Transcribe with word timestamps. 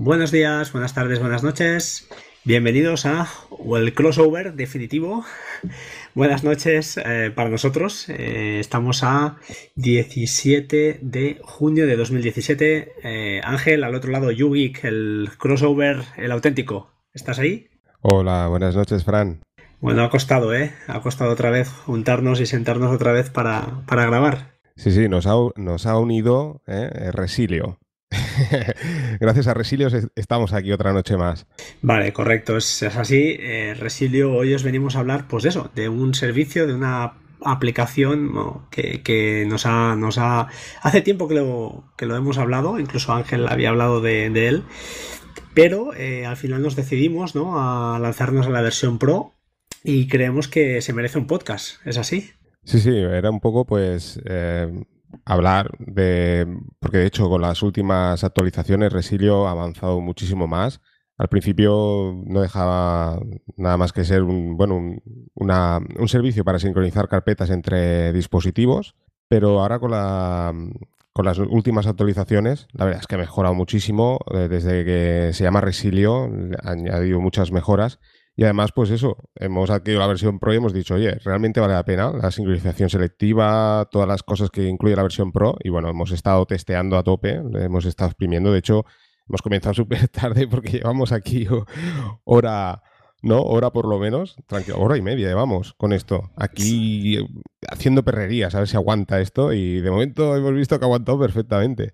Buenos 0.00 0.30
días, 0.30 0.70
buenas 0.70 0.94
tardes, 0.94 1.18
buenas 1.18 1.42
noches. 1.42 2.08
Bienvenidos 2.44 3.04
a 3.04 3.28
el 3.76 3.94
crossover 3.94 4.54
definitivo. 4.54 5.24
Buenas 6.14 6.44
noches 6.44 7.00
eh, 7.04 7.32
para 7.34 7.50
nosotros. 7.50 8.08
Eh, 8.08 8.60
estamos 8.60 9.02
a 9.02 9.38
17 9.74 11.00
de 11.02 11.40
junio 11.42 11.88
de 11.88 11.96
2017. 11.96 12.92
Eh, 13.02 13.40
Ángel, 13.42 13.82
al 13.82 13.96
otro 13.96 14.12
lado, 14.12 14.30
YouGeek, 14.30 14.84
el 14.84 15.30
crossover, 15.36 16.04
el 16.16 16.30
auténtico. 16.30 16.92
¿Estás 17.12 17.40
ahí? 17.40 17.66
Hola, 18.00 18.46
buenas 18.46 18.76
noches, 18.76 19.02
Fran. 19.02 19.40
Bueno, 19.80 20.04
ha 20.04 20.10
costado, 20.10 20.54
¿eh? 20.54 20.74
Ha 20.86 21.00
costado 21.00 21.32
otra 21.32 21.50
vez 21.50 21.70
juntarnos 21.70 22.40
y 22.40 22.46
sentarnos 22.46 22.94
otra 22.94 23.10
vez 23.10 23.30
para, 23.30 23.82
para 23.88 24.06
grabar. 24.06 24.60
Sí, 24.76 24.92
sí, 24.92 25.08
nos 25.08 25.26
ha, 25.26 25.34
nos 25.56 25.86
ha 25.86 25.98
unido 25.98 26.62
Resilio. 27.12 27.80
Gracias 29.20 29.46
a 29.46 29.54
Resilio 29.54 29.88
estamos 30.14 30.52
aquí 30.52 30.72
otra 30.72 30.92
noche 30.92 31.16
más. 31.16 31.46
Vale, 31.82 32.12
correcto, 32.12 32.56
es, 32.56 32.82
así. 32.82 33.36
Eh, 33.38 33.74
Resilio, 33.78 34.32
hoy 34.32 34.54
os 34.54 34.62
venimos 34.62 34.96
a 34.96 35.00
hablar, 35.00 35.26
pues 35.28 35.44
eso, 35.44 35.70
de 35.74 35.88
un 35.88 36.14
servicio, 36.14 36.66
de 36.66 36.74
una 36.74 37.14
aplicación 37.40 38.66
que, 38.70 39.46
nos, 39.48 39.66
ha, 39.66 39.94
nos 39.96 40.18
ha... 40.18 40.48
Hace 40.82 41.02
tiempo 41.02 41.28
que 41.28 41.34
lo, 41.34 41.84
que 41.96 42.06
lo 42.06 42.16
hemos 42.16 42.38
hablado, 42.38 42.78
incluso 42.78 43.12
Ángel 43.12 43.46
había 43.48 43.68
hablado 43.68 44.00
de, 44.00 44.26
él, 44.26 44.64
pero 45.54 45.94
eh, 45.94 46.26
al 46.26 46.36
final 46.36 46.62
nos 46.62 46.76
decidimos 46.76 47.34
¿no? 47.34 47.60
a 47.60 47.98
lanzarnos 47.98 48.46
a 48.46 48.50
la 48.50 48.62
versión 48.62 48.98
Pro 48.98 49.34
y 49.84 50.08
creemos 50.08 50.48
que 50.48 50.82
se 50.82 50.92
merece 50.92 51.18
un 51.18 51.26
podcast, 51.26 51.86
¿es 51.86 51.98
así? 51.98 52.30
Sí, 52.64 52.80
sí, 52.80 52.96
era 52.96 53.30
un 53.30 53.40
poco 53.40 53.66
pues... 53.66 54.20
Eh, 54.24 54.84
hablar 55.24 55.70
de, 55.78 56.46
porque 56.80 56.98
de 56.98 57.06
hecho 57.06 57.28
con 57.28 57.42
las 57.42 57.62
últimas 57.62 58.24
actualizaciones 58.24 58.92
Resilio 58.92 59.46
ha 59.48 59.52
avanzado 59.52 60.00
muchísimo 60.00 60.46
más. 60.46 60.80
Al 61.16 61.28
principio 61.28 62.14
no 62.26 62.40
dejaba 62.40 63.20
nada 63.56 63.76
más 63.76 63.92
que 63.92 64.04
ser 64.04 64.22
un, 64.22 64.56
bueno, 64.56 64.76
un, 64.76 65.02
un 65.34 66.08
servicio 66.08 66.44
para 66.44 66.60
sincronizar 66.60 67.08
carpetas 67.08 67.50
entre 67.50 68.12
dispositivos, 68.12 68.94
pero 69.26 69.60
ahora 69.60 69.80
con, 69.80 69.90
la, 69.90 70.54
con 71.12 71.24
las 71.24 71.38
últimas 71.38 71.88
actualizaciones, 71.88 72.68
la 72.72 72.84
verdad 72.84 73.00
es 73.00 73.08
que 73.08 73.16
ha 73.16 73.18
mejorado 73.18 73.54
muchísimo. 73.54 74.20
Eh, 74.32 74.46
desde 74.48 74.84
que 74.84 75.32
se 75.32 75.42
llama 75.42 75.60
Resilio, 75.60 76.30
ha 76.62 76.70
añadido 76.70 77.20
muchas 77.20 77.50
mejoras 77.50 77.98
y 78.38 78.44
además, 78.44 78.70
pues 78.70 78.90
eso, 78.90 79.16
hemos 79.34 79.68
adquirido 79.68 79.98
la 79.98 80.06
versión 80.06 80.38
Pro 80.38 80.54
y 80.54 80.58
hemos 80.58 80.72
dicho, 80.72 80.94
oye, 80.94 81.16
realmente 81.24 81.58
vale 81.58 81.74
la 81.74 81.84
pena 81.84 82.12
la 82.12 82.30
sincronización 82.30 82.88
selectiva, 82.88 83.88
todas 83.90 84.06
las 84.06 84.22
cosas 84.22 84.48
que 84.48 84.68
incluye 84.68 84.94
la 84.94 85.02
versión 85.02 85.32
Pro. 85.32 85.56
Y 85.58 85.70
bueno, 85.70 85.88
hemos 85.88 86.12
estado 86.12 86.46
testeando 86.46 86.96
a 86.96 87.02
tope, 87.02 87.32
hemos 87.32 87.84
estado 87.84 88.10
exprimiendo. 88.10 88.52
De 88.52 88.60
hecho, 88.60 88.84
hemos 89.28 89.42
comenzado 89.42 89.74
súper 89.74 90.06
tarde 90.06 90.46
porque 90.46 90.78
llevamos 90.78 91.10
aquí 91.10 91.48
hora, 92.24 92.80
¿no? 93.22 93.42
Hora 93.42 93.72
por 93.72 93.88
lo 93.88 93.98
menos, 93.98 94.36
tranquilo, 94.46 94.78
hora 94.78 94.96
y 94.96 95.02
media 95.02 95.26
llevamos 95.26 95.74
con 95.74 95.92
esto. 95.92 96.30
Aquí 96.36 97.18
haciendo 97.68 98.04
perrerías, 98.04 98.54
a 98.54 98.60
ver 98.60 98.68
si 98.68 98.76
aguanta 98.76 99.20
esto. 99.20 99.52
Y 99.52 99.80
de 99.80 99.90
momento 99.90 100.36
hemos 100.36 100.54
visto 100.54 100.78
que 100.78 100.84
ha 100.84 100.86
aguantado 100.86 101.18
perfectamente. 101.18 101.92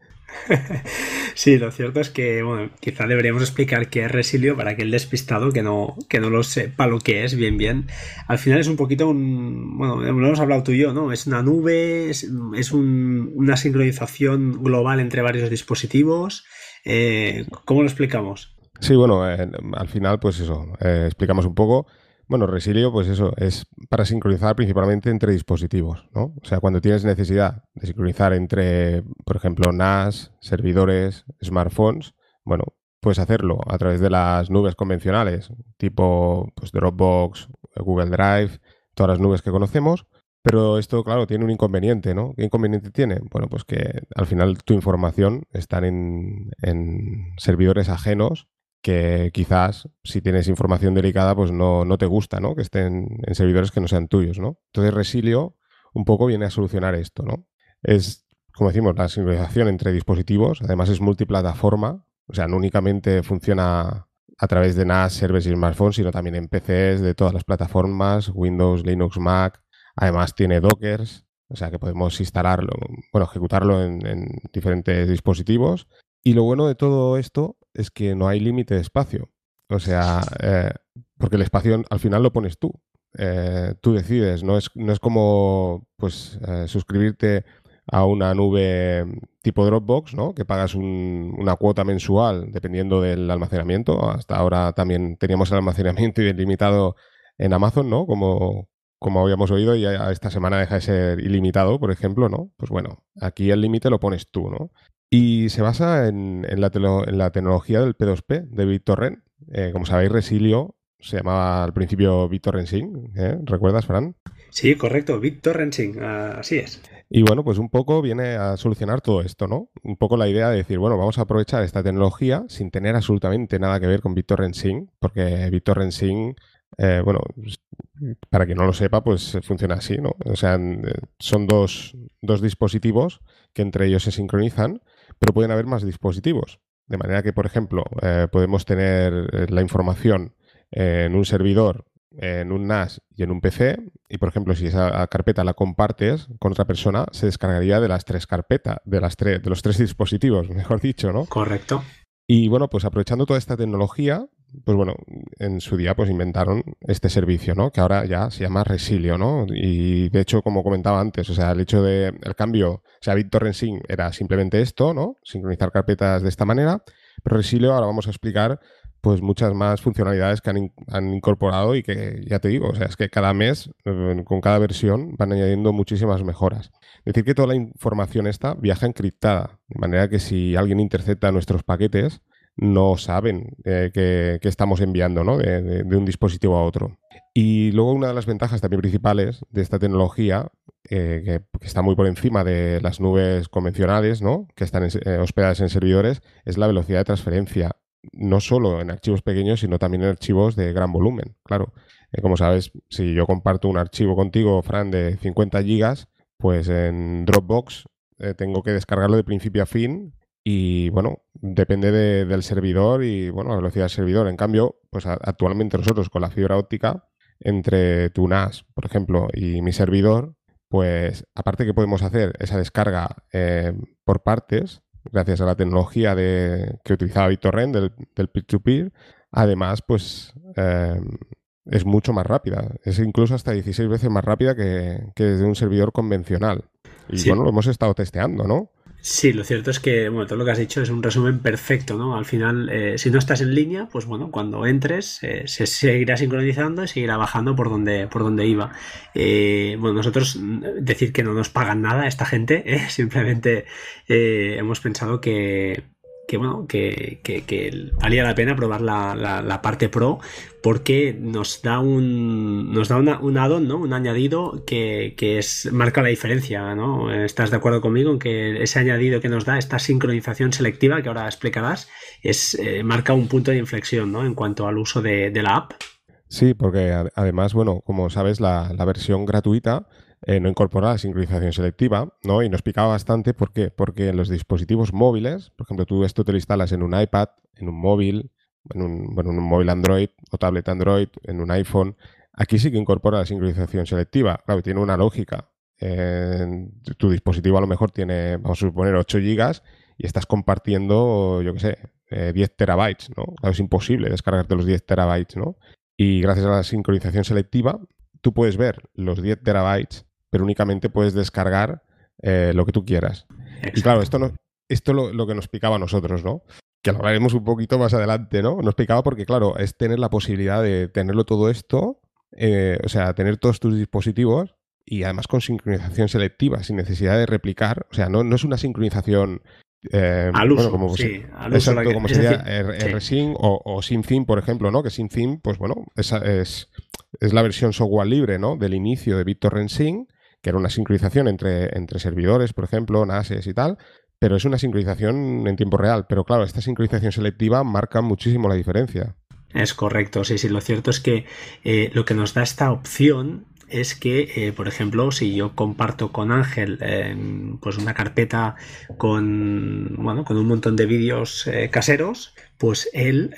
sí, 1.34 1.58
lo 1.58 1.70
cierto 1.70 2.00
es 2.00 2.10
que, 2.10 2.42
bueno, 2.42 2.70
quizá 2.80 3.06
deberíamos 3.06 3.42
explicar 3.42 3.88
qué 3.88 4.04
es 4.04 4.10
Resilio 4.10 4.56
para 4.56 4.72
aquel 4.72 4.90
despistado 4.90 5.52
que 5.52 5.62
no, 5.62 5.96
que 6.08 6.20
no 6.20 6.30
lo 6.30 6.42
sepa 6.42 6.86
lo 6.86 6.98
que 6.98 7.24
es 7.24 7.34
bien, 7.34 7.56
bien. 7.56 7.86
Al 8.26 8.38
final 8.38 8.60
es 8.60 8.68
un 8.68 8.76
poquito 8.76 9.08
un, 9.08 9.78
bueno, 9.78 10.00
lo 10.00 10.26
hemos 10.26 10.40
hablado 10.40 10.62
tú 10.62 10.72
y 10.72 10.78
yo, 10.78 10.92
¿no? 10.92 11.12
Es 11.12 11.26
una 11.26 11.42
nube, 11.42 12.10
es, 12.10 12.24
una 12.72 13.56
sincronización 13.56 14.62
global 14.62 15.00
entre 15.00 15.22
varios 15.22 15.50
dispositivos. 15.50 16.44
Eh, 16.84 17.46
¿Cómo 17.64 17.82
lo 17.82 17.88
explicamos? 17.88 18.54
Sí, 18.80 18.94
bueno, 18.96 19.28
eh, 19.30 19.48
al 19.74 19.88
final, 19.88 20.18
pues 20.18 20.40
eso, 20.40 20.66
eh, 20.80 21.04
explicamos 21.06 21.46
un 21.46 21.54
poco. 21.54 21.86
Bueno, 22.26 22.46
Resilio, 22.46 22.90
pues 22.90 23.08
eso, 23.08 23.32
es 23.36 23.66
para 23.90 24.04
sincronizar 24.06 24.56
principalmente 24.56 25.10
entre 25.10 25.32
dispositivos, 25.32 26.08
¿no? 26.14 26.34
O 26.40 26.44
sea, 26.44 26.58
cuando 26.58 26.80
tienes 26.80 27.04
necesidad 27.04 27.64
de 27.74 27.86
sincronizar 27.86 28.32
entre, 28.32 29.02
por 29.24 29.36
ejemplo, 29.36 29.72
NAS, 29.72 30.32
servidores, 30.40 31.24
smartphones, 31.42 32.14
bueno, 32.44 32.64
puedes 33.00 33.18
hacerlo 33.18 33.60
a 33.66 33.76
través 33.76 34.00
de 34.00 34.08
las 34.08 34.50
nubes 34.50 34.74
convencionales, 34.74 35.50
tipo 35.76 36.50
pues, 36.54 36.72
Dropbox, 36.72 37.48
Google 37.76 38.10
Drive, 38.10 38.60
todas 38.94 39.10
las 39.10 39.20
nubes 39.20 39.42
que 39.42 39.50
conocemos. 39.50 40.06
Pero 40.42 40.78
esto, 40.78 41.02
claro, 41.04 41.26
tiene 41.26 41.44
un 41.44 41.50
inconveniente, 41.50 42.14
¿no? 42.14 42.34
¿Qué 42.36 42.44
inconveniente 42.44 42.90
tiene? 42.90 43.18
Bueno, 43.30 43.48
pues 43.48 43.64
que 43.64 44.02
al 44.14 44.26
final 44.26 44.62
tu 44.62 44.74
información 44.74 45.44
está 45.52 45.78
en, 45.78 46.50
en 46.60 47.32
servidores 47.38 47.88
ajenos 47.88 48.46
que 48.84 49.30
quizás 49.32 49.88
si 50.04 50.20
tienes 50.20 50.46
información 50.46 50.92
delicada 50.92 51.34
pues 51.34 51.50
no, 51.50 51.86
no 51.86 51.96
te 51.96 52.04
gusta, 52.04 52.38
¿no? 52.38 52.54
Que 52.54 52.60
estén 52.60 53.18
en 53.26 53.34
servidores 53.34 53.70
que 53.70 53.80
no 53.80 53.88
sean 53.88 54.08
tuyos, 54.08 54.38
¿no? 54.38 54.60
Entonces 54.66 54.92
Resilio 54.92 55.56
un 55.94 56.04
poco 56.04 56.26
viene 56.26 56.44
a 56.44 56.50
solucionar 56.50 56.94
esto, 56.94 57.22
¿no? 57.22 57.46
Es, 57.82 58.26
como 58.52 58.68
decimos, 58.68 58.94
la 58.94 59.08
sincronización 59.08 59.68
entre 59.68 59.90
dispositivos, 59.90 60.60
además 60.60 60.90
es 60.90 61.00
multiplataforma, 61.00 62.04
o 62.26 62.34
sea, 62.34 62.46
no 62.46 62.58
únicamente 62.58 63.22
funciona 63.22 64.06
a 64.36 64.46
través 64.48 64.76
de 64.76 64.84
NAS, 64.84 65.14
servers 65.14 65.46
y 65.46 65.52
smartphones, 65.52 65.96
sino 65.96 66.10
también 66.10 66.36
en 66.36 66.48
PCs 66.48 67.00
de 67.00 67.14
todas 67.14 67.32
las 67.32 67.44
plataformas, 67.44 68.30
Windows, 68.34 68.84
Linux, 68.84 69.16
Mac, 69.16 69.62
además 69.96 70.34
tiene 70.34 70.60
Dockers, 70.60 71.24
o 71.48 71.56
sea 71.56 71.70
que 71.70 71.78
podemos 71.78 72.20
instalarlo, 72.20 72.74
bueno, 73.14 73.26
ejecutarlo 73.30 73.82
en, 73.82 74.06
en 74.06 74.26
diferentes 74.52 75.08
dispositivos. 75.08 75.88
Y 76.22 76.34
lo 76.34 76.42
bueno 76.42 76.66
de 76.66 76.74
todo 76.74 77.16
esto 77.16 77.56
es 77.74 77.90
que 77.90 78.14
no 78.14 78.28
hay 78.28 78.40
límite 78.40 78.74
de 78.74 78.80
espacio. 78.80 79.30
O 79.68 79.78
sea, 79.78 80.20
eh, 80.40 80.72
porque 81.18 81.36
el 81.36 81.42
espacio 81.42 81.82
al 81.88 82.00
final 82.00 82.22
lo 82.22 82.32
pones 82.32 82.58
tú. 82.58 82.72
Eh, 83.16 83.74
tú 83.80 83.92
decides, 83.92 84.42
no 84.42 84.58
es, 84.58 84.70
no 84.74 84.92
es 84.92 84.98
como 84.98 85.86
pues 85.96 86.38
eh, 86.46 86.66
suscribirte 86.66 87.44
a 87.86 88.04
una 88.06 88.34
nube 88.34 89.04
tipo 89.42 89.64
Dropbox, 89.64 90.14
¿no? 90.14 90.34
Que 90.34 90.44
pagas 90.44 90.74
una 90.74 91.56
cuota 91.56 91.84
mensual 91.84 92.50
dependiendo 92.50 93.00
del 93.00 93.30
almacenamiento. 93.30 94.10
Hasta 94.10 94.36
ahora 94.36 94.72
también 94.72 95.16
teníamos 95.16 95.50
el 95.50 95.58
almacenamiento 95.58 96.22
ilimitado 96.22 96.96
en 97.38 97.52
Amazon, 97.52 97.90
¿no? 97.90 98.06
Como, 98.06 98.68
como 98.98 99.22
habíamos 99.22 99.50
oído, 99.50 99.76
y 99.76 99.84
esta 99.84 100.30
semana 100.30 100.58
deja 100.58 100.76
de 100.76 100.80
ser 100.80 101.20
ilimitado, 101.20 101.78
por 101.78 101.90
ejemplo, 101.90 102.28
¿no? 102.28 102.50
Pues 102.56 102.70
bueno, 102.70 103.04
aquí 103.20 103.50
el 103.50 103.60
límite 103.60 103.90
lo 103.90 104.00
pones 104.00 104.30
tú, 104.30 104.50
¿no? 104.50 104.70
Y 105.16 105.48
se 105.48 105.62
basa 105.62 106.08
en, 106.08 106.44
la, 106.56 106.70
tecnología 106.70 107.80
del 107.80 107.96
P2P 107.96 108.48
de 108.48 108.64
BitTorrent. 108.64 109.20
Eh, 109.52 109.70
como 109.72 109.86
sabéis, 109.86 110.10
Resilio 110.10 110.74
se 110.98 111.18
llamaba 111.18 111.62
al 111.62 111.72
principio 111.72 112.28
BitTorrent 112.28 112.66
Sync. 112.66 113.16
¿eh? 113.16 113.38
¿Recuerdas, 113.44 113.86
Fran? 113.86 114.16
Sí, 114.50 114.74
correcto, 114.74 115.20
BitTorrent 115.20 115.72
Sync, 115.72 115.98
así 115.98 116.56
es. 116.56 116.82
Y 117.08 117.22
bueno, 117.22 117.44
pues 117.44 117.58
un 117.58 117.70
poco 117.70 118.02
viene 118.02 118.34
a 118.34 118.56
solucionar 118.56 119.02
todo 119.02 119.20
esto, 119.20 119.46
¿no? 119.46 119.70
Un 119.84 119.96
poco 119.96 120.16
la 120.16 120.26
idea 120.26 120.50
de 120.50 120.56
decir, 120.56 120.80
bueno, 120.80 120.98
vamos 120.98 121.16
a 121.18 121.22
aprovechar 121.22 121.62
esta 121.62 121.84
tecnología 121.84 122.44
sin 122.48 122.72
tener 122.72 122.96
absolutamente 122.96 123.60
nada 123.60 123.78
que 123.78 123.86
ver 123.86 124.00
con 124.00 124.14
BitTorrent 124.14 124.56
Sync, 124.56 124.90
porque 124.98 125.48
BitTorrent 125.48 125.92
Sync, 125.92 126.36
eh, 126.76 127.02
bueno, 127.04 127.20
para 128.30 128.46
quien 128.46 128.58
no 128.58 128.64
lo 128.64 128.72
sepa, 128.72 129.04
pues 129.04 129.38
funciona 129.44 129.76
así, 129.76 129.96
¿no? 129.98 130.16
O 130.24 130.34
sea, 130.34 130.58
son 131.20 131.46
dos, 131.46 131.96
dos 132.20 132.42
dispositivos 132.42 133.20
que 133.52 133.62
entre 133.62 133.86
ellos 133.86 134.02
se 134.02 134.10
sincronizan 134.10 134.80
pero 135.18 135.32
pueden 135.32 135.50
haber 135.50 135.66
más 135.66 135.84
dispositivos. 135.84 136.60
De 136.86 136.98
manera 136.98 137.22
que, 137.22 137.32
por 137.32 137.46
ejemplo, 137.46 137.84
eh, 138.02 138.28
podemos 138.30 138.64
tener 138.64 139.12
eh, 139.32 139.46
la 139.48 139.62
información 139.62 140.34
en 140.70 141.14
un 141.14 141.24
servidor, 141.24 141.86
en 142.16 142.52
un 142.52 142.66
NAS 142.66 143.00
y 143.10 143.22
en 143.22 143.30
un 143.30 143.40
PC. 143.40 143.78
Y, 144.08 144.18
por 144.18 144.28
ejemplo, 144.28 144.54
si 144.54 144.66
esa 144.66 145.06
carpeta 145.06 145.44
la 145.44 145.54
compartes 145.54 146.28
con 146.38 146.52
otra 146.52 146.66
persona, 146.66 147.06
se 147.12 147.26
descargaría 147.26 147.80
de 147.80 147.88
las 147.88 148.04
tres 148.04 148.26
carpetas, 148.26 148.78
de, 148.84 149.00
las 149.00 149.16
de 149.16 149.40
los 149.44 149.62
tres 149.62 149.78
dispositivos, 149.78 150.48
mejor 150.50 150.80
dicho, 150.80 151.12
¿no? 151.12 151.24
Correcto. 151.26 151.82
Y 152.26 152.48
bueno, 152.48 152.68
pues 152.68 152.84
aprovechando 152.84 153.26
toda 153.26 153.38
esta 153.38 153.56
tecnología, 153.56 154.26
pues 154.64 154.76
bueno, 154.76 154.94
en 155.38 155.60
su 155.60 155.76
día 155.76 155.94
pues 155.94 156.10
inventaron 156.10 156.62
este 156.80 157.08
servicio, 157.08 157.54
¿no? 157.54 157.70
Que 157.70 157.80
ahora 157.80 158.04
ya 158.04 158.30
se 158.30 158.42
llama 158.42 158.64
Resilio, 158.64 159.18
¿no? 159.18 159.46
Y 159.48 160.08
de 160.10 160.20
hecho, 160.20 160.42
como 160.42 160.62
comentaba 160.62 161.00
antes, 161.00 161.28
o 161.30 161.34
sea, 161.34 161.52
el 161.52 161.60
hecho 161.60 161.82
de 161.82 162.08
el 162.08 162.34
cambio, 162.36 162.70
o 162.72 162.82
sea, 163.00 163.14
BitTorrent 163.14 163.56
era 163.88 164.12
simplemente 164.12 164.60
esto, 164.60 164.94
¿no? 164.94 165.16
Sincronizar 165.22 165.72
carpetas 165.72 166.22
de 166.22 166.28
esta 166.28 166.44
manera, 166.44 166.82
pero 167.22 167.36
Resilio 167.36 167.72
ahora 167.72 167.86
vamos 167.86 168.06
a 168.06 168.10
explicar 168.10 168.60
pues 169.04 169.20
muchas 169.20 169.52
más 169.52 169.82
funcionalidades 169.82 170.40
que 170.40 170.48
han, 170.48 170.72
han, 170.88 171.12
incorporado 171.12 171.74
y 171.74 171.82
que 171.82 172.24
ya 172.26 172.38
te 172.38 172.48
digo, 172.48 172.70
o 172.70 172.74
sea, 172.74 172.86
es 172.86 172.96
que 172.96 173.10
cada 173.10 173.34
mes, 173.34 173.70
eh, 173.84 174.22
con 174.24 174.40
cada 174.40 174.58
versión, 174.58 175.14
van 175.18 175.32
añadiendo 175.32 175.74
muchísimas 175.74 176.24
mejoras. 176.24 176.72
Decir 177.04 177.22
que 177.22 177.34
toda 177.34 177.48
la 177.48 177.54
información 177.54 178.26
esta 178.26 178.54
viaja 178.54 178.86
encriptada, 178.86 179.60
de 179.68 179.78
manera 179.78 180.08
que 180.08 180.18
si 180.18 180.56
alguien 180.56 180.80
intercepta 180.80 181.30
nuestros 181.32 181.62
paquetes, 181.64 182.22
no 182.56 182.96
saben 182.96 183.56
eh, 183.64 183.90
que, 183.92 184.48
estamos 184.48 184.80
enviando 184.80 185.24
¿no? 185.24 185.38
de, 185.38 185.82
un 185.96 186.04
dispositivo 186.04 186.56
a 186.56 186.64
otro. 186.64 186.96
Y 187.32 187.72
luego 187.72 187.92
una 187.92 188.08
de 188.08 188.14
las 188.14 188.26
ventajas 188.26 188.60
también 188.60 188.80
principales 188.80 189.44
de 189.50 189.62
esta 189.62 189.78
tecnología, 189.78 190.52
eh, 190.88 191.22
que, 191.24 191.66
está 191.66 191.82
muy 191.82 191.96
por 191.96 192.06
encima 192.06 192.44
de 192.44 192.80
las 192.80 193.00
nubes 193.00 193.48
convencionales, 193.48 194.22
¿no? 194.22 194.46
que 194.54 194.64
están 194.64 194.84
eh, 194.84 195.18
hospedadas 195.18 195.60
en 195.60 195.68
servidores, 195.68 196.22
es 196.44 196.58
la 196.58 196.66
velocidad 196.66 197.00
de 197.00 197.04
transferencia. 197.04 197.72
no 198.12 198.40
solo 198.40 198.80
en 198.82 198.90
archivos 198.90 199.22
pequeños, 199.22 199.60
sino 199.60 199.78
también 199.78 200.02
en 200.02 200.10
archivos 200.10 200.56
de 200.56 200.72
gran 200.72 200.92
volumen. 200.92 201.36
Claro, 201.42 201.72
eh, 202.12 202.20
como 202.20 202.36
sabes, 202.36 202.70
si 202.90 203.14
yo 203.14 203.26
comparto 203.26 203.68
un 203.68 203.78
archivo 203.78 204.14
contigo, 204.14 204.62
Fran, 204.62 204.90
de 204.90 205.16
50 205.16 205.62
gigas, 205.62 206.08
pues 206.36 206.68
en 206.68 207.24
Dropbox 207.24 207.84
tengo 208.36 208.62
que 208.62 208.70
descargarlo 208.70 209.16
de 209.16 209.24
principio 209.24 209.62
a 209.62 209.66
fin 209.66 210.14
y 210.44 210.90
bueno, 210.90 211.22
depende 211.32 211.90
del 211.90 212.42
servidor 212.42 213.02
y 213.02 213.30
bueno, 213.30 213.50
la 213.50 213.56
velocidad 213.56 213.84
del 213.84 213.90
servidor. 213.90 214.28
En 214.28 214.36
cambio, 214.36 214.76
pues 214.90 215.06
actualmente 215.06 215.78
nosotros 215.78 216.10
con 216.10 216.20
la 216.20 216.30
fibra 216.30 216.58
óptica, 216.58 217.08
entre 217.40 218.10
tu 218.10 218.28
NAS, 218.28 218.64
por 218.74 218.84
ejemplo, 218.84 219.28
y 219.32 219.62
mi 219.62 219.72
servidor, 219.72 220.36
pues 220.68 221.26
aparte 221.34 221.64
que 221.64 221.72
podemos 221.72 222.02
hacer 222.02 222.34
esa 222.38 222.58
descarga 222.58 223.24
eh, 223.32 223.72
por 224.04 224.22
partes, 224.22 224.82
gracias 225.04 225.40
a 225.40 225.46
la 225.46 225.56
tecnología 225.56 226.14
de, 226.14 226.78
que 226.84 226.92
utilizaba 226.92 227.28
BitTorrent 227.28 227.74
del, 227.74 227.92
del 228.14 228.28
peer-to-peer, 228.28 228.92
además, 229.30 229.82
pues 229.86 230.34
eh, 230.56 231.00
es 231.66 231.86
mucho 231.86 232.12
más 232.12 232.26
rápida. 232.26 232.74
Es 232.84 232.98
incluso 232.98 233.34
hasta 233.34 233.52
16 233.52 233.88
veces 233.88 234.10
más 234.10 234.24
rápida 234.24 234.54
que, 234.54 235.12
que 235.14 235.24
desde 235.24 235.44
un 235.44 235.54
servidor 235.54 235.92
convencional. 235.92 236.64
Y 237.08 237.28
bueno, 237.28 237.44
lo 237.44 237.50
hemos 237.50 237.66
estado 237.66 237.94
testeando, 237.94 238.44
¿no? 238.44 238.70
Sí, 239.06 239.34
lo 239.34 239.44
cierto 239.44 239.70
es 239.70 239.80
que 239.80 240.08
bueno, 240.08 240.26
todo 240.26 240.38
lo 240.38 240.46
que 240.46 240.52
has 240.52 240.58
dicho 240.58 240.80
es 240.80 240.88
un 240.88 241.02
resumen 241.02 241.40
perfecto, 241.40 241.98
¿no? 241.98 242.16
Al 242.16 242.24
final, 242.24 242.70
eh, 242.70 242.96
si 242.96 243.10
no 243.10 243.18
estás 243.18 243.42
en 243.42 243.54
línea, 243.54 243.86
pues 243.92 244.06
bueno, 244.06 244.30
cuando 244.30 244.64
entres 244.64 245.22
eh, 245.22 245.46
se 245.46 245.66
seguirá 245.66 246.16
sincronizando 246.16 246.82
y 246.84 246.88
seguirá 246.88 247.18
bajando 247.18 247.54
por 247.54 247.68
donde, 247.68 248.06
por 248.06 248.22
donde 248.22 248.46
iba. 248.46 248.72
Eh, 249.14 249.76
bueno, 249.78 249.96
nosotros 249.96 250.38
decir 250.80 251.12
que 251.12 251.22
no 251.22 251.34
nos 251.34 251.50
pagan 251.50 251.82
nada 251.82 252.06
esta 252.06 252.24
gente, 252.24 252.64
simplemente 252.88 253.66
hemos 254.08 254.80
pensado 254.80 255.20
que, 255.20 255.84
que 256.26 256.36
bueno, 256.36 256.66
que, 256.66 257.20
que, 257.22 257.90
valía 258.00 258.24
la 258.24 258.34
pena 258.34 258.56
probar 258.56 258.80
la, 258.80 259.14
la, 259.14 259.62
parte 259.62 259.88
pro 259.88 260.18
porque 260.62 261.16
nos 261.18 261.62
da 261.62 261.78
un 261.78 262.72
nos 262.72 262.88
da 262.88 262.96
una, 262.96 263.18
un 263.20 263.36
add 263.38 263.60
¿no? 263.60 263.78
Un 263.78 263.92
añadido 263.92 264.64
que, 264.66 265.14
es 265.18 265.70
marca 265.72 266.02
la 266.02 266.08
diferencia, 266.08 266.74
¿no? 266.74 267.12
¿Estás 267.12 267.50
de 267.50 267.56
acuerdo 267.56 267.80
conmigo 267.80 268.10
en 268.10 268.18
que 268.18 268.62
ese 268.62 268.78
añadido 268.78 269.20
que 269.20 269.28
nos 269.28 269.44
da 269.44 269.58
esta 269.58 269.78
sincronización 269.78 270.52
selectiva 270.52 271.02
que 271.02 271.08
ahora 271.08 271.26
explicarás 271.26 271.88
es 272.22 272.54
eh, 272.54 272.82
marca 272.82 273.12
un 273.12 273.28
punto 273.28 273.50
de 273.50 273.58
inflexión, 273.58 274.12
¿no? 274.12 274.24
En 274.24 274.34
cuanto 274.34 274.66
al 274.66 274.78
uso 274.78 275.02
de, 275.02 275.30
de 275.30 275.42
la 275.42 275.56
app. 275.56 275.72
Sí, 276.28 276.54
porque 276.54 276.92
además, 277.14 277.54
bueno, 277.54 277.80
como 277.84 278.10
sabes, 278.10 278.40
la, 278.40 278.72
la 278.76 278.84
versión 278.84 279.24
gratuita 279.24 279.86
eh, 280.26 280.40
no 280.40 280.48
incorpora 280.48 280.90
la 280.90 280.98
sincronización 280.98 281.52
selectiva, 281.52 282.14
¿no? 282.22 282.42
Y 282.42 282.48
nos 282.48 282.62
picaba 282.62 282.88
bastante, 282.88 283.34
¿por 283.34 283.52
qué? 283.52 283.70
Porque 283.70 284.08
en 284.08 284.16
los 284.16 284.28
dispositivos 284.28 284.92
móviles, 284.92 285.50
por 285.50 285.66
ejemplo, 285.66 285.84
tú 285.84 286.04
esto 286.04 286.24
te 286.24 286.32
lo 286.32 286.38
instalas 286.38 286.72
en 286.72 286.82
un 286.82 286.98
iPad, 286.98 287.28
en 287.56 287.68
un 287.68 287.78
móvil, 287.78 288.30
en 288.72 288.82
un, 288.82 289.14
bueno, 289.14 289.30
en 289.30 289.38
un 289.38 289.44
móvil 289.44 289.68
Android 289.68 290.08
o 290.30 290.38
tablet 290.38 290.68
Android, 290.68 291.08
en 291.24 291.40
un 291.40 291.50
iPhone, 291.50 291.96
aquí 292.32 292.58
sí 292.58 292.70
que 292.70 292.78
incorpora 292.78 293.18
la 293.18 293.26
sincronización 293.26 293.86
selectiva. 293.86 294.40
Claro, 294.46 294.62
tiene 294.62 294.80
una 294.80 294.96
lógica. 294.96 295.50
tu 296.96 297.10
dispositivo 297.10 297.58
a 297.58 297.60
lo 297.60 297.66
mejor 297.66 297.90
tiene, 297.90 298.38
vamos 298.38 298.62
a 298.62 298.66
suponer, 298.66 298.94
8 298.94 299.18
gigas 299.18 299.62
y 299.98 300.06
estás 300.06 300.24
compartiendo, 300.24 301.42
yo 301.42 301.52
qué 301.52 301.60
sé, 301.60 301.78
10 302.32 302.48
eh, 302.48 302.52
terabytes, 302.56 303.10
¿no? 303.16 303.24
Claro, 303.36 303.52
es 303.52 303.60
imposible 303.60 304.08
descargarte 304.08 304.54
los 304.56 304.64
10 304.64 304.86
terabytes, 304.86 305.36
¿no? 305.36 305.58
Y 305.96 306.20
gracias 306.22 306.46
a 306.46 306.50
la 306.50 306.62
sincronización 306.62 307.24
selectiva, 307.24 307.78
tú 308.20 308.32
puedes 308.32 308.56
ver 308.56 308.88
los 308.94 309.22
10 309.22 309.42
terabytes 309.42 310.06
pero 310.34 310.42
únicamente 310.42 310.90
puedes 310.90 311.14
descargar 311.14 311.84
eh, 312.20 312.50
lo 312.56 312.66
que 312.66 312.72
tú 312.72 312.84
quieras. 312.84 313.24
Y 313.72 313.82
claro, 313.82 314.02
esto, 314.02 314.18
no, 314.18 314.32
esto 314.68 314.92
lo, 314.92 315.12
lo 315.12 315.28
que 315.28 315.34
nos 315.36 315.46
picaba 315.46 315.76
a 315.76 315.78
nosotros, 315.78 316.24
¿no? 316.24 316.42
Que 316.82 316.90
lo 316.90 316.98
hablaremos 316.98 317.34
un 317.34 317.44
poquito 317.44 317.78
más 317.78 317.94
adelante, 317.94 318.42
¿no? 318.42 318.60
Nos 318.60 318.74
picaba 318.74 319.04
porque, 319.04 319.26
claro, 319.26 319.56
es 319.58 319.76
tener 319.76 320.00
la 320.00 320.10
posibilidad 320.10 320.60
de 320.60 320.88
tenerlo 320.88 321.22
todo 321.22 321.50
esto, 321.50 322.00
eh, 322.36 322.80
o 322.82 322.88
sea, 322.88 323.14
tener 323.14 323.36
todos 323.36 323.60
tus 323.60 323.76
dispositivos 323.76 324.56
y 324.84 325.04
además 325.04 325.28
con 325.28 325.40
sincronización 325.40 326.08
selectiva, 326.08 326.64
sin 326.64 326.74
necesidad 326.74 327.16
de 327.16 327.26
replicar. 327.26 327.86
O 327.92 327.94
sea, 327.94 328.08
no, 328.08 328.24
no 328.24 328.34
es 328.34 328.42
una 328.42 328.58
sincronización 328.58 329.40
eh, 329.92 330.32
al 330.34 330.50
uso, 330.50 330.72
como, 330.72 330.96
sí, 330.96 331.22
al 331.32 331.54
uso 331.54 331.70
exacto, 331.70 331.94
como 331.94 332.08
sería 332.08 332.42
RSync 332.42 333.36
o, 333.38 333.62
o 333.64 333.82
SyncTheme, 333.82 334.26
por 334.26 334.40
ejemplo, 334.40 334.72
¿no? 334.72 334.82
Que 334.82 334.90
SyncTheme, 334.90 335.38
pues 335.40 335.58
bueno, 335.58 335.86
es, 335.94 336.10
es, 336.10 336.70
es, 337.20 337.32
la 337.32 337.42
versión 337.42 337.72
software 337.72 338.08
libre, 338.08 338.40
¿no? 338.40 338.56
Del 338.56 338.74
inicio 338.74 339.16
de 339.16 339.22
BitTorrent 339.22 339.70
Sync 339.70 340.08
que 340.44 340.50
era 340.50 340.58
una 340.58 340.68
sincronización 340.68 341.26
entre, 341.26 341.76
entre 341.76 341.98
servidores, 341.98 342.52
por 342.52 342.64
ejemplo, 342.64 343.04
NASes 343.06 343.46
y 343.46 343.54
tal, 343.54 343.78
pero 344.18 344.36
es 344.36 344.44
una 344.44 344.58
sincronización 344.58 345.48
en 345.48 345.56
tiempo 345.56 345.78
real. 345.78 346.04
Pero 346.06 346.24
claro, 346.24 346.44
esta 346.44 346.60
sincronización 346.60 347.12
selectiva 347.12 347.64
marca 347.64 348.02
muchísimo 348.02 348.46
la 348.46 348.54
diferencia. 348.54 349.16
Es 349.54 349.72
correcto, 349.72 350.22
sí, 350.22 350.36
sí. 350.36 350.50
Lo 350.50 350.60
cierto 350.60 350.90
es 350.90 351.00
que 351.00 351.24
eh, 351.64 351.90
lo 351.94 352.04
que 352.04 352.12
nos 352.12 352.34
da 352.34 352.42
esta 352.42 352.70
opción 352.72 353.46
es 353.70 353.94
que, 353.94 354.32
eh, 354.36 354.52
por 354.52 354.68
ejemplo, 354.68 355.10
si 355.10 355.34
yo 355.34 355.54
comparto 355.54 356.12
con 356.12 356.30
Ángel 356.30 356.78
pues 357.62 357.78
una 357.78 357.94
carpeta 357.94 358.56
con, 358.98 359.96
bueno, 359.96 360.24
con 360.24 360.36
un 360.36 360.46
montón 360.46 360.76
de 360.76 360.84
vídeos 360.84 361.46
eh, 361.46 361.70
caseros, 361.70 362.34
pues 362.58 362.90
él 362.92 363.34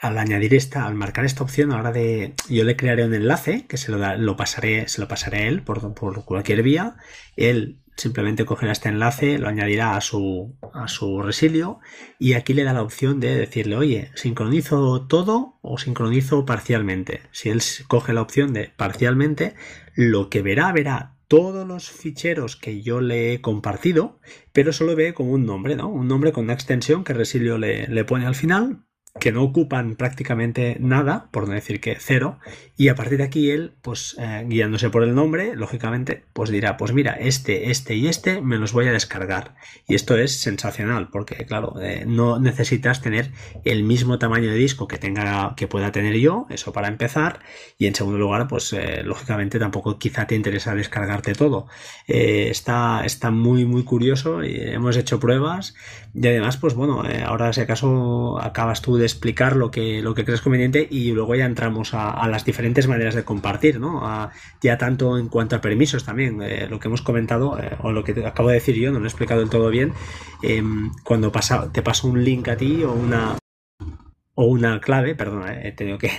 al 0.00 0.18
añadir 0.18 0.54
esta, 0.54 0.86
al 0.86 0.94
marcar 0.94 1.24
esta 1.24 1.44
opción, 1.44 1.70
a 1.70 1.74
la 1.74 1.80
hora 1.80 1.92
de. 1.92 2.34
Yo 2.48 2.64
le 2.64 2.76
crearé 2.76 3.04
un 3.04 3.14
enlace 3.14 3.66
que 3.66 3.76
se 3.76 3.92
lo, 3.92 4.16
lo 4.16 4.36
pasaré, 4.36 4.88
se 4.88 5.00
lo 5.00 5.08
pasaré 5.08 5.38
a 5.38 5.48
él 5.48 5.62
por, 5.62 5.94
por, 5.94 6.24
cualquier 6.24 6.62
vía. 6.62 6.96
Él 7.36 7.80
simplemente 7.96 8.46
cogerá 8.46 8.72
este 8.72 8.88
enlace, 8.88 9.38
lo 9.38 9.48
añadirá 9.48 9.94
a 9.94 10.00
su, 10.00 10.56
a 10.72 10.88
su 10.88 11.20
resilio 11.20 11.80
y 12.18 12.32
aquí 12.32 12.54
le 12.54 12.64
da 12.64 12.72
la 12.72 12.82
opción 12.82 13.20
de 13.20 13.36
decirle, 13.36 13.76
oye, 13.76 14.10
sincronizo 14.14 15.06
todo 15.06 15.58
o 15.60 15.76
sincronizo 15.76 16.46
parcialmente. 16.46 17.20
Si 17.30 17.50
él 17.50 17.60
coge 17.88 18.14
la 18.14 18.22
opción 18.22 18.54
de 18.54 18.72
parcialmente, 18.74 19.54
lo 19.94 20.30
que 20.30 20.40
verá, 20.40 20.72
verá 20.72 21.16
todos 21.28 21.66
los 21.68 21.90
ficheros 21.90 22.56
que 22.56 22.80
yo 22.80 23.02
le 23.02 23.34
he 23.34 23.40
compartido, 23.42 24.18
pero 24.52 24.72
solo 24.72 24.96
ve 24.96 25.12
como 25.12 25.32
un 25.32 25.44
nombre, 25.44 25.76
¿no? 25.76 25.88
Un 25.88 26.08
nombre 26.08 26.32
con 26.32 26.44
una 26.44 26.54
extensión 26.54 27.04
que 27.04 27.12
Resilio 27.12 27.58
le, 27.58 27.86
le 27.86 28.04
pone 28.04 28.26
al 28.26 28.34
final 28.34 28.86
que 29.20 29.30
no 29.30 29.42
ocupan 29.42 29.94
prácticamente 29.94 30.76
nada, 30.80 31.28
por 31.30 31.46
no 31.46 31.54
decir 31.54 31.80
que 31.80 31.96
cero, 32.00 32.38
y 32.76 32.88
a 32.88 32.94
partir 32.94 33.18
de 33.18 33.24
aquí 33.24 33.50
él, 33.50 33.74
pues 33.82 34.16
eh, 34.18 34.44
guiándose 34.48 34.88
por 34.88 35.02
el 35.02 35.14
nombre, 35.14 35.54
lógicamente, 35.54 36.24
pues 36.32 36.48
dirá, 36.48 36.78
pues 36.78 36.94
mira, 36.94 37.12
este, 37.12 37.70
este 37.70 37.94
y 37.94 38.08
este 38.08 38.40
me 38.40 38.56
los 38.56 38.72
voy 38.72 38.88
a 38.88 38.92
descargar. 38.92 39.54
Y 39.86 39.94
esto 39.94 40.16
es 40.16 40.40
sensacional, 40.40 41.08
porque 41.12 41.44
claro, 41.44 41.74
eh, 41.80 42.04
no 42.06 42.40
necesitas 42.40 43.02
tener 43.02 43.32
el 43.64 43.84
mismo 43.84 44.18
tamaño 44.18 44.50
de 44.50 44.56
disco 44.56 44.88
que 44.88 44.96
tenga, 44.96 45.54
que 45.56 45.68
pueda 45.68 45.92
tener 45.92 46.16
yo, 46.16 46.46
eso 46.48 46.72
para 46.72 46.88
empezar, 46.88 47.40
y 47.76 47.86
en 47.86 47.94
segundo 47.94 48.18
lugar, 48.18 48.48
pues 48.48 48.72
eh, 48.72 49.02
lógicamente 49.04 49.58
tampoco 49.58 49.98
quizá 49.98 50.26
te 50.26 50.34
interesa 50.34 50.74
descargarte 50.74 51.34
todo. 51.34 51.68
está, 52.06 53.02
está 53.04 53.30
muy, 53.30 53.66
muy 53.66 53.84
curioso, 53.84 54.42
y 54.42 54.56
hemos 54.58 54.96
hecho 54.96 55.20
pruebas, 55.20 55.74
y 56.14 56.26
además, 56.26 56.56
pues 56.56 56.74
bueno, 56.74 57.02
ahora 57.26 57.52
si 57.52 57.60
acaso 57.60 58.40
acabas 58.40 58.80
tú 58.80 58.96
de 58.96 59.09
explicar 59.10 59.56
lo 59.56 59.70
que, 59.70 60.02
lo 60.02 60.14
que 60.14 60.24
crees 60.24 60.40
conveniente 60.40 60.86
y 60.90 61.12
luego 61.12 61.34
ya 61.34 61.44
entramos 61.44 61.94
a, 61.94 62.26
las 62.28 62.44
diferentes 62.44 62.86
maneras 62.86 63.14
de 63.14 63.24
compartir, 63.24 63.80
¿no? 63.80 64.02
ya 64.62 64.78
tanto 64.78 65.18
en 65.18 65.28
cuanto 65.28 65.56
a 65.56 65.60
permisos 65.60 66.04
también, 66.04 66.42
eh, 66.42 66.66
lo 66.68 66.78
que 66.78 66.88
hemos 66.88 67.02
comentado, 67.02 67.58
eh, 67.58 67.76
o 67.82 67.92
lo 67.92 68.04
que 68.04 68.12
acabo 68.24 68.48
de 68.48 68.54
decir 68.54 68.76
yo, 68.76 68.92
no 68.92 68.98
lo 68.98 69.04
he 69.04 69.08
explicado 69.08 69.40
del 69.40 69.50
todo 69.50 69.70
bien, 69.70 69.92
em, 70.42 70.92
cuando 71.04 71.32
pasa, 71.32 71.70
te 71.72 71.82
paso 71.82 72.08
un 72.08 72.24
link 72.24 72.48
a 72.48 72.56
ti 72.56 72.82
o 72.84 72.92
una, 72.92 73.36
o 74.34 74.44
una 74.44 74.80
clave, 74.80 75.14
perdona, 75.14 75.54
eh, 75.54 75.68
he 75.68 75.72
tenido 75.72 75.98
que, 75.98 76.10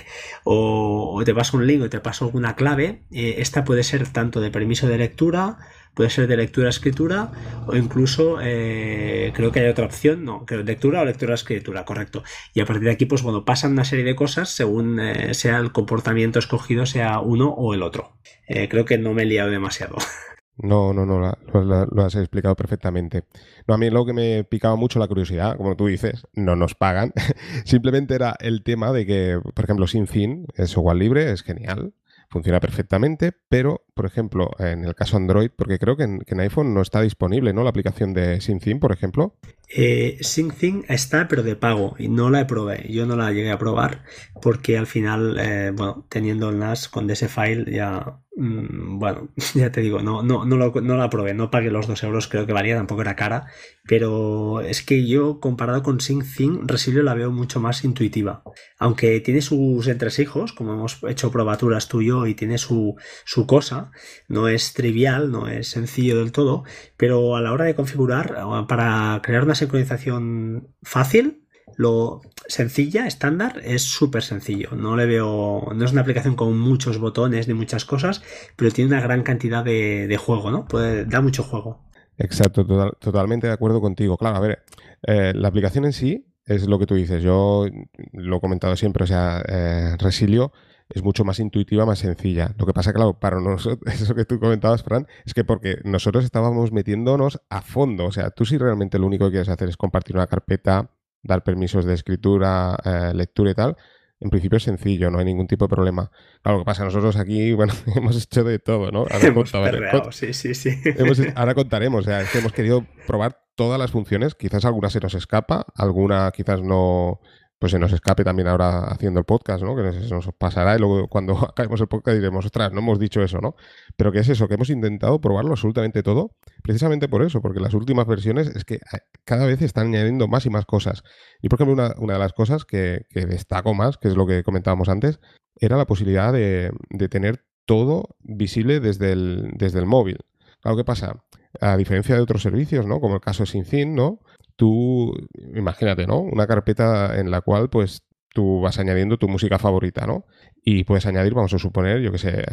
o, 0.44 1.22
te 1.24 1.34
paso 1.34 1.56
un 1.56 1.66
link 1.66 1.82
o 1.82 1.90
te 1.90 2.00
paso 2.00 2.30
una 2.32 2.54
clave, 2.56 3.02
esta 3.10 3.64
puede 3.64 3.82
ser 3.84 4.08
tanto 4.08 4.40
de 4.40 4.50
permiso 4.50 4.86
de 4.88 4.98
lectura, 4.98 5.58
puede 5.94 6.10
ser 6.10 6.26
de 6.26 6.36
lectura-escritura 6.36 7.30
o 7.66 7.76
incluso 7.76 8.38
eh, 8.42 9.32
creo 9.34 9.52
que 9.52 9.60
hay 9.60 9.68
otra 9.68 9.86
opción, 9.86 10.24
no, 10.24 10.44
creo 10.46 10.62
lectura 10.62 11.02
o 11.02 11.04
lectura-escritura, 11.04 11.84
correcto. 11.84 12.22
Y 12.54 12.60
a 12.60 12.66
partir 12.66 12.84
de 12.84 12.92
aquí, 12.92 13.06
pues 13.06 13.22
bueno, 13.22 13.44
pasan 13.44 13.72
una 13.72 13.84
serie 13.84 14.04
de 14.04 14.16
cosas 14.16 14.50
según 14.50 15.00
eh, 15.00 15.34
sea 15.34 15.58
el 15.58 15.72
comportamiento 15.72 16.38
escogido, 16.38 16.86
sea 16.86 17.20
uno 17.20 17.50
o 17.50 17.74
el 17.74 17.82
otro. 17.82 18.16
Eh, 18.46 18.68
creo 18.68 18.84
que 18.84 18.98
no 18.98 19.14
me 19.14 19.22
he 19.22 19.26
liado 19.26 19.50
demasiado. 19.50 19.96
No, 20.58 20.92
no, 20.92 21.06
no, 21.06 21.18
lo, 21.18 22.02
has 22.04 22.14
explicado 22.14 22.54
perfectamente. 22.54 23.24
No, 23.66 23.74
a 23.74 23.78
mí 23.78 23.88
lo 23.88 24.04
que 24.04 24.12
me 24.12 24.44
picaba 24.44 24.76
mucho 24.76 24.98
la 24.98 25.08
curiosidad, 25.08 25.56
como 25.56 25.76
tú 25.76 25.86
dices, 25.86 26.26
no 26.34 26.56
nos 26.56 26.74
pagan. 26.74 27.12
Simplemente 27.64 28.14
era 28.14 28.36
el 28.38 28.62
tema 28.62 28.92
de 28.92 29.06
que, 29.06 29.40
por 29.54 29.64
ejemplo, 29.64 29.86
sin 29.86 30.06
fin 30.06 30.46
es 30.54 30.70
software 30.70 30.98
libre, 30.98 31.32
es 31.32 31.42
genial, 31.42 31.94
funciona 32.28 32.60
perfectamente, 32.60 33.32
pero 33.48 33.84
por 33.94 34.06
ejemplo, 34.06 34.50
en 34.58 34.84
el 34.84 34.94
caso 34.94 35.16
Android, 35.16 35.50
porque 35.54 35.78
creo 35.78 35.96
que 35.96 36.04
en, 36.04 36.40
iPhone 36.40 36.74
no 36.74 36.82
está 36.82 37.00
disponible, 37.00 37.52
¿no? 37.52 37.62
La 37.62 37.70
aplicación 37.70 38.14
de 38.14 38.40
SyncTheme, 38.40 38.80
por 38.80 38.92
ejemplo. 38.92 39.36
Eh, 39.68 40.18
SyncTheme 40.20 40.84
está, 40.88 41.28
pero 41.28 41.42
de 41.42 41.56
pago, 41.56 41.94
y 41.98 42.08
no 42.08 42.30
la 42.30 42.40
he 42.40 42.44
probado. 42.44 42.82
Yo 42.88 43.06
no 43.06 43.16
la 43.16 43.32
llegué 43.32 43.50
a 43.50 43.58
probar, 43.58 44.04
porque 44.40 44.78
al 44.78 44.86
final, 44.86 45.36
eh, 45.38 45.72
bueno, 45.74 46.06
teniendo 46.08 46.50
el 46.50 46.58
NAS 46.58 46.88
con 46.88 47.10
ese 47.10 47.28
file 47.28 47.70
ya 47.70 48.22
Mm, 48.34 48.98
bueno, 48.98 49.28
ya 49.54 49.70
te 49.70 49.82
digo, 49.82 50.00
no, 50.00 50.22
no, 50.22 50.44
no, 50.46 50.56
lo, 50.56 50.72
no 50.80 50.96
la 50.96 51.10
probé, 51.10 51.34
no 51.34 51.50
pagué 51.50 51.70
los 51.70 51.86
dos 51.86 52.02
euros, 52.02 52.28
creo 52.28 52.46
que 52.46 52.54
valía, 52.54 52.76
tampoco 52.76 53.02
era 53.02 53.14
cara, 53.14 53.46
pero 53.86 54.62
es 54.62 54.82
que 54.82 55.06
yo 55.06 55.38
comparado 55.38 55.82
con 55.82 56.00
SyncThing, 56.00 56.66
Resilio 56.66 57.02
la 57.02 57.14
veo 57.14 57.30
mucho 57.30 57.60
más 57.60 57.84
intuitiva. 57.84 58.42
Aunque 58.78 59.20
tiene 59.20 59.42
sus 59.42 59.86
entresijos, 59.86 60.54
como 60.54 60.72
hemos 60.72 60.98
hecho 61.08 61.30
probaturas 61.30 61.88
tú 61.88 62.00
y 62.00 62.06
yo, 62.06 62.26
y 62.26 62.34
tiene 62.34 62.56
su, 62.56 62.96
su 63.24 63.46
cosa, 63.46 63.81
no 64.28 64.48
es 64.48 64.72
trivial, 64.74 65.30
no 65.30 65.48
es 65.48 65.68
sencillo 65.68 66.18
del 66.18 66.32
todo, 66.32 66.64
pero 66.96 67.36
a 67.36 67.40
la 67.40 67.52
hora 67.52 67.64
de 67.64 67.74
configurar, 67.74 68.36
para 68.68 69.20
crear 69.22 69.44
una 69.44 69.54
sincronización 69.54 70.68
fácil, 70.82 71.42
lo 71.76 72.20
sencilla, 72.46 73.06
estándar, 73.06 73.60
es 73.64 73.82
súper 73.82 74.22
sencillo. 74.22 74.70
No 74.72 74.96
le 74.96 75.06
veo. 75.06 75.72
No 75.74 75.84
es 75.84 75.92
una 75.92 76.02
aplicación 76.02 76.36
con 76.36 76.58
muchos 76.58 76.98
botones 76.98 77.48
ni 77.48 77.54
muchas 77.54 77.84
cosas, 77.84 78.22
pero 78.56 78.70
tiene 78.70 78.92
una 78.92 79.00
gran 79.00 79.22
cantidad 79.22 79.64
de, 79.64 80.16
juego, 80.18 80.50
¿no? 80.50 80.66
Puede, 80.66 81.04
da 81.04 81.20
mucho 81.20 81.42
juego. 81.42 81.84
Exacto, 82.18 82.66
totalmente 82.98 83.46
de 83.46 83.52
acuerdo 83.52 83.80
contigo. 83.80 84.16
Claro, 84.16 84.36
a 84.36 84.40
ver, 84.40 84.62
eh, 85.06 85.32
la 85.34 85.48
aplicación 85.48 85.84
en 85.86 85.92
sí 85.92 86.26
es 86.44 86.66
lo 86.66 86.78
que 86.78 86.86
tú 86.86 86.94
dices. 86.94 87.22
Yo 87.22 87.66
lo 88.12 88.36
he 88.36 88.40
comentado 88.40 88.76
siempre, 88.76 89.04
o 89.04 89.06
sea, 89.06 89.42
eh, 89.48 89.96
Resilio 89.98 90.52
es 90.94 91.02
mucho 91.02 91.24
más 91.24 91.38
intuitiva, 91.38 91.86
más 91.86 91.98
sencilla. 91.98 92.54
Lo 92.58 92.66
que 92.66 92.72
pasa, 92.72 92.92
claro, 92.92 93.18
para 93.18 93.40
nosotros, 93.40 93.80
eso 94.00 94.14
que 94.14 94.24
tú 94.24 94.38
comentabas, 94.38 94.82
Fran, 94.82 95.06
es 95.24 95.34
que 95.34 95.44
porque 95.44 95.78
nosotros 95.84 96.24
estábamos 96.24 96.72
metiéndonos 96.72 97.40
a 97.48 97.62
fondo. 97.62 98.06
O 98.06 98.12
sea, 98.12 98.30
tú 98.30 98.44
si 98.44 98.58
realmente 98.58 98.98
lo 98.98 99.06
único 99.06 99.26
que 99.26 99.32
quieres 99.32 99.48
hacer 99.48 99.68
es 99.68 99.76
compartir 99.76 100.16
una 100.16 100.26
carpeta, 100.26 100.90
dar 101.22 101.42
permisos 101.42 101.84
de 101.84 101.94
escritura, 101.94 102.76
eh, 102.84 103.12
lectura 103.14 103.50
y 103.50 103.54
tal, 103.54 103.76
en 104.22 104.30
principio 104.30 104.56
es 104.56 104.62
sencillo, 104.62 105.10
no 105.10 105.18
hay 105.18 105.24
ningún 105.24 105.48
tipo 105.48 105.64
de 105.64 105.68
problema. 105.68 106.10
Claro, 106.42 106.58
lo 106.58 106.64
que 106.64 106.66
pasa, 106.66 106.84
nosotros 106.84 107.16
aquí, 107.16 107.52
bueno, 107.54 107.72
hemos 107.96 108.22
hecho 108.22 108.44
de 108.44 108.58
todo, 108.58 108.90
¿no? 108.90 109.00
Ahora, 109.00 109.26
hemos 109.26 109.50
perreado, 109.50 110.12
sí, 110.12 110.32
sí, 110.32 110.54
sí. 110.54 110.70
ahora 111.34 111.54
contaremos, 111.54 112.02
o 112.02 112.04
sea, 112.04 112.20
es 112.20 112.30
que 112.30 112.38
hemos 112.38 112.52
querido 112.52 112.86
probar 113.06 113.40
todas 113.54 113.78
las 113.78 113.90
funciones, 113.90 114.34
quizás 114.34 114.64
alguna 114.64 114.90
se 114.90 115.00
nos 115.00 115.14
escapa, 115.14 115.66
alguna 115.74 116.30
quizás 116.30 116.62
no, 116.62 117.20
pues 117.62 117.70
se 117.70 117.78
nos 117.78 117.92
escape 117.92 118.24
también 118.24 118.48
ahora 118.48 118.86
haciendo 118.86 119.20
el 119.20 119.24
podcast, 119.24 119.62
¿no? 119.62 119.76
Que 119.76 119.92
se 119.92 120.12
nos 120.12 120.28
pasará 120.36 120.74
y 120.74 120.80
luego 120.80 121.06
cuando 121.06 121.38
acabemos 121.48 121.80
el 121.80 121.86
podcast 121.86 122.16
diremos, 122.16 122.44
ostras, 122.44 122.72
no 122.72 122.80
hemos 122.80 122.98
dicho 122.98 123.22
eso, 123.22 123.40
¿no? 123.40 123.54
Pero 123.96 124.10
que 124.10 124.18
es 124.18 124.28
eso, 124.28 124.48
que 124.48 124.54
hemos 124.54 124.68
intentado 124.68 125.20
probarlo 125.20 125.52
absolutamente 125.52 126.02
todo, 126.02 126.32
precisamente 126.64 127.06
por 127.06 127.22
eso, 127.22 127.40
porque 127.40 127.60
las 127.60 127.72
últimas 127.74 128.08
versiones 128.08 128.48
es 128.48 128.64
que 128.64 128.74
eh, 128.74 128.98
cada 129.24 129.46
vez 129.46 129.62
están 129.62 129.86
añadiendo 129.86 130.26
más 130.26 130.44
y 130.44 130.50
más 130.50 130.66
cosas. 130.66 131.04
Y 131.40 131.48
por 131.48 131.60
ejemplo, 131.60 131.94
una, 131.98 132.14
de 132.14 132.18
las 132.18 132.32
cosas 132.32 132.64
que, 132.64 133.06
destaco 133.14 133.74
más, 133.74 133.96
que 133.96 134.08
es 134.08 134.16
lo 134.16 134.26
que 134.26 134.42
comentábamos 134.42 134.88
antes, 134.88 135.20
era 135.54 135.76
la 135.76 135.86
posibilidad 135.86 136.32
de, 136.32 136.72
tener 137.10 137.44
todo 137.64 138.16
visible 138.24 138.80
desde 138.80 139.12
el, 139.12 139.52
desde 139.54 139.78
el 139.78 139.86
móvil. 139.86 140.18
Claro, 140.62 140.76
¿qué 140.76 140.84
pasa? 140.84 141.22
A 141.60 141.76
diferencia 141.76 142.16
de 142.16 142.22
otros 142.22 142.42
servicios, 142.42 142.88
¿no? 142.88 142.98
Como 142.98 143.14
el 143.14 143.20
caso 143.20 143.44
de 143.44 143.50
SynthIn, 143.50 143.94
¿no? 143.94 144.18
Tú, 144.56 145.14
imagínate, 145.54 146.06
¿no? 146.06 146.20
Una 146.20 146.46
carpeta 146.46 147.18
en 147.18 147.30
la 147.30 147.40
cual, 147.40 147.70
pues, 147.70 148.02
tú 148.32 148.60
vas 148.60 148.78
añadiendo 148.78 149.18
tu 149.18 149.28
música 149.28 149.58
favorita, 149.58 150.06
¿no? 150.06 150.24
Y 150.64 150.84
puedes 150.84 151.06
añadir, 151.06 151.34
vamos 151.34 151.52
a 151.54 151.58
suponer, 151.58 152.00
yo 152.00 152.12
que 152.12 152.18
sé, 152.18 152.44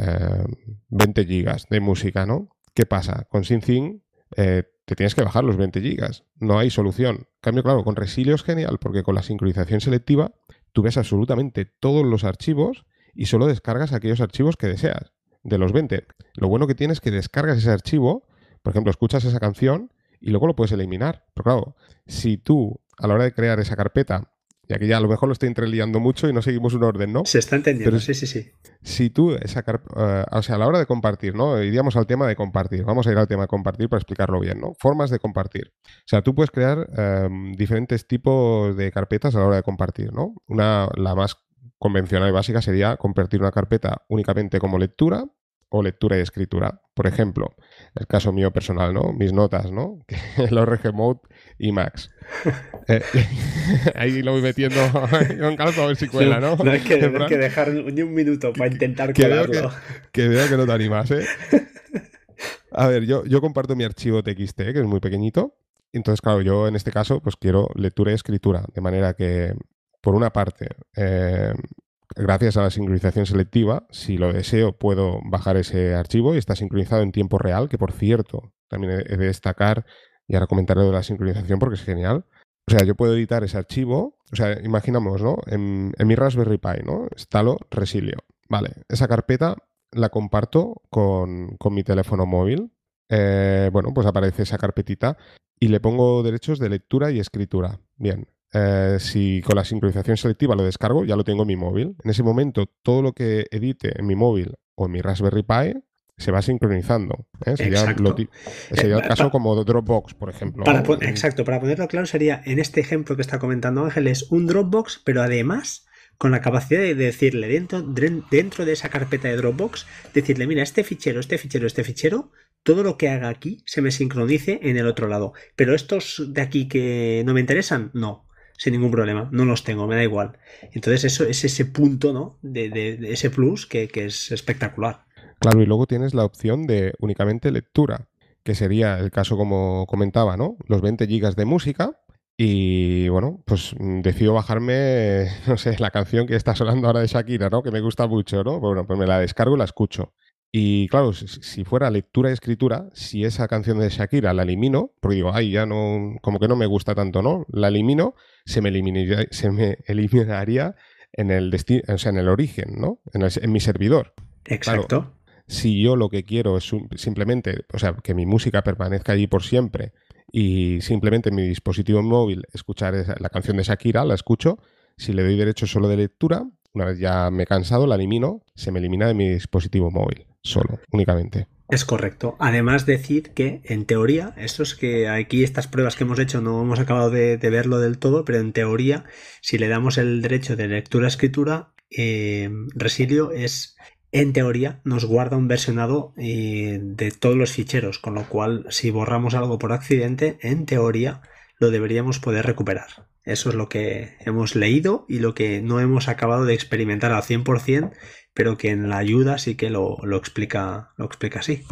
20 0.89 1.21
eh, 1.21 1.25
gigas 1.25 1.67
de 1.69 1.79
música, 1.79 2.25
¿no? 2.25 2.49
¿Qué 2.73 2.85
pasa? 2.85 3.25
Con 3.29 3.43
SyncThing 3.43 4.03
eh, 4.35 4.63
te 4.85 4.95
tienes 4.95 5.15
que 5.15 5.23
bajar 5.23 5.43
los 5.43 5.57
20 5.57 5.81
gigas. 5.81 6.23
No 6.39 6.59
hay 6.59 6.69
solución. 6.69 7.27
Cambio, 7.41 7.63
claro, 7.63 7.83
con 7.83 7.95
Resilio 7.95 8.35
es 8.35 8.43
genial 8.43 8.77
porque 8.79 9.03
con 9.03 9.15
la 9.15 9.23
sincronización 9.23 9.81
selectiva 9.81 10.31
tú 10.71 10.81
ves 10.81 10.97
absolutamente 10.97 11.65
todos 11.65 12.05
los 12.05 12.23
archivos 12.23 12.85
y 13.13 13.25
solo 13.25 13.47
descargas 13.47 13.93
aquellos 13.93 14.21
archivos 14.21 14.55
que 14.55 14.67
deseas 14.67 15.13
de 15.43 15.57
los 15.57 15.73
20. 15.73 16.05
Lo 16.35 16.47
bueno 16.47 16.67
que 16.67 16.75
tienes 16.75 16.97
es 16.97 17.01
que 17.01 17.11
descargas 17.11 17.57
ese 17.57 17.71
archivo, 17.71 18.27
por 18.61 18.71
ejemplo, 18.71 18.91
escuchas 18.91 19.23
esa 19.25 19.39
canción 19.39 19.91
y 20.21 20.29
luego 20.31 20.47
lo 20.47 20.55
puedes 20.55 20.71
eliminar. 20.71 21.25
Pero 21.33 21.43
claro, 21.43 21.75
si 22.07 22.37
tú 22.37 22.79
a 22.97 23.07
la 23.07 23.13
hora 23.15 23.23
de 23.23 23.33
crear 23.33 23.59
esa 23.59 23.75
carpeta, 23.75 24.31
y 24.69 24.73
aquí 24.75 24.85
ya 24.85 24.97
a 24.97 24.99
lo 24.99 25.07
mejor 25.07 25.27
lo 25.27 25.33
estoy 25.33 25.47
entreliando 25.47 25.99
mucho 25.99 26.29
y 26.29 26.33
no 26.33 26.43
seguimos 26.43 26.75
un 26.75 26.83
orden, 26.83 27.11
¿no? 27.11 27.25
Se 27.25 27.39
está 27.39 27.55
entendiendo, 27.55 27.99
sí, 27.99 28.13
sí, 28.13 28.27
sí. 28.27 28.51
Si 28.83 29.09
tú 29.09 29.31
esa 29.33 29.63
carpeta, 29.63 30.21
eh, 30.21 30.25
o 30.31 30.43
sea, 30.43 30.55
a 30.55 30.57
la 30.59 30.67
hora 30.67 30.77
de 30.77 30.85
compartir, 30.85 31.33
¿no? 31.33 31.61
Iríamos 31.61 31.95
al 31.95 32.05
tema 32.05 32.27
de 32.27 32.35
compartir. 32.35 32.83
Vamos 32.83 33.07
a 33.07 33.11
ir 33.11 33.17
al 33.17 33.27
tema 33.27 33.43
de 33.43 33.47
compartir 33.47 33.89
para 33.89 33.97
explicarlo 33.97 34.39
bien, 34.39 34.59
¿no? 34.61 34.73
Formas 34.79 35.09
de 35.09 35.17
compartir. 35.17 35.73
O 35.83 36.05
sea, 36.05 36.21
tú 36.21 36.35
puedes 36.35 36.51
crear 36.51 36.87
em, 36.95 37.53
diferentes 37.53 38.05
tipos 38.07 38.77
de 38.77 38.91
carpetas 38.91 39.33
a 39.33 39.39
la 39.39 39.47
hora 39.47 39.55
de 39.55 39.63
compartir, 39.63 40.13
¿no? 40.13 40.35
Una, 40.47 40.87
la 40.95 41.15
más 41.15 41.37
convencional 41.79 42.29
y 42.29 42.31
básica 42.31 42.61
sería 42.61 42.95
compartir 42.97 43.41
una 43.41 43.51
carpeta 43.51 44.03
únicamente 44.07 44.59
como 44.59 44.77
lectura 44.77 45.25
o 45.69 45.83
lectura 45.83 46.17
y 46.17 46.21
escritura. 46.21 46.81
Por 46.93 47.07
ejemplo, 47.07 47.55
el 47.95 48.07
caso 48.07 48.33
mío 48.33 48.51
personal, 48.51 48.93
¿no? 48.93 49.13
Mis 49.13 49.31
notas, 49.33 49.71
¿no? 49.71 49.99
el 50.37 50.57
ORG 50.57 50.93
Mode 50.93 51.19
y 51.57 51.71
Max. 51.71 52.11
Eh, 52.87 53.03
ahí 53.95 54.23
lo 54.23 54.31
voy 54.31 54.41
metiendo 54.41 54.79
con 55.39 55.55
calco 55.55 55.83
a 55.83 55.87
ver 55.87 55.95
si 55.95 56.07
cuela, 56.07 56.39
¿no? 56.39 56.55
No 56.55 56.71
hay 56.71 56.79
que, 56.79 56.97
dejar 56.97 57.71
ni 57.71 58.01
un 58.01 58.15
minuto 58.15 58.51
para 58.51 58.71
intentar 58.71 59.13
que 59.13 59.21
colarlo. 59.21 59.71
que, 60.11 60.27
veo 60.27 60.49
que 60.49 60.57
no 60.57 60.65
te 60.65 60.71
animas, 60.71 61.11
¿eh? 61.11 61.23
A 62.71 62.87
ver, 62.87 63.05
yo, 63.05 63.25
yo 63.25 63.41
comparto 63.41 63.75
mi 63.75 63.83
archivo 63.83 64.23
TXT, 64.23 64.57
que 64.57 64.79
es 64.79 64.85
muy 64.85 64.99
pequeñito. 64.99 65.55
Entonces, 65.93 66.21
claro, 66.21 66.41
yo 66.41 66.67
en 66.67 66.75
este 66.75 66.91
caso, 66.91 67.21
pues 67.21 67.35
quiero 67.35 67.69
lectura 67.75 68.11
y 68.11 68.15
escritura. 68.15 68.63
De 68.73 68.81
manera 68.81 69.13
que, 69.13 69.53
por 70.01 70.15
una 70.15 70.31
parte, 70.31 70.69
eh, 70.95 71.53
gracias 72.15 72.57
a 72.57 72.63
la 72.63 72.69
sincronización 72.69 73.25
selectiva, 73.25 73.85
si 73.91 74.17
lo 74.17 74.33
deseo, 74.33 74.77
puedo 74.77 75.19
bajar 75.23 75.57
ese 75.57 75.95
archivo 75.95 76.35
y 76.35 76.37
está 76.37 76.55
sincronizado 76.55 77.01
en 77.01 77.11
tiempo 77.11 77.37
real, 77.37 77.69
que 77.69 77.77
por 77.77 77.91
cierto, 77.91 78.53
también 78.67 78.93
he 78.93 79.17
de 79.17 79.25
destacar, 79.25 79.85
y 80.27 80.35
ahora 80.35 80.47
comentaré 80.47 80.81
de 80.81 80.91
la 80.91 81.03
sincronización 81.03 81.59
porque 81.59 81.75
es 81.75 81.83
genial. 81.83 82.25
O 82.67 82.71
sea, 82.71 82.85
yo 82.85 82.93
puedo 82.93 83.15
editar 83.15 83.43
ese 83.43 83.57
archivo, 83.57 84.19
o 84.31 84.35
sea, 84.35 84.61
imaginamos, 84.63 85.23
¿no? 85.23 85.37
En, 85.47 85.91
mi 86.05 86.15
Raspberry 86.15 86.59
Pi, 86.59 86.83
¿no? 86.85 87.07
Instalo 87.17 87.57
Resilio. 87.71 88.19
Vale, 88.47 88.83
esa 88.87 89.07
carpeta 89.07 89.55
la 89.91 90.09
comparto 90.09 90.83
con, 90.91 91.57
mi 91.71 91.83
teléfono 91.83 92.27
móvil. 92.27 92.71
Eh, 93.09 93.71
bueno, 93.73 93.91
pues 93.91 94.05
aparece 94.05 94.43
esa 94.43 94.59
carpetita 94.59 95.17
y 95.59 95.69
le 95.69 95.79
pongo 95.79 96.21
derechos 96.21 96.59
de 96.59 96.69
lectura 96.69 97.09
y 97.09 97.19
escritura. 97.19 97.79
Bien, 97.95 98.27
eh, 98.53 98.97
si 98.99 99.41
con 99.41 99.55
la 99.55 99.63
sincronización 99.63 100.17
selectiva 100.17 100.55
lo 100.55 100.63
descargo, 100.63 101.05
ya 101.05 101.15
lo 101.15 101.23
tengo 101.23 101.43
en 101.43 101.47
mi 101.47 101.55
móvil. 101.55 101.95
En 102.03 102.09
ese 102.09 102.23
momento, 102.23 102.65
todo 102.81 103.01
lo 103.01 103.13
que 103.13 103.45
edite 103.51 103.99
en 103.99 104.07
mi 104.07 104.15
móvil 104.15 104.55
o 104.75 104.85
en 104.85 104.91
mi 104.91 105.01
Raspberry 105.01 105.43
Pi 105.43 105.79
se 106.17 106.31
va 106.31 106.41
sincronizando. 106.41 107.27
¿eh? 107.45 107.55
Sería, 107.55 107.85
sería 108.73 108.97
el 108.97 109.03
eh, 109.03 109.07
caso 109.07 109.31
como 109.31 109.55
Dropbox, 109.63 110.15
por 110.15 110.29
ejemplo. 110.29 110.65
exacto, 111.01 111.45
para 111.45 111.59
ponerlo 111.59 111.87
claro, 111.87 112.05
sería 112.05 112.41
en 112.45 112.59
este 112.59 112.81
ejemplo 112.81 113.15
que 113.15 113.21
está 113.21 113.39
comentando 113.39 113.85
Ángel, 113.85 114.07
es 114.07 114.29
un 114.31 114.45
Dropbox, 114.45 115.01
pero 115.05 115.21
además 115.21 115.85
con 116.17 116.31
la 116.31 116.41
capacidad 116.41 116.81
de 116.81 116.95
decirle 116.95 117.47
dentro, 117.47 117.81
dentro 117.81 118.65
de 118.65 118.73
esa 118.73 118.89
carpeta 118.89 119.29
de 119.29 119.37
Dropbox, 119.37 119.87
decirle, 120.13 120.47
mira, 120.47 120.63
este 120.63 120.83
fichero, 120.83 121.21
este 121.21 121.37
fichero, 121.37 121.65
este 121.65 121.85
fichero, 121.85 122.31
todo 122.63 122.83
lo 122.83 122.97
que 122.97 123.07
haga 123.07 123.29
aquí 123.29 123.63
se 123.65 123.81
me 123.81 123.91
sincronice 123.91 124.59
en 124.61 124.75
el 124.75 124.87
otro 124.87 125.07
lado. 125.07 125.31
Pero 125.55 125.73
estos 125.73 126.21
de 126.27 126.41
aquí 126.41 126.67
que 126.67 127.23
no 127.25 127.33
me 127.33 127.39
interesan, 127.39 127.91
no 127.93 128.28
sin 128.59 128.73
ningún 128.73 128.91
problema. 128.91 129.29
No 129.31 129.45
los 129.45 129.63
tengo, 129.63 129.87
me 129.87 129.95
da 129.95 130.03
igual. 130.03 130.37
Entonces, 130.73 131.05
eso 131.05 131.23
es 131.23 131.43
ese 131.45 131.65
punto, 131.65 132.11
¿no? 132.11 132.37
De, 132.41 132.99
ese 133.09 133.29
plus 133.29 133.65
que, 133.65 133.89
es 133.93 134.31
espectacular. 134.31 135.05
Claro, 135.39 135.61
y 135.61 135.65
luego 135.65 135.87
tienes 135.87 136.13
la 136.13 136.25
opción 136.25 136.67
de 136.67 136.93
únicamente 136.99 137.51
lectura, 137.51 138.09
que 138.43 138.55
sería 138.55 138.99
el 138.99 139.11
caso 139.11 139.37
como 139.37 139.85
comentaba, 139.87 140.35
¿no? 140.35 140.57
Los 140.67 140.81
20 140.81 141.07
gigas 141.07 141.37
de 141.37 141.45
música. 141.45 142.01
Y 142.35 143.07
bueno, 143.07 143.41
pues 143.45 143.73
mm, 143.79 144.01
decido 144.01 144.33
bajarme, 144.33 145.27
no 145.47 145.57
sé, 145.57 145.77
la 145.79 145.91
canción 145.91 146.27
que 146.27 146.35
está 146.35 146.53
sonando 146.53 146.87
ahora 146.87 146.99
de 146.99 147.07
Shakira, 147.07 147.49
¿no? 147.49 147.63
Que 147.63 147.71
me 147.71 147.79
gusta 147.79 148.07
mucho, 148.07 148.43
¿no? 148.43 148.59
Bueno, 148.59 148.85
pues 148.85 148.99
me 148.99 149.07
la 149.07 149.19
descargo 149.19 149.55
y 149.55 149.59
la 149.59 149.65
escucho. 149.65 150.13
Y 150.51 150.87
claro, 150.87 151.13
si 151.13 151.63
fuera 151.63 151.91
lectura 151.91 152.29
y 152.29 152.33
escritura, 152.33 152.89
si 152.93 153.23
esa 153.23 153.47
canción 153.47 153.77
de 153.77 153.89
Shakira 153.89 154.33
la 154.33 154.43
elimino, 154.43 154.91
porque 154.99 155.17
digo, 155.17 155.31
ay, 155.31 155.51
ya 155.51 155.67
no, 155.67 156.15
como 156.21 156.39
que 156.39 156.47
no 156.47 156.55
me 156.55 156.65
gusta 156.65 156.95
tanto, 156.95 157.21
¿no? 157.21 157.45
La 157.51 157.67
elimino, 157.67 158.15
se 158.45 158.61
me 158.61 158.69
eliminaría, 158.69 159.27
se 159.29 159.51
me 159.51 159.77
eliminaría 159.85 160.75
en 161.13 161.29
el 161.29 161.51
destino, 161.51 161.83
o 161.87 161.97
sea, 161.99 162.11
en 162.11 162.17
el 162.17 162.29
origen, 162.29 162.79
¿no? 162.79 162.99
En, 163.13 163.51
mi 163.51 163.59
servidor. 163.59 164.13
Exacto. 164.45 165.13
si 165.47 165.81
yo 165.81 165.95
lo 165.95 166.09
que 166.09 166.23
quiero 166.23 166.57
es 166.57 166.71
simplemente, 166.95 167.65
o 167.71 167.77
sea, 167.77 167.93
que 167.93 168.15
mi 168.15 168.25
música 168.25 168.63
permanezca 168.63 169.13
allí 169.13 169.27
por 169.27 169.43
siempre 169.43 169.93
y 170.31 170.81
simplemente 170.81 171.29
en 171.29 171.35
mi 171.35 171.47
dispositivo 171.47 172.01
móvil 172.01 172.43
escuchar 172.53 172.95
la 173.19 173.29
canción 173.29 173.57
de 173.57 173.63
Shakira, 173.63 174.03
la 174.03 174.15
escucho, 174.15 174.57
si 174.97 175.13
le 175.13 175.23
doy 175.23 175.37
derecho 175.37 175.67
solo 175.67 175.87
de 175.87 175.97
lectura, 175.97 176.43
una 176.73 176.85
vez 176.85 176.99
ya 176.99 177.29
me 177.29 177.43
he 177.43 177.45
cansado, 177.45 177.85
la 177.85 177.95
elimino, 177.95 178.43
se 178.55 178.71
me 178.71 178.79
elimina 178.79 179.07
de 179.07 179.13
mi 179.13 179.29
dispositivo 179.29 179.91
móvil. 179.91 180.28
Solo, 180.43 180.79
únicamente. 180.91 181.47
Es 181.69 181.85
correcto. 181.85 182.35
Además, 182.39 182.87
decir 182.87 183.31
que 183.31 183.61
en 183.63 183.85
teoría, 183.85 184.33
esto 184.37 184.63
es 184.63 184.73
que 184.73 185.07
aquí 185.07 185.43
estas 185.43 185.67
pruebas 185.67 185.95
que 185.95 186.03
hemos 186.03 186.17
hecho 186.17 186.41
no 186.41 186.61
hemos 186.61 186.79
acabado 186.79 187.11
de, 187.11 187.37
verlo 187.37 187.77
del 187.79 187.99
todo, 187.99 188.25
pero 188.25 188.39
en 188.39 188.53
teoría, 188.53 189.05
si 189.41 189.59
le 189.59 189.67
damos 189.67 189.99
el 189.99 190.23
derecho 190.23 190.55
de 190.55 190.67
lectura-escritura, 190.67 191.73
eh, 191.95 192.49
Resilio 192.73 193.31
es, 193.31 193.77
en 194.11 194.33
teoría, 194.33 194.81
nos 194.83 195.05
guarda 195.05 195.37
un 195.37 195.47
versionado 195.47 196.13
eh, 196.17 196.79
de 196.81 197.11
todos 197.11 197.35
los 197.35 197.51
ficheros, 197.51 197.99
con 197.99 198.15
lo 198.15 198.27
cual, 198.27 198.65
si 198.69 198.89
borramos 198.89 199.35
algo 199.35 199.59
por 199.59 199.71
accidente, 199.71 200.39
en 200.41 200.65
teoría, 200.65 201.21
lo 201.59 201.71
deberíamos 201.71 202.19
poder 202.19 202.45
recuperar. 202.45 203.09
Eso 203.23 203.49
es 203.49 203.55
lo 203.55 203.69
que 203.69 204.15
hemos 204.21 204.55
leído 204.55 205.05
y 205.07 205.19
lo 205.19 205.35
que 205.35 205.61
no 205.61 205.79
hemos 205.79 206.07
acabado 206.07 206.45
de 206.45 206.53
experimentar 206.53 207.11
al 207.11 207.21
100%, 207.21 207.91
pero 208.33 208.57
que 208.57 208.69
en 208.69 208.89
la 208.89 208.97
ayuda 208.97 209.37
sí 209.37 209.55
que 209.55 209.69
lo, 209.69 209.99
explica, 210.15 210.93
lo 210.97 211.05
explica 211.05 211.39
así. 211.39 211.63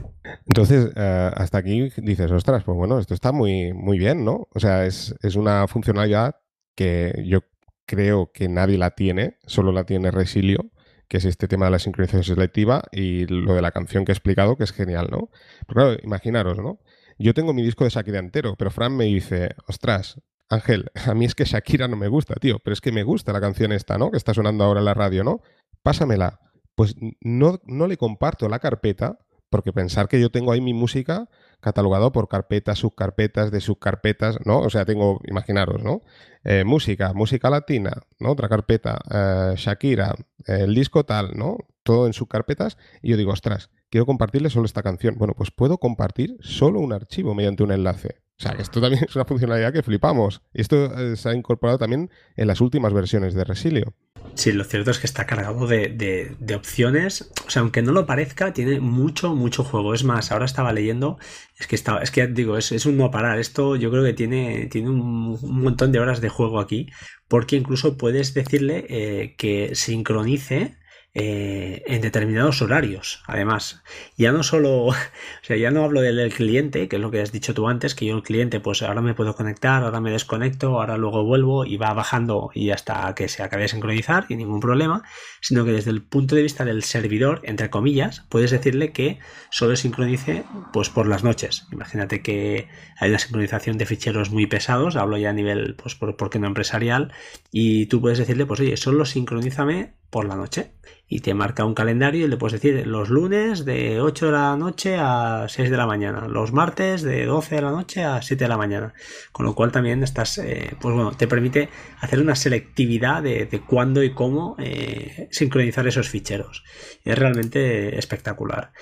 Entonces, 0.46 0.92
eh, 0.96 1.32
hasta 1.34 1.58
aquí 1.58 1.90
dices, 1.98 2.30
ostras, 2.32 2.64
pues 2.64 2.78
bueno, 2.78 3.00
esto 3.00 3.14
está 3.14 3.32
muy, 3.32 3.74
muy 3.74 3.98
bien, 3.98 4.26
¿no? 4.26 4.48
O 4.54 4.60
sea, 4.60 4.86
es, 4.86 5.16
una 5.36 5.68
funcionalidad 5.68 6.36
que 6.76 7.24
yo 7.26 7.40
creo 7.86 8.32
que 8.34 8.50
nadie 8.50 8.78
la 8.78 8.92
tiene, 8.92 9.38
solo 9.46 9.72
la 9.72 9.86
tiene 9.86 10.12
Resilio, 10.12 10.70
que 11.08 11.18
es 11.18 11.26
este 11.26 11.48
tema 11.48 11.66
de 11.66 11.72
la 11.72 11.80
sincronización 11.80 12.36
selectiva 12.36 12.84
y 12.92 13.26
lo 13.28 13.56
de 13.56 13.62
la 13.62 13.72
canción 13.72 14.04
que 14.04 14.12
he 14.12 14.14
explicado, 14.14 14.58
que 14.58 14.66
es 14.66 14.74
genial, 14.74 15.08
¿no? 15.10 15.30
Claro, 15.68 15.98
imaginaros, 16.04 16.58
¿no? 16.58 16.80
Yo 17.18 17.34
tengo 17.34 17.54
mi 17.54 17.64
disco 17.64 17.84
de 17.84 17.90
Shakira 17.90 18.20
entero, 18.20 18.56
pero 18.58 18.72
Fran 18.72 18.96
me 18.96 19.06
dice, 19.06 19.56
ostras, 19.68 20.22
Ángel, 20.50 20.92
a 21.06 21.14
mí 21.14 21.26
es 21.26 21.36
que 21.36 21.46
Shakira 21.46 21.88
no 21.88 21.98
me 21.98 22.08
gusta, 22.08 22.36
tío, 22.36 22.60
pero 22.60 22.74
es 22.74 22.82
que 22.82 22.92
me 22.92 23.04
gusta 23.04 23.34
la 23.34 23.42
canción 23.42 23.72
esta, 23.72 23.98
¿no? 23.98 24.12
Que 24.12 24.18
está 24.18 24.34
sonando 24.34 24.64
ahora 24.64 24.80
en 24.80 24.86
la 24.86 24.94
radio, 24.94 25.24
¿no? 25.24 25.42
Pásamela. 25.84 26.40
Pues 26.76 26.96
no, 27.22 27.60
no 27.66 27.88
le 27.88 27.98
comparto 27.98 28.48
la 28.50 28.60
carpeta, 28.60 29.18
porque 29.50 29.74
pensar 29.74 30.08
que 30.08 30.20
yo 30.20 30.30
tengo 30.30 30.52
ahí 30.52 30.62
mi 30.62 30.74
música 30.74 31.30
catalogado 31.60 32.12
por 32.12 32.28
carpetas, 32.28 32.80
subcarpetas, 32.80 33.50
de 33.52 33.62
subcarpetas, 33.62 34.38
¿no? 34.46 34.60
O 34.60 34.70
sea, 34.70 34.86
tengo, 34.86 35.20
imaginaros, 35.26 35.82
¿no? 35.84 36.02
Eh, 36.44 36.64
música, 36.66 37.14
música 37.14 37.50
latina, 37.50 37.94
¿no? 38.20 38.32
Otra 38.32 38.50
carpeta, 38.50 39.00
eh, 39.10 39.54
Shakira, 39.56 40.16
el 40.46 40.76
disco 40.76 41.06
tal, 41.06 41.38
¿no? 41.38 41.58
Todo 41.88 42.06
en 42.06 42.12
subcarpetas. 42.12 42.78
Y 43.02 43.12
yo 43.12 43.16
digo, 43.16 43.32
ostras, 43.32 43.70
quiero 43.90 44.06
compartirle 44.06 44.50
solo 44.50 44.66
esta 44.66 44.84
canción. 44.84 45.16
Bueno, 45.18 45.36
pues 45.36 45.52
puedo 45.52 45.78
compartir 45.78 46.36
solo 46.42 46.82
un 46.82 46.92
archivo 46.92 47.34
mediante 47.34 47.64
un 47.64 47.72
enlace. 47.72 48.18
O 48.38 48.44
sea, 48.44 48.52
esto 48.60 48.82
también 48.82 49.06
es 49.08 49.16
una 49.16 49.24
funcionalidad 49.24 49.72
que 49.72 49.84
flipamos. 49.84 50.42
Y 50.54 50.60
esto 50.60 50.94
eh, 51.00 51.16
se 51.16 51.30
ha 51.30 51.34
incorporado 51.34 51.78
también 51.78 52.12
en 52.36 52.48
las 52.48 52.60
últimas 52.60 52.92
versiones 52.92 53.36
de 53.36 53.46
Resilio. 53.46 53.94
Sí, 54.34 54.52
lo 54.52 54.66
cierto 54.66 54.92
es 54.92 55.00
que 55.00 55.08
está 55.08 55.26
cargado 55.26 55.66
de, 55.66 56.36
opciones. 56.54 57.32
O 57.48 57.50
sea, 57.50 57.62
aunque 57.62 57.82
no 57.82 57.94
lo 57.94 58.06
parezca, 58.06 58.52
tiene 58.52 58.82
mucho, 58.82 59.34
mucho 59.34 59.64
juego. 59.64 59.94
Es 59.94 60.04
más, 60.04 60.34
ahora 60.34 60.44
estaba 60.44 60.74
leyendo, 60.74 61.18
es 61.58 61.68
que 61.68 61.78
estaba, 61.78 62.02
es 62.02 62.12
que 62.12 62.28
digo, 62.28 62.58
es, 62.58 62.86
un 62.86 62.98
no 62.98 63.12
parar. 63.12 63.40
Esto 63.40 63.78
yo 63.78 63.90
creo 63.92 64.04
que 64.04 64.12
tiene, 64.12 64.66
tiene 64.66 64.90
un, 64.90 65.40
montón 65.42 65.94
de 65.94 66.02
horas 66.02 66.20
de 66.20 66.28
juego 66.28 66.60
aquí. 66.60 66.88
Porque 67.30 67.56
incluso 67.56 67.96
puedes 67.96 68.34
decirle 68.34 68.86
eh, 68.90 69.36
que 69.38 69.74
sincronice 69.74 70.78
eh, 71.20 71.82
en 71.88 72.02
determinados 72.02 72.62
horarios. 72.62 73.24
Además, 73.26 73.82
ya 74.18 74.32
no 74.32 74.44
solo, 74.44 74.86
o 74.86 74.96
sea, 75.42 75.58
ya 75.58 75.72
no 75.72 75.84
hablo 75.84 76.02
del, 76.02 76.32
cliente, 76.32 76.88
que 76.88 76.98
es 76.98 77.02
lo 77.02 77.10
que 77.10 77.22
has 77.22 77.32
dicho 77.32 77.56
tú 77.56 77.68
antes, 77.68 77.96
que 77.96 78.06
yo 78.06 78.16
el 78.16 78.22
cliente, 78.22 78.60
pues 78.60 78.84
ahora 78.84 79.02
me 79.02 79.16
puedo 79.16 79.34
conectar, 79.34 79.84
ahora 79.84 80.00
me 80.00 80.12
desconecto, 80.12 80.80
ahora 80.80 80.96
luego 80.96 81.24
vuelvo 81.24 81.66
y 81.66 81.78
va 81.78 81.92
bajando 81.94 82.52
y 82.54 82.70
hasta 82.70 83.16
que 83.16 83.30
se 83.30 83.42
acabe 83.42 83.64
de 83.64 83.70
sincronizar 83.70 84.28
y 84.30 84.36
ningún 84.36 84.60
problema, 84.60 85.02
sino 85.42 85.66
que 85.66 85.72
desde 85.72 85.90
el 85.90 86.04
punto 86.04 86.36
de 86.36 86.44
vista 86.44 86.66
del 86.66 86.84
servidor, 86.84 87.42
entre 87.46 87.72
comillas, 87.72 88.24
puedes 88.30 88.52
decirle 88.52 88.92
que 88.92 89.18
solo 89.50 89.76
sincronice 89.76 90.44
pues 90.72 90.92
por 90.92 91.08
las 91.08 91.24
noches. 91.24 91.66
Imagínate 91.72 92.22
que 92.22 92.68
hay 93.00 93.10
una 93.10 93.18
sincronización 93.18 93.80
de 93.80 93.88
ficheros 93.88 94.30
muy 94.30 94.46
pesados, 94.46 94.96
hablo 94.96 95.18
ya 95.18 95.32
a 95.32 95.34
nivel, 95.34 95.76
pues 95.82 95.96
por, 95.96 96.30
qué 96.30 96.38
no 96.38 96.46
empresarial, 96.46 97.12
y 97.52 97.88
tú 97.88 98.02
puedes 98.02 98.20
decirle, 98.20 98.46
pues 98.46 98.60
oye, 98.60 98.78
solo 98.78 99.04
sincronízame 99.04 99.94
por 100.10 100.26
la 100.26 100.36
noche 100.36 100.74
y 101.10 101.22
te 101.22 101.34
marca 101.34 101.64
un 101.64 101.74
calendario 101.74 102.26
y 102.26 102.30
le 102.30 102.36
puedes 102.38 102.62
decir 102.62 102.86
los 102.86 103.10
lunes 103.10 103.64
de 103.64 104.02
8 104.02 104.26
de 104.26 104.32
la 104.32 104.58
noche 104.58 104.98
a 105.00 105.46
6 105.48 105.70
de 105.70 105.78
la 105.78 105.86
mañana, 105.86 106.28
los 106.28 106.52
martes 106.52 107.02
de 107.02 107.26
12 107.26 107.56
de 107.56 107.62
la 107.62 107.72
noche 107.72 108.04
a 108.04 108.22
7 108.22 108.44
de 108.44 108.50
la 108.50 108.58
mañana, 108.58 108.94
con 109.32 109.46
lo 109.46 109.56
cual 109.56 109.72
también 109.72 110.04
estás, 110.04 110.38
eh, 110.38 110.76
pues 110.82 110.94
bueno, 110.94 111.12
te 111.12 111.28
permite 111.28 111.70
hacer 112.02 112.20
una 112.20 112.36
selectividad 112.36 113.24
de, 113.24 113.48
cuándo 113.66 114.04
y 114.04 114.14
cómo 114.14 114.56
eh, 114.60 115.30
sincronizar 115.32 115.88
esos 115.88 116.10
ficheros. 116.10 116.64
Es 117.06 117.18
realmente 117.18 117.98
espectacular. 117.98 118.74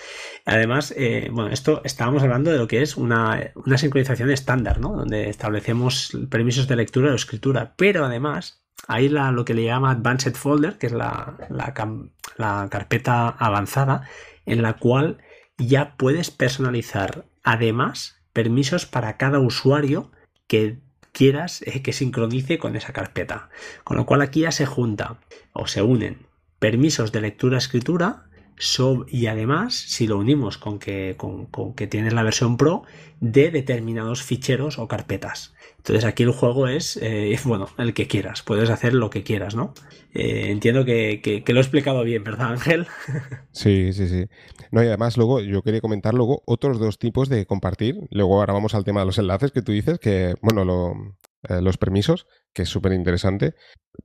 Además, 0.46 0.94
eh, 0.98 1.30
bueno, 1.32 1.52
esto 1.52 1.82
estábamos 1.84 2.24
hablando 2.24 2.52
de 2.52 2.58
lo 2.58 2.68
que 2.68 2.82
es 2.82 2.98
una, 2.98 3.52
una 3.56 3.78
sincronización 3.78 4.32
estándar, 4.32 4.80
¿no? 4.80 4.94
Donde 4.94 5.30
establecemos 5.30 6.18
permisos 6.30 6.68
de 6.68 6.76
lectura 6.76 7.12
o 7.12 7.16
escritura, 7.16 7.76
pero 7.78 8.06
además 8.06 8.65
Ahí 8.88 9.10
la, 9.10 9.32
lo 9.32 9.46
que 9.46 9.54
le 9.54 9.64
llama 9.64 9.92
Advanced 9.92 10.36
Folder, 10.36 10.78
que 10.78 10.88
es 10.88 10.94
la, 10.94 11.38
la, 11.50 12.68
carpeta 12.70 13.30
avanzada, 13.30 14.08
en 14.46 14.62
la 14.62 14.74
cual 14.74 15.18
ya 15.58 15.96
puedes 15.98 16.30
personalizar 16.32 17.26
además 17.44 18.22
permisos 18.34 18.86
para 18.86 19.18
cada 19.18 19.40
usuario 19.40 20.12
que 20.48 20.80
quieras 21.14 21.62
eh, 21.64 21.82
que 21.82 21.94
sincronice 21.94 22.60
con 22.60 22.76
esa 22.76 22.94
carpeta. 22.94 23.50
Con 23.84 23.98
lo 23.98 24.06
cual 24.06 24.22
aquí 24.22 24.42
ya 24.42 24.52
se 24.52 24.66
junta 24.66 25.18
o 25.54 25.68
se 25.68 25.82
unen 25.82 26.28
permisos 26.60 27.12
de 27.12 27.22
lectura-escritura 27.22 28.26
y 29.10 29.28
además, 29.28 29.74
si 29.74 30.08
lo 30.08 30.18
unimos 30.18 30.58
con 30.58 30.80
que, 30.80 31.16
con, 31.18 31.48
que 31.76 31.88
tienes 31.88 32.14
la 32.14 32.24
versión 32.24 32.58
Pro, 32.58 32.84
de 33.20 33.52
determinados 33.52 34.24
ficheros 34.24 34.80
o 34.80 34.88
carpetas. 34.88 35.54
Entonces 35.78 36.06
aquí 36.06 36.24
el 36.24 36.32
juego 36.32 36.68
es, 36.68 36.98
eh, 37.02 37.38
bueno, 37.46 37.68
el 37.78 37.94
que 37.94 38.08
quieras, 38.08 38.44
puedes 38.44 38.70
hacer 38.70 38.94
lo 38.94 39.10
que 39.10 39.24
quieras, 39.24 39.56
¿no? 39.56 39.74
Eh, 40.14 40.52
entiendo 40.52 40.86
que, 40.86 41.44
lo 41.48 41.58
he 41.58 41.62
explicado 41.62 42.04
bien, 42.04 42.24
¿verdad, 42.24 42.54
Ángel? 42.54 42.88
Sí, 43.52 43.94
sí, 43.94 44.08
sí. 44.08 44.26
No, 44.72 44.84
y 44.84 44.88
además 44.88 45.18
luego 45.18 45.40
yo 45.42 45.62
quería 45.62 45.82
comentar 45.82 46.14
luego 46.14 46.42
otros 46.46 46.80
dos 46.80 47.00
tipos 47.00 47.30
de 47.30 47.46
compartir. 47.46 48.00
Luego 48.12 48.40
ahora 48.40 48.54
vamos 48.54 48.76
al 48.76 48.84
tema 48.84 49.02
de 49.02 49.06
los 49.06 49.18
enlaces 49.18 49.52
que 49.52 49.62
tú 49.62 49.72
dices, 49.72 50.00
que, 50.00 50.36
bueno, 50.42 51.16
eh, 51.50 51.62
los 51.62 51.78
permisos, 51.78 52.28
que 52.56 52.64
es 52.64 52.70
súper 52.70 52.94
interesante. 52.94 53.54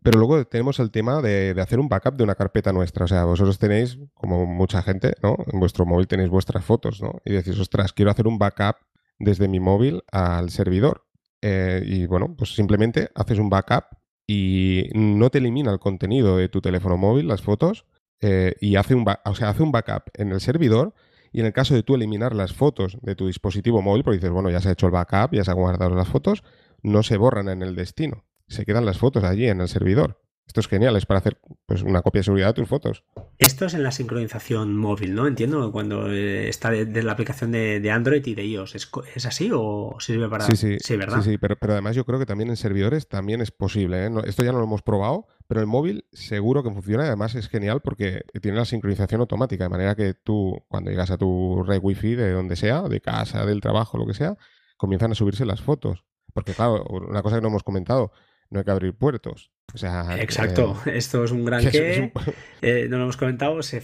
Pero 0.02 0.18
luego 0.18 0.44
tenemos 0.44 0.78
el 0.80 0.90
tema 0.90 1.22
de, 1.22 1.54
hacer 1.58 1.78
un 1.80 1.88
backup 1.88 2.16
de 2.16 2.24
una 2.24 2.34
carpeta 2.34 2.72
nuestra. 2.72 3.04
O 3.04 3.08
sea, 3.08 3.24
vosotros 3.24 3.58
tenéis, 3.58 3.98
como 4.12 4.44
mucha 4.44 4.82
gente, 4.82 5.14
¿no? 5.22 5.36
En 5.50 5.60
vuestro 5.60 5.86
móvil 5.86 6.06
tenéis 6.06 6.28
vuestras 6.28 6.64
fotos, 6.64 7.00
¿no? 7.00 7.20
Y 7.24 7.32
decís, 7.32 7.58
ostras, 7.58 7.92
quiero 7.92 8.10
hacer 8.10 8.26
un 8.26 8.38
backup 8.38 8.76
desde 9.18 9.48
mi 9.48 9.60
móvil 9.60 10.02
al 10.12 10.50
servidor. 10.50 11.06
Eh, 11.42 11.82
y 11.86 12.06
bueno, 12.06 12.34
pues 12.36 12.54
simplemente 12.54 13.10
haces 13.14 13.38
un 13.38 13.48
backup 13.48 13.84
y 14.26 14.90
no 14.94 15.30
te 15.30 15.38
elimina 15.38 15.72
el 15.72 15.78
contenido 15.78 16.36
de 16.36 16.48
tu 16.48 16.60
teléfono 16.60 16.96
móvil, 16.96 17.28
las 17.28 17.40
fotos, 17.40 17.86
eh, 18.20 18.54
y 18.60 18.76
hace 18.76 18.94
un, 18.94 19.06
o 19.24 19.34
sea, 19.34 19.48
hace 19.48 19.62
un 19.62 19.72
backup 19.72 20.10
en 20.14 20.32
el 20.32 20.40
servidor. 20.40 20.94
Y 21.32 21.40
en 21.40 21.46
el 21.46 21.52
caso 21.52 21.74
de 21.74 21.84
tú 21.84 21.94
eliminar 21.94 22.34
las 22.34 22.52
fotos 22.52 22.98
de 23.02 23.14
tu 23.14 23.28
dispositivo 23.28 23.80
móvil, 23.82 24.02
porque 24.02 24.18
dices, 24.18 24.30
bueno, 24.32 24.50
ya 24.50 24.60
se 24.60 24.68
ha 24.68 24.72
hecho 24.72 24.86
el 24.86 24.92
backup, 24.92 25.32
ya 25.32 25.44
se 25.44 25.52
han 25.52 25.58
guardado 25.58 25.94
las 25.94 26.08
fotos, 26.08 26.42
no 26.82 27.04
se 27.04 27.16
borran 27.16 27.48
en 27.48 27.62
el 27.62 27.76
destino. 27.76 28.24
Se 28.50 28.66
quedan 28.66 28.84
las 28.84 28.98
fotos 28.98 29.24
allí 29.24 29.48
en 29.48 29.60
el 29.60 29.68
servidor. 29.68 30.20
Esto 30.50 30.58
es 30.58 30.66
genial, 30.66 30.96
es 30.96 31.06
para 31.06 31.18
hacer 31.18 31.38
pues, 31.64 31.82
una 31.82 32.02
copia 32.02 32.18
de 32.18 32.24
seguridad 32.24 32.48
de 32.48 32.54
tus 32.54 32.68
fotos. 32.68 33.04
Esto 33.38 33.66
es 33.66 33.74
en 33.74 33.84
la 33.84 33.92
sincronización 33.92 34.76
móvil, 34.76 35.14
¿no? 35.14 35.28
Entiendo 35.28 35.70
cuando 35.70 36.10
eh, 36.10 36.48
está 36.48 36.72
de, 36.72 37.02
la 37.04 37.12
aplicación 37.12 37.52
de, 37.52 37.88
Android 37.92 38.26
y 38.26 38.34
de 38.34 38.44
iOS. 38.44 38.74
¿Es, 38.74 39.26
así 39.26 39.52
o 39.54 39.94
sirve 40.00 40.28
para...? 40.28 40.46
Sí, 40.46 40.56
sí, 40.56 40.78
sí, 40.80 40.96
¿verdad? 40.96 41.22
sí, 41.22 41.30
sí 41.30 41.38
pero, 41.38 41.56
además 41.60 41.94
yo 41.94 42.04
creo 42.04 42.18
que 42.18 42.26
también 42.26 42.50
en 42.50 42.56
servidores 42.56 43.06
también 43.06 43.40
es 43.40 43.52
posible. 43.52 44.04
¿eh? 44.04 44.10
esto 44.24 44.42
ya 44.42 44.50
no 44.50 44.58
lo 44.58 44.64
hemos 44.64 44.82
probado, 44.82 45.28
pero 45.46 45.60
el 45.60 45.68
móvil 45.68 46.04
seguro 46.10 46.64
que 46.64 46.72
funciona 46.72 47.04
y 47.04 47.06
además 47.06 47.36
es 47.36 47.48
genial 47.48 47.80
porque 47.80 48.22
tiene 48.42 48.58
la 48.58 48.64
sincronización 48.64 49.20
automática, 49.20 49.62
de 49.62 49.70
manera 49.70 49.94
que 49.94 50.14
tú 50.14 50.64
cuando 50.66 50.90
llegas 50.90 51.12
a 51.12 51.16
tu 51.16 51.62
red 51.62 51.78
wifi 51.80 52.16
de 52.16 52.32
donde 52.32 52.56
sea, 52.56 52.82
de 52.82 53.00
casa, 53.00 53.46
del 53.46 53.60
trabajo, 53.60 53.98
lo 53.98 54.06
que 54.06 54.14
sea, 54.14 54.36
comienzan 54.76 55.12
a 55.12 55.14
subirse 55.14 55.46
las 55.46 55.60
fotos. 55.60 56.04
Porque 56.34 56.54
claro, 56.54 56.82
una 56.90 57.22
cosa 57.22 57.36
que 57.36 57.42
no 57.42 57.48
hemos 57.48 57.62
comentado, 57.62 58.10
no 58.50 58.58
hay 58.58 58.64
que 58.64 58.70
abrir 58.70 58.94
puertos. 58.94 59.52
O 59.72 59.78
sea, 59.78 60.20
Exacto, 60.20 60.76
eh, 60.84 60.96
esto 60.96 61.22
es 61.22 61.30
un 61.30 61.44
gran 61.44 61.64
que, 61.70 62.12
eh, 62.60 62.86
no 62.90 62.96
lo 62.96 63.04
hemos 63.04 63.16
comentado, 63.16 63.62
se 63.62 63.82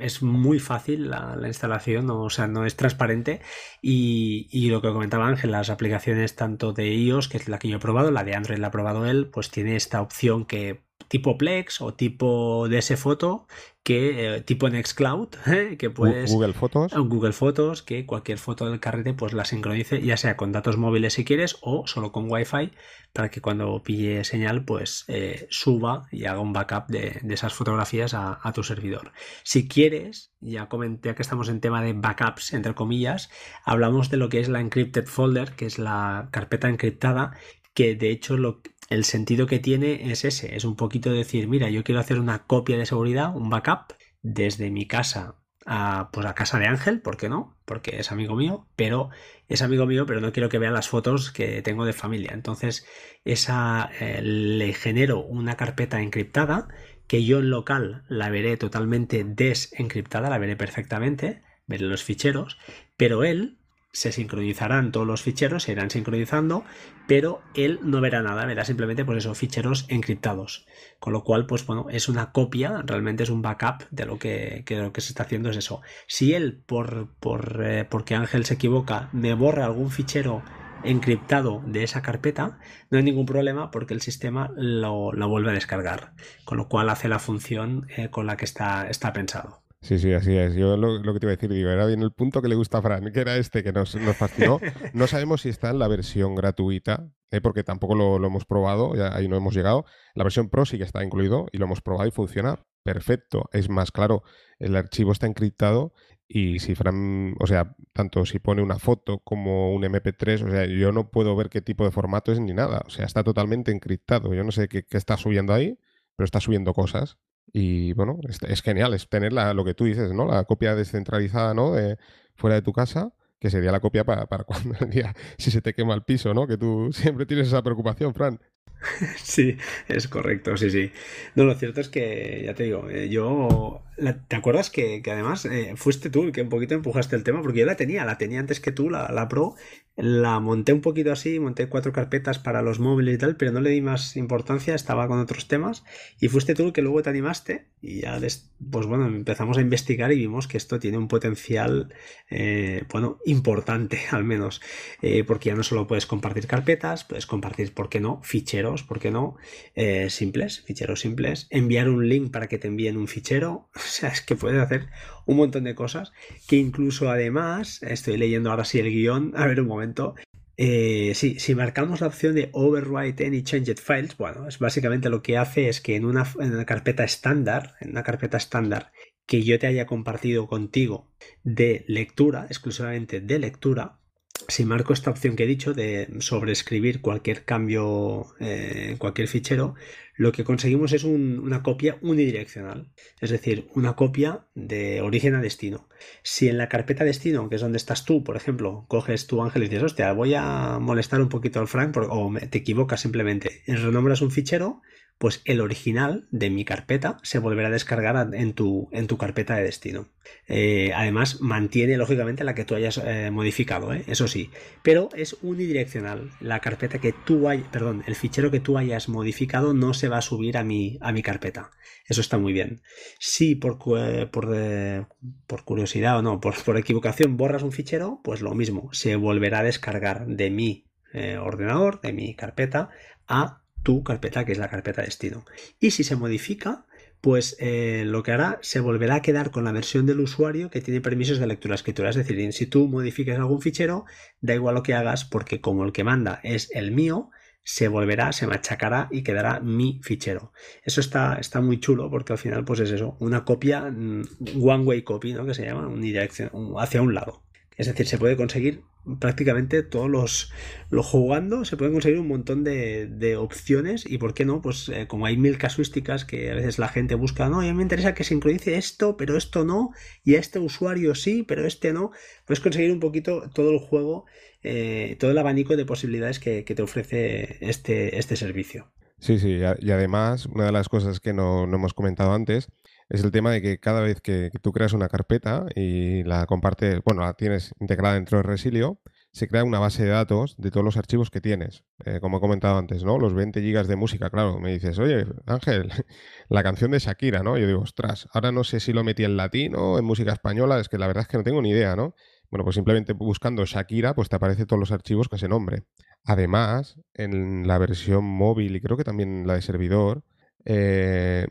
es 0.00 0.22
muy 0.22 0.58
fácil 0.58 1.10
la, 1.10 1.38
instalación, 1.46 2.10
o 2.10 2.28
sea, 2.28 2.46
no 2.46 2.66
es 2.66 2.76
transparente 2.76 3.40
y, 3.80 4.48
y, 4.50 4.68
lo 4.68 4.82
que 4.82 4.92
comentaba 4.92 5.26
Ángel, 5.26 5.52
las 5.52 5.70
aplicaciones 5.70 6.36
tanto 6.36 6.72
de 6.72 6.94
iOS, 6.94 7.28
que 7.28 7.38
es 7.38 7.48
la 7.48 7.58
que 7.58 7.68
yo 7.68 7.76
he 7.76 7.80
probado, 7.80 8.10
la 8.10 8.24
de 8.24 8.34
Android 8.34 8.58
la 8.58 8.66
ha 8.66 8.70
probado 8.70 9.06
él, 9.06 9.30
pues 9.32 9.50
tiene 9.50 9.76
esta 9.76 10.02
opción 10.02 10.44
que 10.44 10.83
tipo 11.08 11.38
Plex 11.38 11.80
o 11.80 11.94
tipo 11.94 12.68
DS 12.68 12.96
Foto 12.96 13.46
que 13.84 14.36
eh, 14.36 14.40
tipo 14.40 14.68
Nextcloud, 14.68 15.28
¿eh? 15.46 15.76
que 15.78 15.90
puedes 15.90 16.32
Google 16.32 16.54
Fotos, 16.54 16.92
Google 16.94 17.32
Fotos, 17.32 17.82
que 17.82 18.06
cualquier 18.06 18.38
foto 18.38 18.68
del 18.68 18.80
carrete 18.80 19.12
pues 19.12 19.34
la 19.34 19.44
sincronice, 19.44 20.00
ya 20.00 20.16
sea 20.16 20.36
con 20.36 20.52
datos 20.52 20.78
móviles 20.78 21.12
si 21.12 21.24
quieres 21.24 21.58
o 21.60 21.86
solo 21.86 22.10
con 22.10 22.30
Wi-Fi, 22.30 22.72
para 23.12 23.30
que 23.30 23.42
cuando 23.42 23.82
pille 23.82 24.24
señal 24.24 24.64
pues 24.64 25.04
eh, 25.08 25.46
suba 25.50 26.08
y 26.10 26.24
haga 26.24 26.40
un 26.40 26.54
backup 26.54 26.86
de, 26.88 27.20
esas 27.28 27.52
fotografías 27.52 28.14
a, 28.14 28.52
tu 28.54 28.62
servidor. 28.62 29.12
Si 29.42 29.68
quieres, 29.68 30.32
ya 30.40 30.68
comenté 30.68 31.14
que 31.14 31.22
estamos 31.22 31.50
en 31.50 31.60
tema 31.60 31.82
de 31.82 31.92
backups 31.92 32.54
entre 32.54 32.74
comillas, 32.74 33.30
hablamos 33.64 34.08
de 34.08 34.16
lo 34.16 34.30
que 34.30 34.40
es 34.40 34.48
la 34.48 34.60
encrypted 34.60 35.06
folder, 35.06 35.52
que 35.52 35.66
es 35.66 35.78
la 35.78 36.28
carpeta 36.30 36.70
encriptada, 36.70 37.32
que 37.74 37.96
de 37.96 38.10
hecho 38.10 38.38
lo, 38.38 38.62
el 38.88 39.04
sentido 39.04 39.46
que 39.46 39.58
tiene 39.58 40.10
es 40.10 40.24
ese, 40.24 40.56
es 40.56 40.64
un 40.64 40.76
poquito 40.76 41.10
decir, 41.12 41.48
mira, 41.48 41.70
yo 41.70 41.84
quiero 41.84 42.00
hacer 42.00 42.18
una 42.18 42.44
copia 42.44 42.76
de 42.76 42.86
seguridad, 42.86 43.34
un 43.34 43.50
backup, 43.50 43.94
desde 44.22 44.70
mi 44.70 44.86
casa 44.86 45.36
a, 45.66 46.10
pues 46.12 46.26
a 46.26 46.34
casa 46.34 46.58
de 46.58 46.66
Ángel, 46.66 47.00
¿por 47.00 47.16
qué 47.16 47.28
no? 47.28 47.56
Porque 47.64 47.98
es 47.98 48.12
amigo 48.12 48.34
mío, 48.34 48.66
pero 48.76 49.10
es 49.48 49.62
amigo 49.62 49.86
mío, 49.86 50.06
pero 50.06 50.20
no 50.20 50.32
quiero 50.32 50.48
que 50.48 50.58
vea 50.58 50.70
las 50.70 50.88
fotos 50.88 51.30
que 51.30 51.62
tengo 51.62 51.84
de 51.84 51.92
familia. 51.92 52.32
Entonces, 52.32 52.86
esa 53.24 53.90
eh, 54.00 54.20
le 54.22 54.72
genero 54.72 55.20
una 55.20 55.56
carpeta 55.56 56.00
encriptada 56.00 56.68
que 57.06 57.24
yo 57.24 57.38
en 57.38 57.50
local 57.50 58.04
la 58.08 58.30
veré 58.30 58.56
totalmente 58.56 59.24
desencriptada, 59.24 60.30
la 60.30 60.38
veré 60.38 60.56
perfectamente, 60.56 61.42
veré 61.66 61.84
los 61.84 62.02
ficheros, 62.02 62.58
pero 62.96 63.24
él 63.24 63.58
se 63.94 64.10
sincronizarán 64.10 64.90
todos 64.90 65.06
los 65.06 65.22
ficheros, 65.22 65.62
se 65.62 65.72
irán 65.72 65.88
sincronizando, 65.88 66.64
pero 67.06 67.40
él 67.54 67.78
no 67.82 68.00
verá 68.00 68.22
nada, 68.22 68.44
verá 68.44 68.64
simplemente 68.64 69.04
por 69.04 69.14
pues 69.14 69.24
eso, 69.24 69.34
ficheros 69.34 69.86
encriptados. 69.88 70.66
Con 70.98 71.12
lo 71.12 71.22
cual, 71.22 71.46
pues 71.46 71.64
bueno, 71.64 71.86
es 71.90 72.08
una 72.08 72.32
copia, 72.32 72.82
realmente 72.84 73.22
es 73.22 73.30
un 73.30 73.40
backup 73.40 73.84
de 73.90 74.04
lo 74.04 74.18
que, 74.18 74.64
lo 74.68 74.92
que 74.92 75.00
se 75.00 75.10
está 75.10 75.22
haciendo 75.22 75.48
es 75.48 75.56
eso. 75.56 75.80
Si 76.08 76.34
él, 76.34 76.60
por, 76.66 77.14
por 77.20 77.64
eh, 77.64 77.84
porque 77.84 78.16
Ángel 78.16 78.44
se 78.44 78.54
equivoca, 78.54 79.10
me 79.12 79.32
borra 79.34 79.64
algún 79.64 79.90
fichero 79.90 80.42
encriptado 80.82 81.62
de 81.64 81.84
esa 81.84 82.02
carpeta, 82.02 82.58
no 82.90 82.98
hay 82.98 83.04
ningún 83.04 83.26
problema 83.26 83.70
porque 83.70 83.94
el 83.94 84.02
sistema 84.02 84.50
lo, 84.56 85.12
vuelve 85.28 85.50
a 85.50 85.54
descargar, 85.54 86.14
con 86.44 86.58
lo 86.58 86.68
cual 86.68 86.90
hace 86.90 87.08
la 87.08 87.20
función 87.20 87.86
eh, 87.96 88.10
con 88.10 88.26
la 88.26 88.36
que 88.36 88.44
está, 88.44 88.88
está 88.88 89.12
pensado. 89.12 89.63
Sí, 89.84 89.98
sí, 89.98 90.14
así 90.14 90.34
es. 90.34 90.54
Yo 90.54 90.78
lo, 90.78 91.12
que 91.12 91.20
te 91.20 91.26
iba 91.26 91.32
a 91.32 91.36
decir, 91.36 91.52
digo, 91.52 91.68
era 91.68 91.84
bien 91.84 92.00
el 92.00 92.10
punto 92.10 92.40
que 92.40 92.48
le 92.48 92.54
gusta 92.54 92.78
a 92.78 92.82
Fran, 92.82 93.12
que 93.12 93.20
era 93.20 93.36
este 93.36 93.62
que 93.62 93.70
nos, 93.70 93.94
nos 93.96 94.16
fascinó. 94.16 94.58
No 94.94 95.06
sabemos 95.06 95.42
si 95.42 95.50
está 95.50 95.68
en 95.68 95.78
la 95.78 95.88
versión 95.88 96.34
gratuita, 96.34 97.10
¿eh? 97.30 97.42
porque 97.42 97.64
tampoco 97.64 97.94
lo, 97.94 98.16
hemos 98.16 98.46
probado, 98.46 98.94
ya 98.96 99.14
ahí 99.14 99.28
no 99.28 99.36
hemos 99.36 99.54
llegado. 99.54 99.84
La 100.14 100.24
versión 100.24 100.48
Pro 100.48 100.64
sí 100.64 100.78
que 100.78 100.84
está 100.84 101.04
incluido 101.04 101.48
y 101.52 101.58
lo 101.58 101.66
hemos 101.66 101.82
probado 101.82 102.08
y 102.08 102.12
funciona 102.12 102.64
perfecto. 102.82 103.50
Es 103.52 103.68
más, 103.68 103.92
claro, 103.92 104.22
el 104.58 104.74
archivo 104.74 105.12
está 105.12 105.26
encriptado 105.26 105.92
y 106.26 106.60
si 106.60 106.74
Fran, 106.74 107.34
o 107.38 107.46
sea, 107.46 107.76
tanto 107.92 108.24
si 108.24 108.38
pone 108.38 108.62
una 108.62 108.78
foto 108.78 109.18
como 109.18 109.74
un 109.74 109.82
MP3, 109.82 110.46
o 110.46 110.50
sea, 110.50 110.64
yo 110.64 110.92
no 110.92 111.10
puedo 111.10 111.36
ver 111.36 111.50
qué 111.50 111.60
tipo 111.60 111.84
de 111.84 111.90
formato 111.90 112.32
es 112.32 112.40
ni 112.40 112.54
nada. 112.54 112.82
O 112.86 112.90
sea, 112.90 113.04
está 113.04 113.22
totalmente 113.22 113.70
encriptado. 113.70 114.32
Yo 114.32 114.44
no 114.44 114.50
sé 114.50 114.66
qué, 114.66 114.84
qué 114.86 114.96
está 114.96 115.18
subiendo 115.18 115.52
ahí, 115.52 115.78
pero 116.16 116.24
está 116.24 116.40
subiendo 116.40 116.72
cosas. 116.72 117.18
Y 117.56 117.92
bueno, 117.92 118.18
es, 118.48 118.62
genial, 118.62 118.94
es 118.94 119.08
tener 119.08 119.32
lo 119.32 119.64
que 119.64 119.74
tú 119.74 119.84
dices, 119.84 120.12
¿no? 120.12 120.26
La 120.26 120.42
copia 120.42 120.74
descentralizada, 120.74 121.54
¿no? 121.54 121.72
De, 121.72 121.98
fuera 122.34 122.56
de 122.56 122.62
tu 122.62 122.72
casa, 122.72 123.12
que 123.38 123.48
sería 123.48 123.70
la 123.70 123.78
copia 123.78 124.02
para, 124.02 124.26
para 124.26 124.42
cuando 124.44 124.74
el 124.80 124.90
día, 124.90 125.14
si 125.38 125.52
se 125.52 125.62
te 125.62 125.72
quema 125.72 125.94
el 125.94 126.02
piso, 126.02 126.34
¿no? 126.34 126.48
Que 126.48 126.56
tú 126.56 126.90
siempre 126.92 127.26
tienes 127.26 127.46
esa 127.46 127.62
preocupación, 127.62 128.12
Fran. 128.12 128.40
Sí, 129.16 129.56
es 129.86 130.08
correcto, 130.08 130.56
sí, 130.56 130.68
sí. 130.68 130.90
No, 131.36 131.44
lo 131.44 131.54
cierto 131.54 131.80
es 131.80 131.88
que, 131.88 132.42
ya 132.44 132.54
te 132.54 132.64
digo, 132.64 132.90
eh, 132.90 133.08
yo... 133.08 133.82
¿Te 134.26 134.34
acuerdas 134.34 134.70
que, 134.70 135.00
además 135.06 135.44
eh, 135.44 135.74
fuiste 135.76 136.10
tú 136.10 136.24
el 136.24 136.32
que 136.32 136.42
un 136.42 136.48
poquito 136.48 136.74
empujaste 136.74 137.14
el 137.14 137.22
tema? 137.22 137.40
Porque 137.40 137.60
yo 137.60 137.66
la 137.66 137.76
tenía, 137.76 138.04
la 138.04 138.18
tenía 138.18 138.40
antes 138.40 138.58
que 138.58 138.72
tú, 138.72 138.90
la, 138.90 139.12
la 139.12 139.28
Pro, 139.28 139.54
la 139.96 140.40
monté 140.40 140.72
un 140.72 140.80
poquito 140.80 141.12
así, 141.12 141.38
monté 141.38 141.68
cuatro 141.68 141.92
carpetas 141.92 142.38
para 142.38 142.62
los 142.62 142.80
móviles 142.80 143.14
y 143.14 143.18
tal, 143.18 143.36
pero 143.36 143.52
no 143.52 143.60
le 143.60 143.70
di 143.70 143.80
más 143.80 144.16
importancia, 144.16 144.74
estaba 144.74 145.06
con 145.06 145.20
otros 145.20 145.46
temas 145.46 145.84
y 146.20 146.28
fuiste 146.28 146.54
tú 146.54 146.72
que 146.72 146.82
luego 146.82 147.02
te 147.02 147.10
animaste 147.10 147.68
y 147.80 148.00
ya, 148.00 148.18
pues 148.70 148.86
bueno, 148.86 149.06
empezamos 149.06 149.58
a 149.58 149.60
investigar 149.60 150.10
y 150.10 150.16
vimos 150.16 150.48
que 150.48 150.56
esto 150.56 150.80
tiene 150.80 150.98
un 150.98 151.06
potencial, 151.06 151.94
eh, 152.30 152.82
bueno, 152.90 153.18
importante 153.24 154.00
al 154.10 154.24
menos, 154.24 154.60
eh, 155.00 155.22
porque 155.22 155.50
ya 155.50 155.54
no 155.54 155.62
solo 155.62 155.86
puedes 155.86 156.06
compartir 156.06 156.46
carpetas, 156.46 157.04
puedes 157.04 157.26
compartir, 157.26 157.72
¿por 157.72 157.88
qué 157.88 158.00
no? 158.00 158.20
Ficheros, 158.22 158.82
¿por 158.82 158.98
qué 158.98 159.10
no? 159.10 159.36
Eh, 159.74 160.10
simples, 160.10 160.62
ficheros 160.62 161.00
simples, 161.00 161.46
enviar 161.50 161.88
un 161.88 162.08
link 162.08 162.32
para 162.32 162.48
que 162.48 162.58
te 162.58 162.68
envíen 162.68 162.96
un 162.96 163.06
fichero, 163.06 163.68
o 163.74 163.78
sea, 163.78 164.08
es 164.08 164.22
que 164.22 164.34
puedes 164.34 164.60
hacer 164.60 164.88
un 165.26 165.36
montón 165.36 165.64
de 165.64 165.74
cosas 165.74 166.12
que 166.46 166.56
incluso 166.56 167.10
además, 167.10 167.82
estoy 167.82 168.16
leyendo 168.16 168.50
ahora 168.50 168.64
sí 168.64 168.78
el 168.78 168.90
guion, 168.90 169.32
a 169.36 169.46
ver 169.46 169.60
un 169.60 169.68
momento, 169.68 170.14
eh, 170.56 171.14
si 171.14 171.54
marcamos 171.54 172.00
la 172.00 172.06
opción 172.06 172.34
de 172.34 172.50
Overwrite 172.52 173.26
Any 173.26 173.42
Changed 173.42 173.78
Files, 173.78 174.16
bueno, 174.16 174.46
es 174.46 174.58
básicamente 174.58 175.10
lo 175.10 175.22
que 175.22 175.36
hace 175.36 175.68
es 175.68 175.80
que 175.80 175.96
en 175.96 176.04
una, 176.04 176.26
en 176.38 176.52
una 176.52 176.64
carpeta 176.64 177.02
estándar, 177.02 177.74
en 177.80 177.90
una 177.90 178.04
carpeta 178.04 178.36
estándar 178.36 178.92
que 179.26 179.42
yo 179.42 179.58
te 179.58 179.66
haya 179.66 179.86
compartido 179.86 180.46
contigo 180.46 181.10
de 181.42 181.84
lectura, 181.88 182.46
exclusivamente 182.48 183.20
de 183.20 183.38
lectura, 183.38 183.98
si 184.48 184.64
marco 184.64 184.92
esta 184.92 185.10
opción 185.10 185.36
que 185.36 185.44
he 185.44 185.46
dicho 185.46 185.72
de 185.72 186.08
sobreescribir 186.20 187.00
cualquier 187.00 187.44
cambio 187.44 188.26
en 188.40 188.92
eh, 188.92 188.96
cualquier 188.98 189.28
fichero, 189.28 189.74
lo 190.16 190.32
que 190.32 190.44
conseguimos 190.44 190.92
es 190.92 191.04
una 191.04 191.62
copia 191.62 191.98
unidireccional, 192.00 192.92
es 193.20 193.30
decir, 193.30 193.68
una 193.74 193.96
copia 193.96 194.46
de 194.54 195.00
origen 195.00 195.34
a 195.34 195.40
destino. 195.40 195.88
Si 196.22 196.48
en 196.48 196.58
la 196.58 196.68
carpeta 196.68 197.04
destino, 197.04 197.48
que 197.48 197.56
es 197.56 197.60
donde 197.60 197.78
estás 197.78 198.04
tú, 198.04 198.22
por 198.22 198.36
ejemplo, 198.36 198.84
coges 198.86 199.26
tu 199.26 199.42
ángel 199.42 199.64
y 199.64 199.68
dices, 199.68 199.82
hostia, 199.82 200.12
voy 200.12 200.34
a 200.34 200.78
molestar 200.80 201.20
un 201.20 201.28
poquito 201.28 201.58
al 201.58 201.66
Frank, 201.66 201.96
o 201.96 202.32
te 202.48 202.58
equivocas 202.58 203.00
simplemente, 203.00 203.62
renombras 203.66 204.20
un 204.20 204.30
fichero, 204.30 204.82
pues 205.18 205.42
el 205.44 205.60
original 205.60 206.26
de 206.30 206.50
mi 206.50 206.64
carpeta 206.64 207.18
se 207.22 207.38
volverá 207.38 207.68
a 207.68 207.72
descargar 207.72 208.34
en 208.34 208.52
tu, 208.52 208.88
en 208.92 209.06
tu 209.06 209.16
carpeta 209.16 209.56
de 209.56 209.62
destino. 209.62 210.08
Eh, 210.48 210.92
además, 210.94 211.40
mantiene 211.40 211.96
lógicamente 211.96 212.44
la 212.44 212.54
que 212.54 212.64
tú 212.64 212.74
hayas 212.74 212.98
eh, 212.98 213.30
modificado, 213.30 213.92
¿eh? 213.94 214.04
eso 214.06 214.26
sí, 214.28 214.50
pero 214.82 215.08
es 215.14 215.36
unidireccional. 215.42 216.32
La 216.40 216.60
carpeta 216.60 216.98
que 216.98 217.12
tú 217.12 217.48
hay, 217.48 217.64
perdón, 217.70 218.02
el 218.06 218.16
fichero 218.16 218.50
que 218.50 218.60
tú 218.60 218.76
hayas 218.76 219.08
modificado 219.08 219.72
no 219.72 219.94
se 219.94 220.08
va 220.08 220.18
a 220.18 220.22
subir 220.22 220.56
a 220.56 220.64
mi, 220.64 220.98
a 221.00 221.12
mi 221.12 221.22
carpeta. 221.22 221.70
Eso 222.06 222.20
está 222.20 222.36
muy 222.36 222.52
bien. 222.52 222.82
Si 223.18 223.54
por, 223.54 223.78
por, 223.78 225.08
por 225.46 225.64
curiosidad 225.64 226.18
o 226.18 226.22
no, 226.22 226.40
por, 226.40 226.62
por 226.64 226.76
equivocación 226.76 227.36
borras 227.36 227.62
un 227.62 227.72
fichero, 227.72 228.20
pues 228.22 228.42
lo 228.42 228.54
mismo, 228.54 228.90
se 228.92 229.16
volverá 229.16 229.60
a 229.60 229.64
descargar 229.64 230.26
de 230.26 230.50
mi 230.50 230.84
ordenador, 231.40 232.00
de 232.00 232.12
mi 232.12 232.34
carpeta, 232.34 232.90
a 233.28 233.63
tu 233.84 234.02
carpeta, 234.02 234.44
que 234.44 234.50
es 234.50 234.58
la 234.58 234.68
carpeta 234.68 235.02
destino. 235.02 235.44
Y 235.78 235.92
si 235.92 236.02
se 236.02 236.16
modifica, 236.16 236.86
pues 237.20 237.56
eh, 237.60 238.02
lo 238.04 238.22
que 238.22 238.32
hará 238.32 238.58
se 238.60 238.80
volverá 238.80 239.16
a 239.16 239.22
quedar 239.22 239.50
con 239.52 239.64
la 239.64 239.72
versión 239.72 240.04
del 240.04 240.20
usuario 240.20 240.68
que 240.68 240.80
tiene 240.80 241.00
permisos 241.00 241.38
de 241.38 241.46
lectura-escritura. 241.46 242.10
Es 242.10 242.16
decir, 242.16 242.52
si 242.52 242.66
tú 242.66 242.88
modificas 242.88 243.38
algún 243.38 243.62
fichero, 243.62 244.04
da 244.40 244.54
igual 244.54 244.74
lo 244.74 244.82
que 244.82 244.94
hagas, 244.94 245.24
porque 245.24 245.60
como 245.60 245.84
el 245.84 245.92
que 245.92 246.04
manda 246.04 246.40
es 246.42 246.68
el 246.74 246.90
mío, 246.90 247.30
se 247.62 247.88
volverá, 247.88 248.32
se 248.32 248.46
machacará 248.46 249.08
y 249.10 249.22
quedará 249.22 249.60
mi 249.60 250.00
fichero. 250.02 250.52
Eso 250.82 251.00
está, 251.00 251.36
está 251.36 251.60
muy 251.60 251.80
chulo 251.80 252.10
porque 252.10 252.34
al 252.34 252.38
final, 252.38 252.64
pues 252.64 252.80
es 252.80 252.90
eso, 252.90 253.16
una 253.20 253.44
copia, 253.44 253.90
mm, 253.90 254.22
one 254.60 254.84
way 254.84 255.02
copy, 255.02 255.32
¿no? 255.32 255.46
Que 255.46 255.54
se 255.54 255.64
llama, 255.64 255.88
unidirección, 255.88 256.50
hacia 256.78 257.00
un 257.00 257.14
lado. 257.14 257.42
Es 257.76 257.86
decir, 257.86 258.06
se 258.06 258.18
puede 258.18 258.36
conseguir 258.36 258.82
prácticamente 259.18 259.82
todos 259.82 260.10
los, 260.10 260.52
jugando, 261.02 261.64
se 261.64 261.76
pueden 261.76 261.92
conseguir 261.92 262.18
un 262.18 262.28
montón 262.28 262.64
de, 262.64 263.36
opciones 263.38 264.04
y 264.08 264.18
por 264.18 264.34
qué 264.34 264.44
no, 264.44 264.62
pues 264.62 264.88
eh, 264.88 265.06
como 265.06 265.26
hay 265.26 265.36
mil 265.36 265.58
casuísticas 265.58 266.24
que 266.24 266.50
a 266.50 266.54
veces 266.54 266.78
la 266.78 266.88
gente 266.88 267.14
busca, 267.14 267.48
no, 267.48 267.60
a 267.60 267.62
mí 267.62 267.72
me 267.72 267.82
interesa 267.82 268.14
que 268.14 268.24
sincronice 268.24 268.76
esto, 268.76 269.16
pero 269.16 269.36
esto 269.36 269.64
no, 269.64 269.90
y 270.22 270.34
este 270.34 270.58
usuario 270.58 271.14
sí, 271.14 271.42
pero 271.42 271.66
este 271.66 271.92
no, 271.92 272.12
puedes 272.46 272.60
conseguir 272.60 272.92
un 272.92 273.00
poquito 273.00 273.50
todo 273.52 273.70
el 273.70 273.78
juego, 273.78 274.24
eh, 274.62 275.16
todo 275.18 275.30
el 275.30 275.38
abanico 275.38 275.76
de 275.76 275.84
posibilidades 275.84 276.38
que, 276.38 276.62
te 276.62 276.82
ofrece 276.82 277.58
este, 277.60 278.18
este 278.18 278.36
servicio. 278.36 278.90
Sí, 279.18 279.38
sí, 279.38 279.58
y 279.78 279.90
además, 279.90 280.46
una 280.46 280.66
de 280.66 280.72
las 280.72 280.88
cosas 280.88 281.20
que 281.20 281.32
no, 281.32 281.66
no 281.66 281.76
hemos 281.76 281.94
comentado 281.94 282.32
antes 282.32 282.68
es 283.08 283.22
el 283.22 283.30
tema 283.30 283.50
de 283.50 283.62
que 283.62 283.78
cada 283.78 284.00
vez 284.00 284.20
que, 284.20 284.50
tú 284.62 284.72
creas 284.72 284.92
una 284.92 285.08
carpeta 285.08 285.66
y 285.74 286.22
la 286.24 286.46
compartes, 286.46 287.00
bueno, 287.04 287.22
la 287.22 287.34
tienes 287.34 287.74
integrada 287.80 288.14
dentro 288.14 288.38
de 288.38 288.42
Resilio, 288.42 289.00
se 289.32 289.48
crea 289.48 289.64
una 289.64 289.80
base 289.80 290.04
de 290.04 290.10
datos 290.10 290.54
de 290.58 290.70
todos 290.70 290.84
los 290.84 290.96
archivos 290.96 291.28
que 291.30 291.40
tienes. 291.40 291.82
Eh, 292.04 292.20
como 292.20 292.38
he 292.38 292.40
comentado 292.40 292.78
antes, 292.78 293.02
¿no? 293.02 293.18
Los 293.18 293.34
20 293.34 293.60
gigas 293.60 293.88
de 293.88 293.96
música, 293.96 294.30
claro. 294.30 294.60
Me 294.60 294.72
dices, 294.72 294.98
oye, 295.00 295.26
Ángel, 295.46 295.90
la 296.48 296.62
canción 296.62 296.92
de 296.92 297.00
Shakira, 297.00 297.42
¿no? 297.42 297.58
Yo 297.58 297.66
digo, 297.66 297.80
ostras, 297.80 298.28
ahora 298.32 298.52
no 298.52 298.62
sé 298.62 298.78
si 298.78 298.92
lo 298.92 299.02
metí 299.02 299.24
en 299.24 299.36
latín 299.36 299.74
o 299.74 299.98
en 299.98 300.04
música 300.04 300.32
española, 300.32 300.78
es 300.78 300.88
que 300.88 300.98
la 300.98 301.08
verdad 301.08 301.22
es 301.22 301.28
que 301.28 301.36
no 301.36 301.42
tengo 301.42 301.60
ni 301.60 301.70
idea, 301.70 301.96
¿no? 301.96 302.14
Bueno, 302.50 302.64
pues 302.64 302.76
simplemente 302.76 303.12
buscando 303.12 303.64
Shakira, 303.64 304.14
pues 304.14 304.28
te 304.28 304.36
aparecen 304.36 304.66
todos 304.66 304.78
los 304.78 304.92
archivos 304.92 305.28
con 305.28 305.36
ese 305.38 305.48
nombre. 305.48 305.82
Además, 306.22 307.00
en 307.14 307.66
la 307.66 307.78
versión 307.78 308.24
móvil 308.24 308.76
y 308.76 308.80
creo 308.80 308.96
que 308.96 309.04
también 309.04 309.46
la 309.46 309.54
de 309.54 309.62
servidor, 309.62 310.22
eh, 310.64 311.46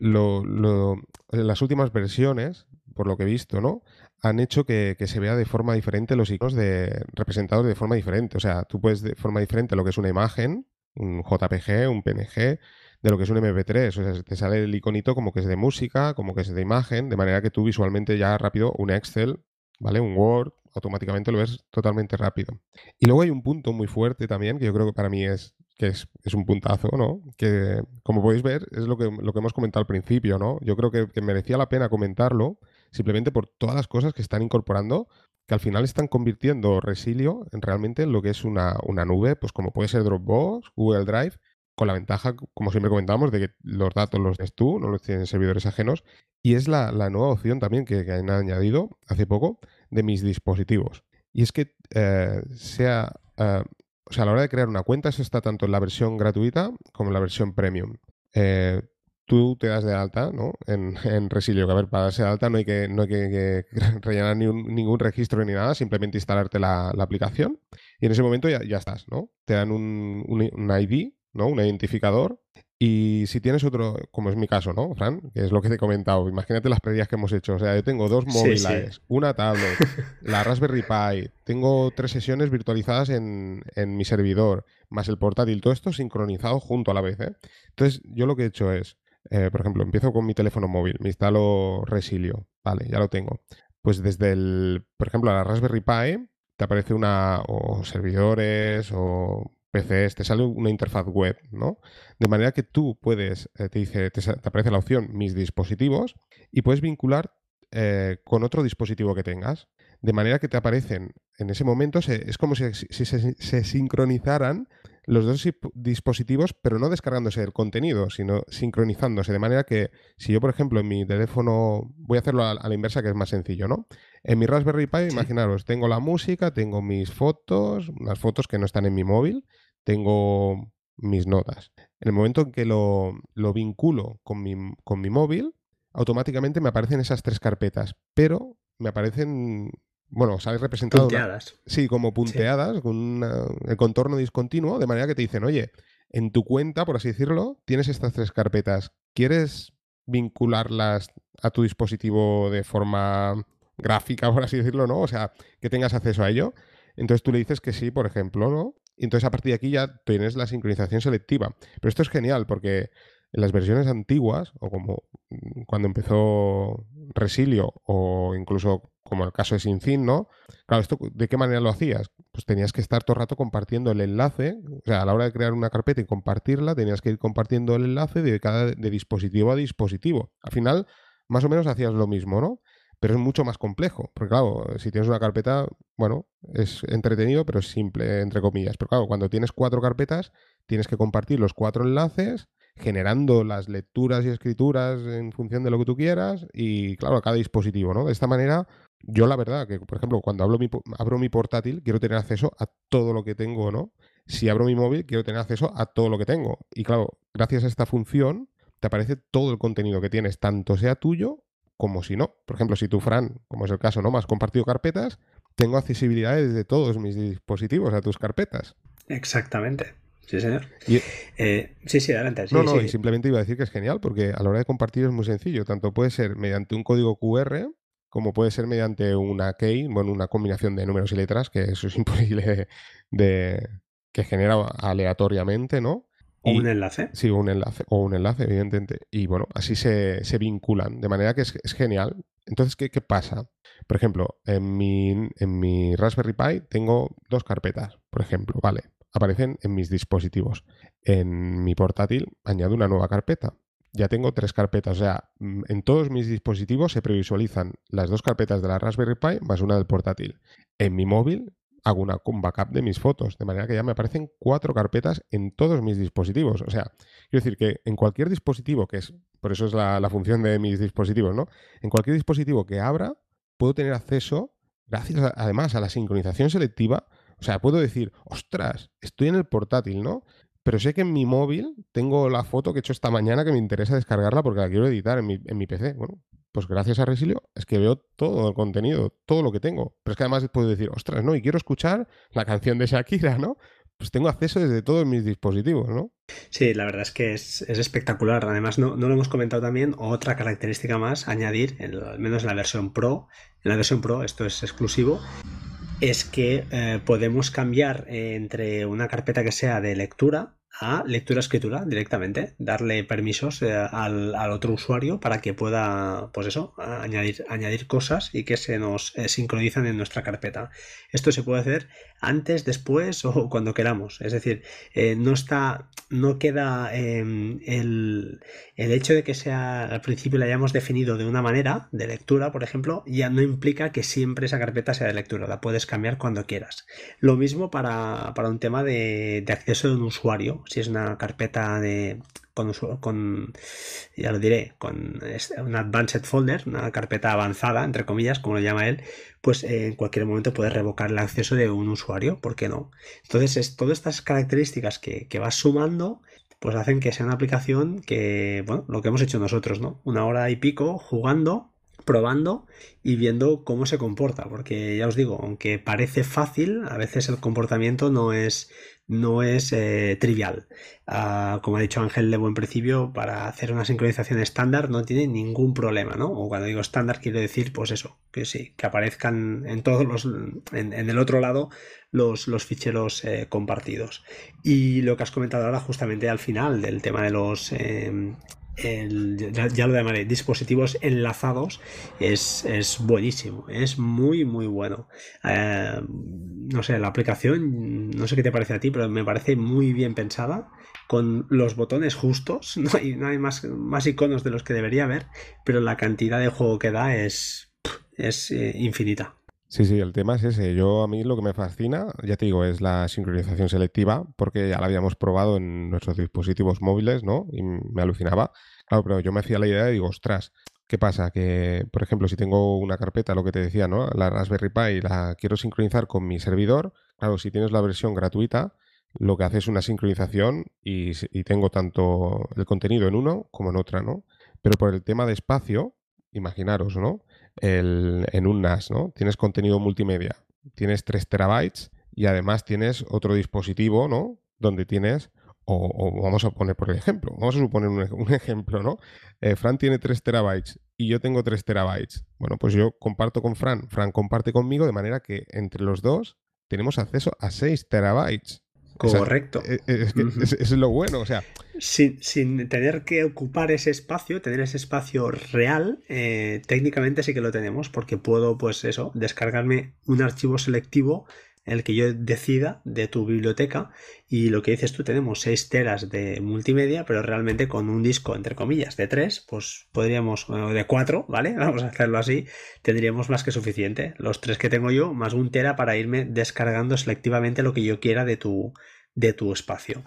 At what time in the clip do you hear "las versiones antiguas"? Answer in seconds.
163.40-164.52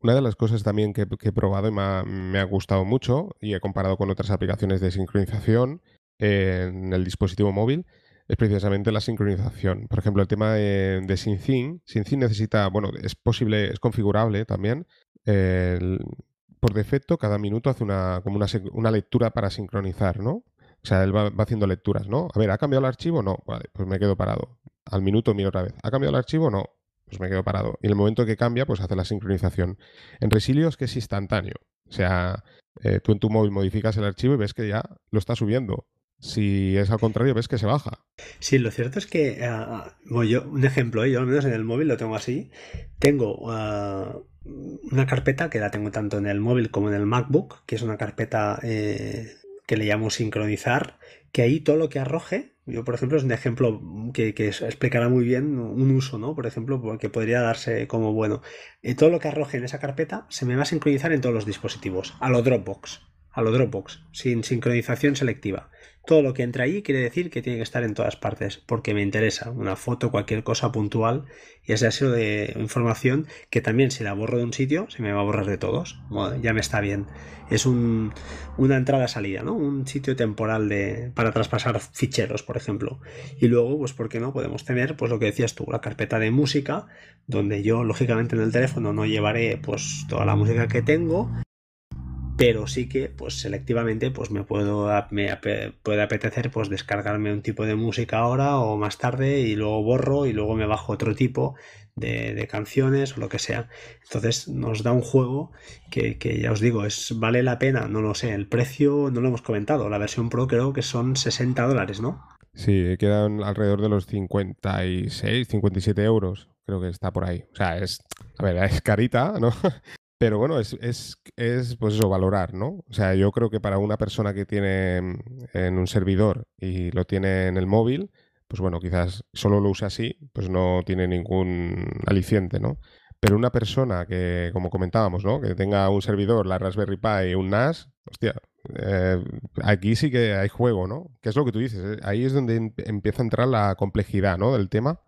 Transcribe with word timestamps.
Una 0.00 0.14
de 0.14 0.22
las 0.22 0.36
cosas 0.36 0.62
también 0.62 0.92
que, 0.92 1.02
he 1.02 1.32
probado 1.32 1.68
y 1.68 1.72
me 1.72 2.38
ha, 2.38 2.44
gustado 2.44 2.84
mucho 2.84 3.30
y 3.40 3.54
he 3.54 3.60
comparado 3.60 3.96
con 3.96 4.10
otras 4.10 4.30
aplicaciones 4.30 4.80
de 4.80 4.90
sincronización 4.90 5.82
en 6.18 6.92
el 6.92 7.04
dispositivo 7.04 7.50
móvil 7.50 7.86
es 8.28 8.36
precisamente 8.36 8.92
la 8.92 9.00
sincronización. 9.00 9.86
Por 9.88 9.98
ejemplo, 9.98 10.22
el 10.22 10.28
tema 10.28 10.52
de, 10.52 11.00
de 11.02 11.16
SyncIn. 11.16 11.82
SyncIn 11.84 12.20
necesita, 12.20 12.68
bueno, 12.68 12.90
es 13.02 13.14
posible, 13.14 13.70
es 13.72 13.80
configurable 13.80 14.44
también. 14.44 14.86
por 16.60 16.74
defecto, 16.74 17.18
cada 17.18 17.38
minuto 17.38 17.70
hace 17.70 17.84
una, 17.84 18.20
como 18.24 18.40
una, 18.72 18.90
lectura 18.90 19.30
para 19.30 19.50
sincronizar, 19.50 20.20
¿no? 20.20 20.32
O 20.32 20.88
sea, 20.88 21.04
él 21.04 21.14
va, 21.14 21.32
haciendo 21.38 21.66
lecturas, 21.66 22.08
¿no? 22.08 22.28
A 22.34 22.38
ver, 22.38 22.50
¿ha 22.50 22.58
cambiado 22.58 22.80
el 22.80 22.88
archivo? 22.88 23.22
No. 23.22 23.38
Vale, 23.46 23.66
pues 23.72 23.88
me 23.88 23.98
quedo 23.98 24.16
parado. 24.16 24.58
Al 24.84 25.02
minuto 25.02 25.34
miro 25.34 25.48
otra 25.48 25.62
vez. 25.62 25.74
¿Ha 25.82 25.90
cambiado 25.90 26.10
el 26.10 26.18
archivo? 26.18 26.50
No. 26.50 26.64
Pues 27.06 27.20
me 27.20 27.28
quedo 27.28 27.44
parado. 27.44 27.78
Y 27.82 27.86
en 27.86 27.92
el 27.92 27.96
momento 27.96 28.26
que 28.26 28.36
cambia, 28.36 28.66
pues 28.66 28.80
hace 28.80 28.96
la 28.96 29.04
sincronización. 29.04 29.78
En 30.20 30.30
Resilio 30.30 30.68
es 30.68 30.76
que 30.76 30.86
es 30.86 30.96
instantáneo. 30.96 31.54
O 31.88 31.92
sea, 31.92 32.42
eh, 32.82 33.00
tú 33.00 33.12
en 33.12 33.18
tu 33.20 33.30
móvil 33.30 33.52
modificas 33.52 33.96
el 33.96 34.04
archivo 34.04 34.34
y 34.34 34.38
ves 34.38 34.54
que 34.54 34.68
ya 34.68 34.82
lo 35.10 35.18
está 35.18 35.36
subiendo. 35.36 35.86
Si 36.18 36.76
es 36.76 36.90
al 36.90 36.98
contrario, 36.98 37.34
ves 37.34 37.48
que 37.48 37.58
se 37.58 37.66
baja. 37.66 38.04
Sí, 38.38 38.58
lo 38.58 38.70
cierto 38.70 38.98
es 38.98 39.06
que, 39.06 39.46
uh, 40.10 40.22
yo, 40.22 40.48
un 40.48 40.64
ejemplo, 40.64 41.04
¿eh? 41.04 41.10
yo 41.10 41.20
al 41.20 41.26
menos 41.26 41.44
en 41.44 41.52
el 41.52 41.64
móvil 41.64 41.88
lo 41.88 41.96
tengo 41.96 42.16
así. 42.16 42.50
Tengo 42.98 43.50
ah, 43.50 44.18
una 44.44 45.06
carpeta 45.06 45.50
que 45.50 45.60
la 45.60 45.70
tengo 45.70 45.90
tanto 45.90 46.18
en 46.18 46.26
el 46.26 46.40
móvil 46.40 46.70
como 46.70 46.88
en 46.88 46.94
el 46.94 47.06
MacBook, 47.06 47.64
que 47.66 47.74
es 47.74 47.82
una 47.82 47.98
carpeta 47.98 48.58
eh, 48.62 49.34
que 49.66 49.76
le 49.76 49.84
llamo 49.84 50.10
sincronizar, 50.10 50.98
que 51.32 51.42
ahí 51.42 51.60
todo 51.60 51.76
lo 51.76 51.90
que 51.90 51.98
arroje, 51.98 52.54
yo 52.64 52.84
por 52.84 52.94
ejemplo 52.94 53.18
es 53.18 53.24
un 53.24 53.32
ejemplo 53.32 53.80
que, 54.14 54.28
explicará 54.38 55.08
muy 55.08 55.24
bien 55.24 55.58
un 55.58 55.94
uso, 55.94 56.18
¿no? 56.18 56.34
Por 56.34 56.46
ejemplo, 56.46 56.98
que 56.98 57.10
podría 57.10 57.40
darse 57.42 57.86
como 57.86 58.12
bueno. 58.12 58.42
todo 58.96 59.10
lo 59.10 59.20
que 59.20 59.28
arroje 59.28 59.58
en 59.58 59.64
esa 59.64 59.78
carpeta 59.78 60.26
se 60.30 60.46
me 60.46 60.56
va 60.56 60.62
a 60.62 60.66
sincronizar 60.66 61.12
en 61.12 61.20
todos 61.20 61.34
los 61.34 61.46
dispositivos, 61.46 62.14
a 62.20 62.30
lo 62.30 62.42
Dropbox 62.42 63.02
a 63.36 63.42
lo 63.42 63.52
Dropbox, 63.52 64.00
sin 64.12 64.42
sincronización 64.42 65.14
selectiva. 65.14 65.68
Todo 66.06 66.22
lo 66.22 66.32
que 66.32 66.42
entra 66.42 66.64
ahí 66.64 66.82
quiere 66.82 67.02
decir 67.02 67.30
que 67.30 67.42
tiene 67.42 67.58
que 67.58 67.64
estar 67.64 67.82
en 67.82 67.92
todas 67.92 68.16
partes, 68.16 68.56
porque 68.56 68.94
me 68.94 69.02
interesa 69.02 69.50
una 69.50 69.76
foto, 69.76 70.10
cualquier 70.10 70.42
cosa 70.42 70.72
puntual, 70.72 71.24
y 71.62 71.72
ese 71.72 71.90
sido 71.90 72.12
de 72.12 72.54
información 72.58 73.26
que 73.50 73.60
también 73.60 73.90
si 73.90 74.04
la 74.04 74.14
borro 74.14 74.38
de 74.38 74.44
un 74.44 74.54
sitio, 74.54 74.86
se 74.88 75.02
me 75.02 75.12
va 75.12 75.20
a 75.20 75.24
borrar 75.24 75.44
de 75.44 75.58
todos. 75.58 76.00
ya 76.40 76.54
me 76.54 76.60
está 76.60 76.80
bien. 76.80 77.06
Es 77.50 77.66
un, 77.66 78.14
una 78.56 78.76
entrada-salida, 78.76 79.42
¿no? 79.42 79.52
Un 79.52 79.86
sitio 79.86 80.16
temporal 80.16 80.70
de, 80.70 81.12
para 81.14 81.32
traspasar 81.32 81.78
ficheros, 81.80 82.42
por 82.42 82.56
ejemplo. 82.56 83.00
Y 83.38 83.48
luego, 83.48 83.76
pues, 83.78 83.92
¿por 83.92 84.08
qué 84.08 84.18
no? 84.18 84.32
Podemos 84.32 84.64
tener, 84.64 84.96
pues, 84.96 85.10
lo 85.10 85.18
que 85.18 85.26
decías 85.26 85.54
tú, 85.54 85.66
la 85.70 85.82
carpeta 85.82 86.18
de 86.18 86.30
música, 86.30 86.86
donde 87.26 87.62
yo, 87.62 87.84
lógicamente, 87.84 88.34
en 88.34 88.42
el 88.42 88.52
teléfono 88.52 88.94
no 88.94 89.04
llevaré, 89.04 89.58
pues, 89.62 90.06
toda 90.08 90.24
la 90.24 90.36
música 90.36 90.68
que 90.68 90.82
tengo, 90.82 91.30
pero 92.36 92.66
sí 92.66 92.88
que 92.88 93.08
pues 93.08 93.40
selectivamente 93.40 94.10
pues 94.10 94.30
me 94.30 94.44
puedo 94.44 94.88
me 95.10 95.36
puede 95.82 96.02
apetecer 96.02 96.50
pues 96.50 96.68
descargarme 96.68 97.32
un 97.32 97.42
tipo 97.42 97.64
de 97.64 97.74
música 97.74 98.18
ahora 98.18 98.58
o 98.58 98.76
más 98.76 98.98
tarde 98.98 99.40
y 99.40 99.56
luego 99.56 99.82
borro 99.82 100.26
y 100.26 100.32
luego 100.32 100.54
me 100.54 100.66
bajo 100.66 100.92
otro 100.92 101.14
tipo 101.14 101.54
de, 101.94 102.46
canciones 102.50 103.16
o 103.16 103.20
lo 103.20 103.28
que 103.28 103.38
sea 103.38 103.68
entonces 104.04 104.48
nos 104.48 104.82
da 104.82 104.92
un 104.92 105.00
juego 105.00 105.50
que, 105.90 106.18
que, 106.18 106.40
ya 106.40 106.52
os 106.52 106.60
digo 106.60 106.84
es 106.84 107.14
vale 107.16 107.42
la 107.42 107.58
pena 107.58 107.88
no 107.88 108.02
lo 108.02 108.14
sé 108.14 108.34
el 108.34 108.46
precio 108.46 109.10
no 109.10 109.20
lo 109.20 109.28
hemos 109.28 109.42
comentado 109.42 109.88
la 109.88 109.98
versión 109.98 110.28
pro 110.28 110.46
creo 110.46 110.72
que 110.72 110.82
son 110.82 111.16
60 111.16 111.66
dólares 111.66 112.00
no 112.00 112.22
Sí, 112.56 112.96
quedan 112.98 113.42
alrededor 113.42 113.82
de 113.82 113.90
los 113.90 114.06
56, 114.06 115.46
57 115.46 116.02
euros, 116.02 116.48
creo 116.64 116.80
que 116.80 116.88
está 116.88 117.12
por 117.12 117.26
ahí. 117.26 117.44
O 117.52 117.54
sea, 117.54 117.76
es, 117.76 118.00
a 118.38 118.42
ver, 118.42 118.56
es 118.56 118.80
carita, 118.80 119.34
¿no? 119.38 119.50
Pero 120.18 120.38
bueno, 120.38 120.58
es, 120.58 120.72
es, 120.80 121.18
es, 121.36 121.76
pues 121.76 121.94
eso, 121.94 122.08
valorar, 122.08 122.54
¿no? 122.54 122.84
O 122.88 122.92
sea, 122.92 123.14
yo 123.14 123.30
creo 123.32 123.50
que 123.50 123.60
para 123.60 123.78
una 123.78 123.98
persona 123.98 124.32
que 124.32 124.46
tiene 124.46 124.98
en 125.52 125.78
un 125.78 125.86
servidor 125.86 126.46
y 126.58 126.90
lo 126.92 127.04
tiene 127.04 127.48
en 127.48 127.58
el 127.58 127.66
móvil, 127.66 128.10
pues 128.48 128.60
bueno, 128.60 128.80
quizás 128.80 129.24
solo 129.34 129.60
lo 129.60 129.70
use 129.70 129.84
así, 129.84 130.18
pues 130.32 130.48
no 130.48 130.82
tiene 130.86 131.06
ningún 131.06 131.86
aliciente, 132.06 132.60
¿no? 132.60 132.78
Pero 133.20 133.36
una 133.36 133.50
persona 133.50 134.06
que, 134.06 134.50
como 134.52 134.70
comentábamos, 134.70 135.24
¿no? 135.24 135.40
Que 135.40 135.54
tenga 135.54 135.88
un 135.90 136.02
servidor, 136.02 136.46
la 136.46 136.58
Raspberry 136.58 136.96
Pi 136.96 137.34
un 137.34 137.50
NAS, 137.50 137.90
hostia, 138.04 138.34
eh, 138.74 139.22
aquí 139.62 139.96
sí 139.96 140.10
que 140.10 140.34
hay 140.34 140.48
juego, 140.48 140.86
¿no? 140.86 141.10
Que 141.20 141.28
es 141.30 141.36
lo 141.36 141.44
que 141.44 141.52
tú 141.52 141.58
dices, 141.58 141.98
eh, 141.98 142.00
ahí 142.04 142.24
es 142.24 142.32
donde 142.32 142.56
em, 142.56 142.72
empieza 142.78 143.22
a 143.22 143.24
entrar 143.24 143.48
la 143.48 143.74
complejidad, 143.76 144.38
¿no? 144.38 144.52
Del 144.56 144.68
tema. 144.68 145.00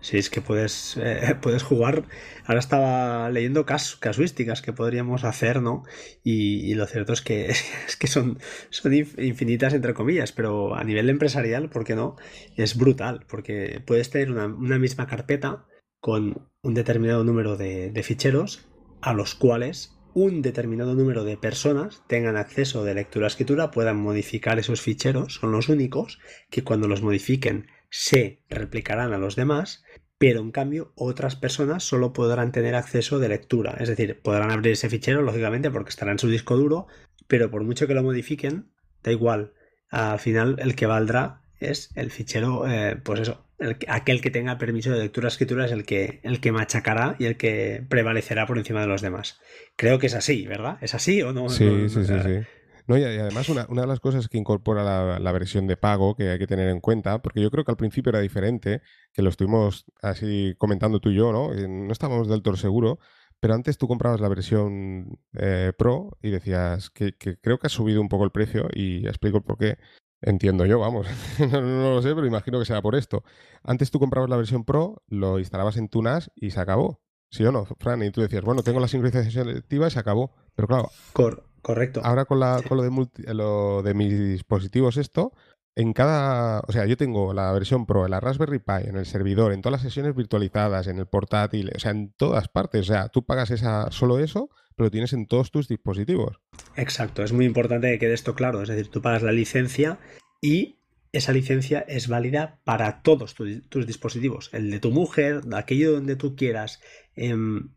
Sí, 0.00 0.16
es 0.16 0.30
que 0.30 0.40
puedes, 0.40 0.96
eh, 0.96 1.36
puedes 1.42 1.62
jugar. 1.62 2.04
Ahora 2.44 2.60
estaba 2.60 3.30
leyendo 3.30 3.66
casuísticas 3.66 4.62
que 4.62 4.72
podríamos 4.72 5.24
hacer, 5.24 5.60
¿no? 5.62 5.84
Y, 6.24 6.74
lo 6.74 6.86
cierto 6.86 7.12
es 7.12 7.20
que, 7.20 7.46
es 7.86 7.96
que 7.98 8.06
son, 8.06 8.38
son 8.70 8.94
infinitas, 8.94 9.74
entre 9.74 9.94
comillas, 9.94 10.32
pero 10.32 10.74
a 10.74 10.84
nivel 10.84 11.10
empresarial, 11.10 11.68
¿por 11.68 11.84
qué 11.84 11.94
no? 11.94 12.16
Es 12.56 12.76
brutal, 12.76 13.26
porque 13.28 13.82
puedes 13.86 14.10
tener 14.10 14.30
una, 14.30 14.78
misma 14.78 15.06
carpeta 15.06 15.66
con 16.00 16.48
un 16.62 16.74
determinado 16.74 17.24
número 17.24 17.56
de, 17.56 17.90
de 17.90 18.02
ficheros 18.02 18.68
a 19.02 19.12
los 19.12 19.34
cuales 19.34 19.96
un 20.14 20.42
determinado 20.42 20.94
número 20.94 21.24
de 21.24 21.36
personas 21.36 22.02
tengan 22.08 22.36
acceso 22.36 22.84
de 22.84 22.94
lectura-escritura, 22.94 23.70
puedan 23.70 23.96
modificar 23.96 24.58
esos 24.58 24.80
ficheros, 24.80 25.34
son 25.34 25.52
los 25.52 25.68
únicos 25.68 26.18
que 26.50 26.64
cuando 26.64 26.88
los 26.88 27.02
modifiquen 27.02 27.68
se 27.90 28.42
replicarán 28.48 29.12
a 29.12 29.18
los 29.18 29.36
demás, 29.36 29.84
pero 30.18 30.40
en 30.40 30.52
cambio 30.52 30.92
otras 30.96 31.36
personas 31.36 31.82
solo 31.82 32.12
podrán 32.12 32.52
tener 32.52 32.74
acceso 32.74 33.18
de 33.18 33.28
lectura, 33.28 33.76
es 33.80 33.88
decir, 33.88 34.20
podrán 34.20 34.50
abrir 34.50 34.72
ese 34.72 34.88
fichero, 34.88 35.22
lógicamente, 35.22 35.70
porque 35.70 35.90
estará 35.90 36.12
en 36.12 36.18
su 36.18 36.28
disco 36.28 36.56
duro, 36.56 36.86
pero 37.26 37.50
por 37.50 37.64
mucho 37.64 37.86
que 37.86 37.94
lo 37.94 38.02
modifiquen, 38.02 38.70
da 39.02 39.12
igual, 39.12 39.54
al 39.90 40.18
final 40.18 40.56
el 40.60 40.76
que 40.76 40.86
valdrá 40.86 41.42
es 41.58 41.90
el 41.94 42.10
fichero, 42.10 42.66
eh, 42.68 42.96
pues 43.02 43.20
eso, 43.20 43.46
aquel 43.88 44.20
que 44.20 44.30
tenga 44.30 44.58
permiso 44.58 44.90
de 44.92 45.00
lectura 45.00 45.28
escritura 45.28 45.66
es 45.66 45.72
el 45.72 45.84
que, 45.84 46.20
el 46.22 46.40
que 46.40 46.52
machacará 46.52 47.16
y 47.18 47.26
el 47.26 47.36
que 47.36 47.84
prevalecerá 47.88 48.46
por 48.46 48.58
encima 48.58 48.80
de 48.80 48.86
los 48.86 49.02
demás. 49.02 49.40
Creo 49.76 49.98
que 49.98 50.06
es 50.06 50.14
así, 50.14 50.46
¿verdad? 50.46 50.78
¿Es 50.80 50.94
así 50.94 51.22
o 51.22 51.32
no? 51.32 51.48
Sí, 51.48 51.88
sí, 51.88 52.04
sí, 52.04 52.14
sí. 52.22 52.40
No, 52.90 52.98
y 52.98 53.04
además 53.04 53.48
una, 53.48 53.66
de 53.66 53.86
las 53.86 54.00
cosas 54.00 54.28
que 54.28 54.36
incorpora 54.36 55.20
la, 55.20 55.32
versión 55.32 55.68
de 55.68 55.76
pago 55.76 56.16
que 56.16 56.30
hay 56.30 56.40
que 56.40 56.48
tener 56.48 56.68
en 56.68 56.80
cuenta, 56.80 57.22
porque 57.22 57.40
yo 57.40 57.48
creo 57.48 57.64
que 57.64 57.70
al 57.70 57.76
principio 57.76 58.10
era 58.10 58.18
diferente, 58.18 58.82
que 59.12 59.22
lo 59.22 59.30
estuvimos 59.30 59.84
así 60.02 60.56
comentando 60.58 60.98
tú 60.98 61.10
y 61.10 61.14
yo, 61.14 61.30
¿no? 61.30 61.54
No 61.54 61.92
estábamos 61.92 62.26
del 62.26 62.42
todo 62.42 62.56
seguro, 62.56 62.98
pero 63.38 63.54
antes 63.54 63.78
tú 63.78 63.86
comprabas 63.86 64.20
la 64.20 64.28
versión 64.28 65.20
eh, 65.34 65.72
Pro 65.78 66.18
y 66.20 66.30
decías 66.30 66.90
que, 66.90 67.14
creo 67.16 67.60
que 67.60 67.68
ha 67.68 67.70
subido 67.70 68.00
un 68.00 68.08
poco 68.08 68.24
el 68.24 68.32
precio 68.32 68.68
y 68.74 69.06
explico 69.06 69.40
por 69.40 69.56
qué. 69.56 69.78
Entiendo 70.20 70.66
yo, 70.66 70.80
vamos. 70.80 71.06
no, 71.38 71.60
lo 71.94 72.02
sé, 72.02 72.12
pero 72.12 72.26
imagino 72.26 72.58
que 72.58 72.64
sea 72.64 72.82
por 72.82 72.96
esto. 72.96 73.22
Antes 73.62 73.92
tú 73.92 74.00
comprabas 74.00 74.28
la 74.28 74.36
versión 74.36 74.64
Pro, 74.64 75.00
lo 75.06 75.38
instalabas 75.38 75.76
en 75.76 75.88
tu 75.88 76.02
NAS 76.02 76.32
y 76.34 76.50
se 76.50 76.58
acabó. 76.58 77.00
¿Sí 77.30 77.44
o 77.44 77.52
no, 77.52 77.66
Fran? 77.78 78.02
Y 78.02 78.10
tú 78.10 78.20
decías, 78.20 78.42
bueno, 78.42 78.64
tengo 78.64 78.80
la 78.80 78.88
sincronización 78.88 79.30
selectiva 79.30 79.86
y 79.86 79.90
se 79.92 80.00
acabó. 80.00 80.34
Pero 80.56 80.66
claro. 80.66 80.90
Correcto. 81.62 82.00
Ahora 82.04 82.24
con, 82.24 82.40
la, 82.40 82.62
con 82.66 82.76
lo, 82.76 82.82
de 82.82 83.34
lo 83.34 83.82
de 83.82 83.94
mis 83.94 84.18
dispositivos, 84.18 84.96
esto, 84.96 85.32
en 85.76 85.92
cada. 85.92 86.60
O 86.60 86.72
sea, 86.72 86.86
yo 86.86 86.96
tengo 86.96 87.32
la 87.32 87.52
versión 87.52 87.86
Pro 87.86 88.04
en 88.04 88.10
la 88.10 88.20
Raspberry 88.20 88.58
Pi, 88.58 88.88
en 88.88 88.96
el 88.96 89.06
servidor, 89.06 89.52
en 89.52 89.62
todas 89.62 89.80
las 89.80 89.82
sesiones 89.82 90.14
virtualizadas, 90.14 90.86
en 90.86 90.98
el 90.98 91.06
portátil, 91.06 91.70
o 91.74 91.78
sea, 91.78 91.92
en 91.92 92.12
todas 92.12 92.48
partes. 92.48 92.82
O 92.82 92.92
sea, 92.92 93.08
tú 93.08 93.24
pagas 93.24 93.50
esa, 93.50 93.90
solo 93.90 94.18
eso 94.18 94.50
pero 94.80 94.86
lo 94.86 94.90
tienes 94.92 95.12
en 95.12 95.26
todos 95.26 95.50
tus 95.50 95.68
dispositivos. 95.68 96.40
Exacto, 96.74 97.22
es 97.22 97.34
muy 97.34 97.44
importante 97.44 97.90
que 97.90 97.98
quede 97.98 98.14
esto 98.14 98.34
claro. 98.34 98.62
Es 98.62 98.68
decir, 98.70 98.88
tú 98.88 99.02
pagas 99.02 99.22
la 99.22 99.30
licencia 99.30 99.98
y 100.40 100.78
esa 101.12 101.32
licencia 101.32 101.80
es 101.80 102.08
válida 102.08 102.60
para 102.64 103.02
todos 103.02 103.34
tus 103.34 103.86
dispositivos. 103.86 104.48
El 104.54 104.70
de 104.70 104.80
tu 104.80 104.90
mujer, 104.90 105.42
aquello 105.52 105.92
donde 105.92 106.16
tú 106.16 106.34
quieras, 106.34 106.80
em, 107.14 107.74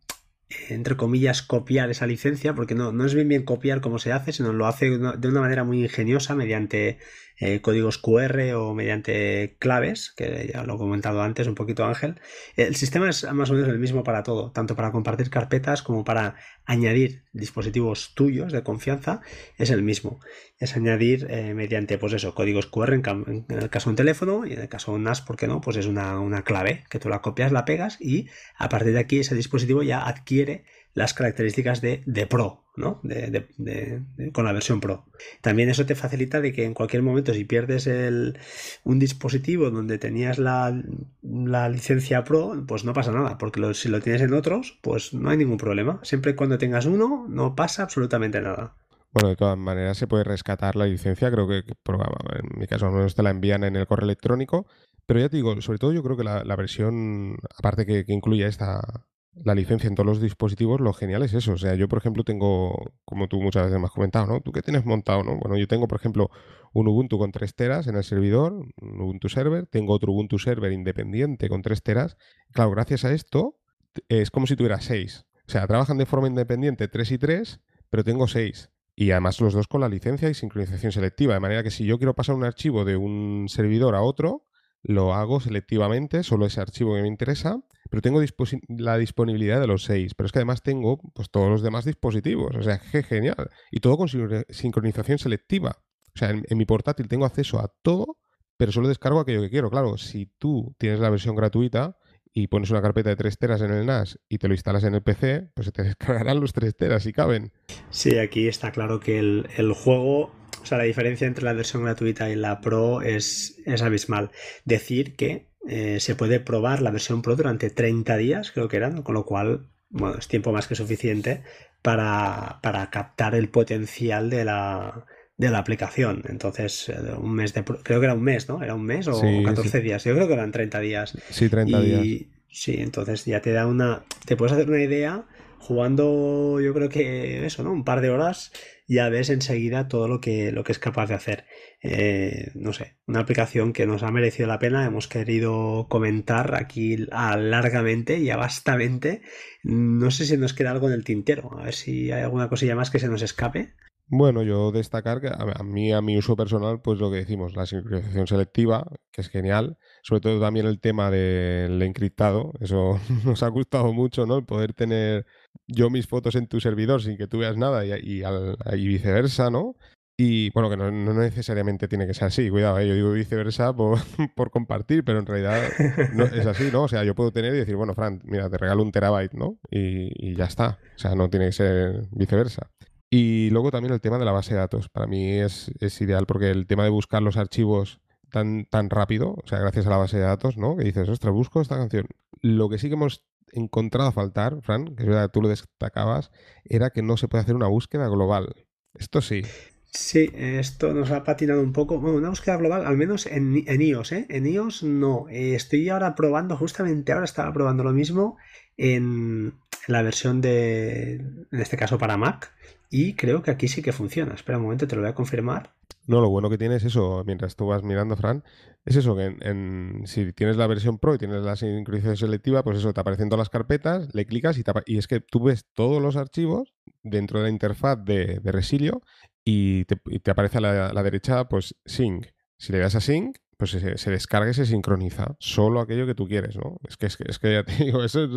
entre 0.70 0.96
comillas, 0.96 1.42
copiar 1.42 1.90
esa 1.90 2.08
licencia, 2.08 2.54
porque 2.54 2.76
no, 2.76 2.92
no 2.92 3.06
es 3.06 3.14
bien 3.14 3.28
bien 3.28 3.44
copiar 3.44 3.82
como 3.82 4.00
se 4.00 4.12
hace, 4.12 4.32
sino 4.32 4.54
lo 4.54 4.68
hace 4.68 4.90
de 4.90 5.28
una 5.28 5.42
manera 5.42 5.64
muy 5.64 5.84
ingeniosa 5.84 6.36
mediante 6.36 7.00
eh, 7.40 7.62
códigos 7.62 7.98
QR 7.98 8.54
o 8.56 8.74
mediante 8.74 9.56
claves, 9.60 10.14
que 10.16 10.52
ya 10.54 10.64
lo 10.64 10.76
he 10.76 10.78
comentado 10.78 11.22
antes 11.22 11.48
un 11.48 11.56
poquito 11.56 11.86
Ángel. 11.86 12.20
El 12.56 12.76
sistema 12.76 13.10
es 13.10 13.24
más 13.32 13.50
o 13.50 13.54
menos 13.54 13.70
el 13.70 13.80
mismo 13.80 14.04
para 14.04 14.24
todo, 14.24 14.52
tanto 14.52 14.76
para 14.76 14.92
compartir 14.92 15.30
carpetas 15.30 15.82
como 15.82 16.04
para 16.04 16.36
añadir 16.66 17.24
dispositivos 17.34 18.14
tuyos 18.16 18.52
de 18.52 18.64
confianza, 18.64 19.22
es 19.58 19.70
el 19.70 19.84
mismo. 19.84 20.20
Es 20.60 20.76
añadir 20.76 21.28
eh, 21.30 21.54
mediante, 21.54 21.98
pues 21.98 22.14
eso, 22.14 22.36
códigos 22.36 22.68
QR 22.68 22.94
en, 22.94 23.46
el 23.50 23.70
caso 23.70 23.90
de 23.90 23.92
un 23.92 23.96
teléfono 23.96 24.46
y 24.46 24.54
en 24.54 24.60
el 24.60 24.70
caso 24.70 24.92
de 24.92 24.98
un 24.98 25.04
NAS, 25.04 25.22
¿por 25.22 25.36
qué 25.36 25.48
no? 25.48 25.62
Pues 25.62 25.78
es 25.78 25.88
una, 25.88 26.20
una 26.20 26.44
clave 26.44 26.84
que 26.90 27.00
tú 27.00 27.10
la 27.10 27.22
copias, 27.22 27.52
la 27.52 27.66
pegas 27.66 27.98
y 28.00 28.30
a 28.58 28.70
partir 28.70 28.94
de 28.94 29.00
aquí 29.00 29.20
ese 29.20 29.36
dispositivo 29.36 29.84
ya 29.84 30.08
adquiere 30.08 30.66
las 30.94 31.14
características 31.14 31.82
de, 31.82 32.04
de 32.06 32.28
Pro, 32.28 32.64
¿no? 32.76 33.00
De, 33.04 34.02
con 34.32 34.46
la 34.46 34.54
versión 34.54 34.80
Pro. 34.80 35.06
También 35.42 35.70
eso 35.70 35.86
te 35.86 35.96
facilita 35.96 36.42
de 36.42 36.54
que 36.54 36.66
en 36.66 36.74
cualquier 36.74 37.02
momento, 37.02 37.34
si 37.34 37.46
pierdes 37.46 37.88
el, 37.88 38.38
un 38.84 39.00
dispositivo 39.00 39.72
donde 39.72 39.98
tenías 39.98 40.38
la, 40.38 40.82
la, 41.22 41.70
licencia 41.70 42.24
Pro, 42.24 42.64
pues 42.68 42.84
no 42.86 42.94
pasa 42.94 43.12
nada, 43.12 43.38
porque 43.38 43.74
si 43.74 43.90
lo 43.90 44.02
tienes 44.02 44.22
en 44.22 44.34
otros, 44.34 44.80
pues 44.82 45.14
no 45.14 45.30
hay 45.30 45.38
ningún 45.38 45.58
problema. 45.58 46.00
Siempre 46.04 46.32
y 46.32 46.36
cuando 46.36 46.58
tengas 46.58 46.86
uno, 46.86 47.26
no 47.28 47.56
pasa 47.56 47.84
absolutamente 47.84 48.42
nada. 48.42 48.76
Bueno, 49.14 49.30
de 49.30 49.36
todas 49.36 49.58
maneras 49.58 49.98
se 49.98 50.08
puede 50.08 50.24
rescatar 50.24 50.76
la 50.76 50.88
licencia, 50.88 51.32
creo 51.32 51.48
que, 51.48 51.58
en 51.60 52.60
mi 52.60 52.66
caso 52.66 52.88
al 52.88 52.94
menos 52.94 53.14
te 53.14 53.22
la 53.22 53.30
envían 53.30 53.64
en 53.64 53.76
el 53.76 53.86
correo 53.86 54.06
electrónico, 54.06 54.66
pero 55.06 55.20
ya 55.20 55.30
te 55.30 55.38
digo, 55.38 55.60
sobre 55.62 55.78
todo 55.78 55.94
yo 55.94 56.02
creo 56.02 56.18
que 56.18 56.24
la, 56.24 56.56
versión, 56.56 57.38
aparte 57.56 57.86
que, 57.86 58.06
que 58.06 58.48
esta, 58.48 59.06
la 59.36 59.56
licencia 59.56 59.88
en 59.88 59.96
todos 59.96 60.08
los 60.08 60.22
dispositivos, 60.22 60.80
lo 60.80 60.94
genial 60.94 61.24
es 61.24 61.34
eso. 61.34 61.54
O 61.54 61.58
sea, 61.58 61.76
yo, 61.76 61.88
por 61.88 61.98
ejemplo, 61.98 62.24
tengo, 62.24 62.92
como 63.06 63.28
tú 63.28 63.42
muchas 63.42 63.66
veces 63.66 63.80
me 63.80 63.86
has 63.86 63.92
comentado, 63.92 64.28
¿no? 64.28 64.42
¿Tú 64.42 64.52
qué 64.52 64.62
tienes 64.62 64.86
montado, 64.86 65.24
no? 65.24 65.38
Bueno, 65.38 65.58
yo 65.58 65.68
tengo, 65.68 65.88
por 65.88 66.00
ejemplo, 66.00 66.30
un 66.74 66.88
Ubuntu 66.88 67.18
con 67.18 67.32
3 67.32 67.56
teras 67.56 67.88
en 67.88 67.96
el 67.96 68.04
servidor, 68.04 68.54
un 68.54 69.02
Ubuntu 69.02 69.30
Server, 69.30 69.66
tengo 69.68 69.94
otro 69.94 70.12
Ubuntu 70.12 70.40
Server 70.40 70.72
independiente 70.72 71.50
con 71.50 71.62
3 71.62 71.82
teras. 71.82 72.18
Claro, 72.52 72.72
gracias 72.72 73.06
a 73.06 73.14
esto, 73.14 73.60
es 74.08 74.32
como 74.32 74.48
si 74.48 74.56
tuviera 74.56 74.80
6. 74.80 75.26
O 75.48 75.52
sea, 75.52 75.68
trabajan 75.68 75.98
de 75.98 76.06
forma 76.06 76.28
independiente 76.28 76.88
3 76.88 77.12
y 77.12 77.18
3, 77.18 77.62
pero 77.90 78.04
tengo 78.04 78.28
6. 78.28 78.70
Y 78.96 79.12
además 79.12 79.42
los 79.42 79.54
dos 79.54 79.68
con 79.68 79.82
la 79.82 79.90
licencia 79.90 80.30
y 80.30 80.34
sincronización 80.36 80.92
selectiva, 80.92 81.34
de 81.34 81.40
manera 81.40 81.64
que 81.64 81.72
si 81.72 81.86
yo 81.86 81.98
quiero 81.98 82.14
pasar 82.14 82.36
un 82.36 82.44
archivo 82.44 82.86
de 82.86 82.96
un 82.96 83.48
servidor 83.50 83.96
a 83.96 84.02
otro, 84.02 84.46
lo 84.84 85.14
hago 85.14 85.40
selectivamente, 85.40 86.24
solo 86.24 86.46
ese 86.46 86.62
archivo 86.62 86.96
que 86.96 87.02
me 87.02 87.08
interesa, 87.08 87.64
pero 87.90 88.02
tengo 88.02 88.22
la 88.68 88.98
disponibilidad 88.98 89.62
de 89.62 89.68
los 89.68 89.84
seis. 89.84 90.14
Pero 90.14 90.26
es 90.26 90.32
que 90.32 90.40
además 90.40 90.62
tengo 90.62 91.00
pues, 91.14 91.30
todos 91.30 91.50
los 91.50 91.62
demás 91.62 91.86
dispositivos. 91.86 92.56
O 92.56 92.62
sea, 92.62 92.80
qué 92.92 93.04
genial. 93.04 93.50
Y 93.72 93.80
todo 93.80 93.98
con 93.98 94.10
sincronización 94.50 95.18
selectiva. 95.20 95.78
O 96.16 96.18
sea, 96.18 96.32
en, 96.32 96.58
mi 96.58 96.66
portátil 96.66 97.08
tengo 97.08 97.26
acceso 97.26 97.60
a 97.60 97.72
todo, 97.82 98.18
pero 98.58 98.72
solo 98.72 98.88
descargo 98.88 99.20
aquello 99.20 99.42
que 99.42 99.50
quiero. 99.50 99.70
Claro, 99.70 99.98
si 99.98 100.26
tú 100.38 100.76
tienes 100.78 101.00
la 101.00 101.10
versión 101.10 101.36
gratuita 101.36 101.98
y 102.34 102.48
pones 102.48 102.72
una 102.72 102.82
carpeta 102.82 103.10
de 103.10 103.16
3 103.16 103.38
teras 103.38 103.62
en 103.62 103.72
el 103.72 103.86
NAS 103.86 104.20
y 104.28 104.38
te 104.38 104.48
lo 104.48 104.54
instalas 104.54 104.84
en 104.84 104.96
el 104.96 105.04
PC, 105.04 105.52
pues 105.54 105.66
se 105.66 105.72
te 105.72 105.84
descargarán 105.84 106.40
los 106.40 106.52
3 106.52 106.76
teras 106.76 107.04
si 107.04 107.14
caben. 107.14 107.54
Sí, 107.90 108.18
aquí 108.18 108.48
está 108.48 108.72
claro 108.72 109.00
que 109.00 109.20
el, 109.20 109.48
el 109.56 109.72
juego 109.74 110.32
o 110.64 110.66
sea, 110.66 110.78
la 110.78 110.86
diferencia 110.86 111.28
entre 111.28 111.44
la 111.44 111.54
versión 111.54 111.84
gratuita 111.84 112.30
y 112.30 112.36
la 112.36 112.62
Pro 112.62 113.02
es, 113.02 113.62
es 113.66 113.82
abismal. 113.82 114.32
Decir 114.64 115.16
que 115.16 115.50
eh, 115.68 116.00
se 116.00 116.16
puede 116.16 116.40
probar 116.40 116.82
la 116.82 116.92
versión 116.92 117.22
Pro 117.22 117.36
durante 117.36 117.70
30 117.70 118.16
días, 118.18 118.52
creo 118.52 118.70
que 118.70 118.78
eran, 118.78 119.04
con 119.04 119.14
lo 119.14 119.26
cual, 119.26 119.68
bueno, 119.90 120.18
es 120.18 120.28
tiempo 120.30 120.54
más 120.54 120.68
que 120.68 120.76
suficiente 120.76 121.44
para, 121.82 122.60
captar 122.92 123.36
el 123.36 123.50
potencial 123.50 124.30
de 124.30 124.46
la, 124.46 125.06
de 125.36 125.50
la 125.50 125.60
aplicación. 125.60 126.24
Entonces, 126.30 126.88
eh, 126.88 126.96
un 127.18 127.34
mes 127.34 127.54
de. 127.54 127.66
Creo 127.66 128.00
que 128.00 128.06
era 128.06 128.14
un 128.14 128.24
mes, 128.24 128.48
¿no? 128.48 128.64
¿Era 128.64 128.74
un 128.74 128.86
mes 128.86 129.08
o 129.10 129.22
14 129.46 129.82
días? 129.82 130.06
Yo 130.06 130.16
creo 130.16 130.28
que 130.28 130.34
eran 130.34 130.54
30 130.54 130.80
días. 130.80 131.18
Sí, 131.30 131.50
30 131.50 131.82
días. 131.82 132.08
Sí, 132.50 132.76
entonces 132.80 133.26
ya 133.26 133.42
te 133.42 133.52
da 133.52 133.68
una. 133.68 134.04
Te 134.26 134.38
puedes 134.38 134.54
hacer 134.54 134.70
una 134.70 134.82
idea 134.82 135.26
jugando 135.64 136.60
yo 136.60 136.74
creo 136.74 136.90
que 136.90 137.46
eso, 137.46 137.64
¿no? 137.64 137.72
Un 137.72 137.84
par 137.84 138.02
de 138.02 138.10
horas 138.10 138.52
ya 138.88 139.10
ves 139.10 139.30
enseguida 139.30 139.88
todo 139.88 140.08
lo 140.08 140.20
que, 140.20 140.52
lo 140.52 140.64
que 140.64 140.72
es 140.74 140.80
capaz 140.80 141.08
de 141.08 141.16
hacer. 141.16 141.46
Eh, 141.82 142.52
no 142.54 142.74
sé, 142.74 142.98
una 143.08 143.22
aplicación 143.22 143.74
que 143.74 143.86
nos 143.86 144.04
ha 144.04 144.12
merecido 144.12 144.48
la 144.48 144.60
pena, 144.60 144.86
hemos 144.86 145.08
querido 145.08 145.88
comentar 145.90 146.56
aquí 146.56 146.98
largamente 146.98 148.20
y 148.20 148.30
a. 148.30 149.22
No 149.64 150.12
sé 150.12 150.26
si 150.26 150.38
nos 150.38 150.54
queda 150.54 150.72
algo 150.72 150.88
en 150.88 150.94
el 150.94 151.04
tintero, 151.04 151.58
a 151.58 151.64
ver 151.64 151.74
si 151.74 152.12
hay 152.12 152.22
alguna 152.22 152.50
cosilla 152.50 152.76
más 152.76 152.92
que 152.92 153.00
se 153.00 153.08
nos 153.08 153.22
escape. 153.22 153.74
Bueno, 154.08 154.44
yo 154.44 154.72
destacar 154.72 155.22
que 155.22 155.30
a 155.30 155.64
mí, 155.64 155.92
a 155.94 156.02
mi 156.02 156.18
uso 156.18 156.36
personal, 156.36 156.82
pues 156.82 157.00
lo 157.00 157.10
que 157.10 157.18
decimos, 157.18 157.56
la 157.56 157.66
sincronización 157.66 158.28
selectiva, 158.28 158.86
que 159.12 159.22
es 159.22 159.30
genial, 159.30 159.78
sobre 160.04 160.22
todo 160.22 160.42
también 160.42 160.66
el 160.66 160.80
tema 160.80 161.10
del 161.10 161.82
encriptado, 161.82 162.52
eso 162.60 163.00
nos 163.26 163.42
ha 163.44 163.48
gustado 163.48 163.94
mucho, 163.94 164.26
¿no? 164.26 164.38
El 164.38 164.46
poder 164.46 164.74
tener 164.74 165.26
yo 165.68 165.90
mis 165.90 166.08
fotos 166.08 166.36
en 166.36 166.48
tu 166.48 166.60
servidor 166.60 167.02
sin 167.02 167.18
que 167.18 167.28
tú 167.28 167.40
veas 167.40 167.58
nada 167.58 167.86
y, 167.86 168.24
y, 168.24 168.88
viceversa, 168.88 169.50
¿no? 169.50 169.76
Y 170.16 170.52
bueno, 170.52 170.70
que 170.70 170.78
no, 170.78 170.92
necesariamente 170.92 171.88
tiene 171.88 172.06
que 172.06 172.14
ser 172.14 172.26
así, 172.26 172.50
cuidado, 172.50 172.78
¿eh? 172.80 172.88
yo 172.88 172.94
digo 172.94 173.12
viceversa 173.14 173.74
por, 173.76 174.00
por, 174.36 174.52
compartir, 174.52 175.04
pero 175.04 175.20
en 175.20 175.26
realidad 175.26 175.70
no, 176.14 176.26
es 176.26 176.46
así, 176.46 176.70
¿no? 176.72 176.84
O 176.84 176.88
sea, 176.88 177.04
yo 177.04 177.16
puedo 177.16 177.32
tener 177.32 177.54
y 177.56 177.58
decir, 177.58 177.76
bueno, 177.76 177.94
Fran, 177.94 178.22
mira, 178.24 178.50
te 178.50 178.58
regalo 178.58 178.84
un 178.84 178.92
terabyte, 178.92 179.34
¿no? 179.34 179.58
Y, 179.72 180.36
ya 180.36 180.46
está. 180.46 180.80
O 180.96 181.00
sea, 181.00 181.16
no 181.16 181.30
tiene 181.30 181.48
que 181.48 181.52
ser 181.54 182.08
viceversa. 182.12 182.70
Y 183.10 183.50
luego 183.52 183.72
también 183.72 183.94
el 183.94 184.02
tema 184.02 184.18
de 184.18 184.26
la 184.26 184.32
base 184.32 184.54
de 184.54 184.60
datos. 184.60 184.90
Para 184.90 185.08
mí 185.08 185.40
es, 185.40 185.72
ideal 186.02 186.26
porque 186.26 186.50
el 186.50 186.68
tema 186.68 186.84
de 186.84 186.90
buscar 186.90 187.22
los 187.22 187.38
archivos 187.38 188.00
tan, 188.32 188.66
tan 188.66 188.90
rápido, 188.90 189.36
o 189.44 189.48
sea, 189.48 189.60
gracias 189.60 189.86
a 189.86 189.92
la 189.92 189.98
base 189.98 190.18
de 190.18 190.24
datos, 190.24 190.58
¿no? 190.58 190.76
Que 190.76 190.84
dices, 190.84 191.08
ostras, 191.10 191.34
busco 191.34 191.62
esta 191.62 191.78
canción. 191.78 192.08
Lo 192.42 192.70
que 192.70 192.80
sí 192.80 192.88
que 192.88 192.96
hemos 192.96 193.24
encontrado 193.54 194.10
a 194.10 194.14
faltar, 194.14 194.62
Fran, 194.62 194.96
que 194.96 195.04
es 195.04 195.10
verdad, 195.10 195.32
tú 195.32 195.42
lo 195.42 195.50
destacabas, 195.50 196.32
era 196.66 196.90
que 196.90 197.02
no 197.02 197.18
se 197.18 197.28
puede 197.28 197.44
hacer 197.44 197.56
una 197.56 197.68
búsqueda 197.68 198.08
global. 198.08 198.54
Esto 198.94 199.22
sí. 199.22 199.44
Sí, 199.92 200.32
esto 200.34 200.92
nos 200.94 201.12
ha 201.12 201.24
patinado 201.24 201.62
un 201.62 201.72
poco. 201.72 202.00
Bueno, 202.00 202.18
una 202.18 202.30
búsqueda 202.30 202.58
global, 202.58 202.86
al 202.86 202.98
menos 202.98 203.28
en, 203.28 203.64
en 203.68 203.82
iOS, 203.82 204.12
¿eh? 204.14 204.26
En 204.30 204.48
iOS 204.48 204.84
no. 204.84 205.28
Eh, 205.30 205.54
estoy 205.54 205.88
ahora 205.90 206.16
probando, 206.16 206.58
justamente 206.58 207.12
ahora 207.12 207.26
estaba 207.26 207.54
probando 207.54 207.84
lo 207.84 207.94
mismo 207.94 208.38
en 208.76 209.54
la 209.88 210.02
versión 210.02 210.42
de, 210.42 211.14
en 211.16 211.48
este 211.60 211.78
caso 211.78 212.00
para 212.00 212.18
Mac, 212.18 212.52
y 212.94 213.16
creo 213.16 213.42
que 213.42 213.50
aquí 213.50 213.68
sí 213.68 213.82
que 213.82 213.92
funciona. 213.92 214.36
Espera 214.36 214.60
un 214.60 214.66
momento, 214.66 214.88
te 214.88 214.96
lo 214.96 215.02
voy 215.02 215.10
a 215.10 215.16
confirmar. 215.16 215.74
No, 216.06 216.22
lo 216.22 216.30
bueno 216.30 216.52
que 216.52 216.60
tiene 216.60 216.76
es 216.76 216.84
eso, 216.84 217.24
mientras 217.26 217.56
tú 217.56 217.66
vas 217.66 217.82
mirando, 217.82 218.16
Fran, 218.16 218.44
es 218.86 218.98
eso, 218.98 219.16
que 219.16 219.36
en, 219.42 220.04
si 220.06 220.32
tienes 220.32 220.58
la 220.58 220.68
versión 220.68 221.00
Pro 221.00 221.16
y 221.16 221.18
tienes 221.18 221.42
la 221.42 221.56
sincronización 221.56 222.18
selectiva, 222.18 222.64
pues 222.64 222.78
eso, 222.78 222.94
te 222.94 223.02
aparecen 223.02 223.30
todas 223.30 223.40
las 223.40 223.50
carpetas, 223.50 224.14
le 224.14 224.28
clicas 224.28 224.60
y, 224.60 224.64
y 224.86 225.00
es 225.00 225.08
que 225.08 225.22
tú 225.22 225.42
ves 225.42 225.66
todos 225.74 226.04
los 226.04 226.18
archivos 226.18 226.76
dentro 227.02 227.40
de 227.40 227.46
la 227.46 227.50
interfaz 227.50 227.98
de, 228.06 228.40
Resilio 228.44 229.02
y 229.44 229.86
te, 229.86 230.30
aparece 230.30 230.60
a 230.60 230.62
la, 230.62 231.04
derecha, 231.04 231.50
pues, 231.50 231.76
Sync. 231.88 232.28
Si 232.58 232.74
le 232.74 232.78
das 232.78 232.94
a 232.94 233.02
Sync, 233.02 233.38
pues 233.58 233.72
se, 233.72 234.12
descarga 234.12 234.52
y 234.52 234.54
se 234.54 234.68
sincroniza. 234.68 235.36
Solo 235.40 235.80
aquello 235.80 236.06
que 236.06 236.14
tú 236.14 236.28
quieres, 236.28 236.58
¿no? 236.58 236.78
Es 236.88 236.98
que, 236.98 237.08
es 237.08 237.18
que, 237.18 237.24
es 237.28 237.40
que 237.40 237.54
ya 237.54 237.64
te 237.64 237.74
digo, 237.86 238.04
eso 238.04 238.26
es, 238.26 238.30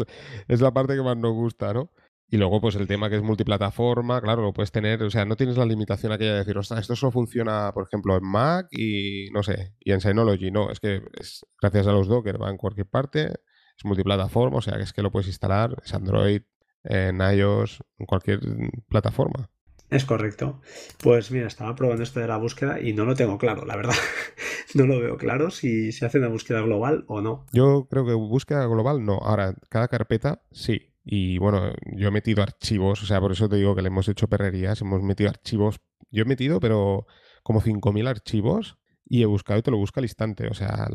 es 0.48 0.62
la 0.62 0.72
parte 0.72 0.94
que 0.94 1.02
más 1.02 1.18
nos 1.18 1.34
gusta, 1.34 1.74
¿no? 1.74 1.90
Y 2.28 2.38
luego, 2.38 2.60
pues 2.60 2.74
el 2.74 2.88
tema 2.88 3.08
que 3.08 3.16
es 3.16 3.22
multiplataforma, 3.22 4.20
claro, 4.20 4.42
lo 4.42 4.52
puedes 4.52 4.72
tener, 4.72 5.02
o 5.02 5.10
sea, 5.10 5.24
no 5.24 5.36
tienes 5.36 5.56
la 5.56 5.64
limitación 5.64 6.10
aquella 6.10 6.32
de 6.32 6.38
decir, 6.38 6.58
ostras, 6.58 6.80
esto 6.80 6.96
solo 6.96 7.12
funciona, 7.12 7.70
por 7.72 7.84
ejemplo, 7.84 8.16
en 8.16 8.24
Mac 8.24 8.66
y, 8.72 9.28
no 9.32 9.44
sé, 9.44 9.74
y 9.78 9.92
en 9.92 10.00
Synology. 10.00 10.50
No, 10.50 10.70
es 10.70 10.80
que 10.80 11.02
es, 11.20 11.46
gracias 11.60 11.86
a 11.86 11.92
los 11.92 12.08
Docker 12.08 12.42
va 12.42 12.50
en 12.50 12.56
cualquier 12.56 12.88
parte, 12.88 13.32
es 13.76 13.84
multiplataforma, 13.84 14.58
o 14.58 14.62
sea, 14.62 14.76
que 14.76 14.82
es 14.82 14.92
que 14.92 15.02
lo 15.02 15.12
puedes 15.12 15.28
instalar, 15.28 15.76
es 15.84 15.94
Android, 15.94 16.42
en 16.82 17.20
iOS, 17.20 17.82
en 17.98 18.06
cualquier 18.06 18.40
plataforma. 18.88 19.50
Es 19.88 20.04
correcto. 20.04 20.60
Pues 21.00 21.30
mira, 21.30 21.46
estaba 21.46 21.76
probando 21.76 22.02
esto 22.02 22.18
de 22.18 22.26
la 22.26 22.38
búsqueda 22.38 22.80
y 22.80 22.92
no 22.92 23.04
lo 23.04 23.14
tengo 23.14 23.38
claro, 23.38 23.64
la 23.64 23.76
verdad. 23.76 23.94
no 24.74 24.84
lo 24.86 25.00
veo 25.00 25.16
claro 25.16 25.50
si 25.50 25.92
se 25.92 26.06
hace 26.06 26.18
una 26.18 26.28
búsqueda 26.28 26.60
global 26.60 27.04
o 27.06 27.20
no. 27.20 27.46
Yo 27.52 27.86
creo 27.88 28.04
que 28.04 28.14
búsqueda 28.14 28.66
global 28.66 29.04
no. 29.04 29.18
Ahora, 29.18 29.54
cada 29.68 29.86
carpeta 29.86 30.42
sí. 30.50 30.92
Y 31.08 31.38
bueno, 31.38 31.72
yo 31.92 32.08
he 32.08 32.10
metido 32.10 32.42
archivos, 32.42 33.00
o 33.00 33.06
sea, 33.06 33.20
por 33.20 33.30
eso 33.30 33.48
te 33.48 33.54
digo 33.54 33.76
que 33.76 33.82
le 33.82 33.88
hemos 33.88 34.08
hecho 34.08 34.28
perrerías, 34.28 34.80
hemos 34.80 35.02
metido 35.02 35.30
archivos. 35.30 35.76
Yo 36.10 36.22
he 36.22 36.26
metido, 36.26 36.58
pero 36.58 37.06
como 37.44 37.60
5.000 37.60 38.08
archivos 38.08 38.76
y 39.08 39.22
he 39.22 39.26
buscado 39.26 39.60
y 39.60 39.62
te 39.62 39.70
lo 39.70 39.76
busca 39.76 40.00
al 40.00 40.04
instante. 40.06 40.48
O 40.48 40.54
sea, 40.54 40.88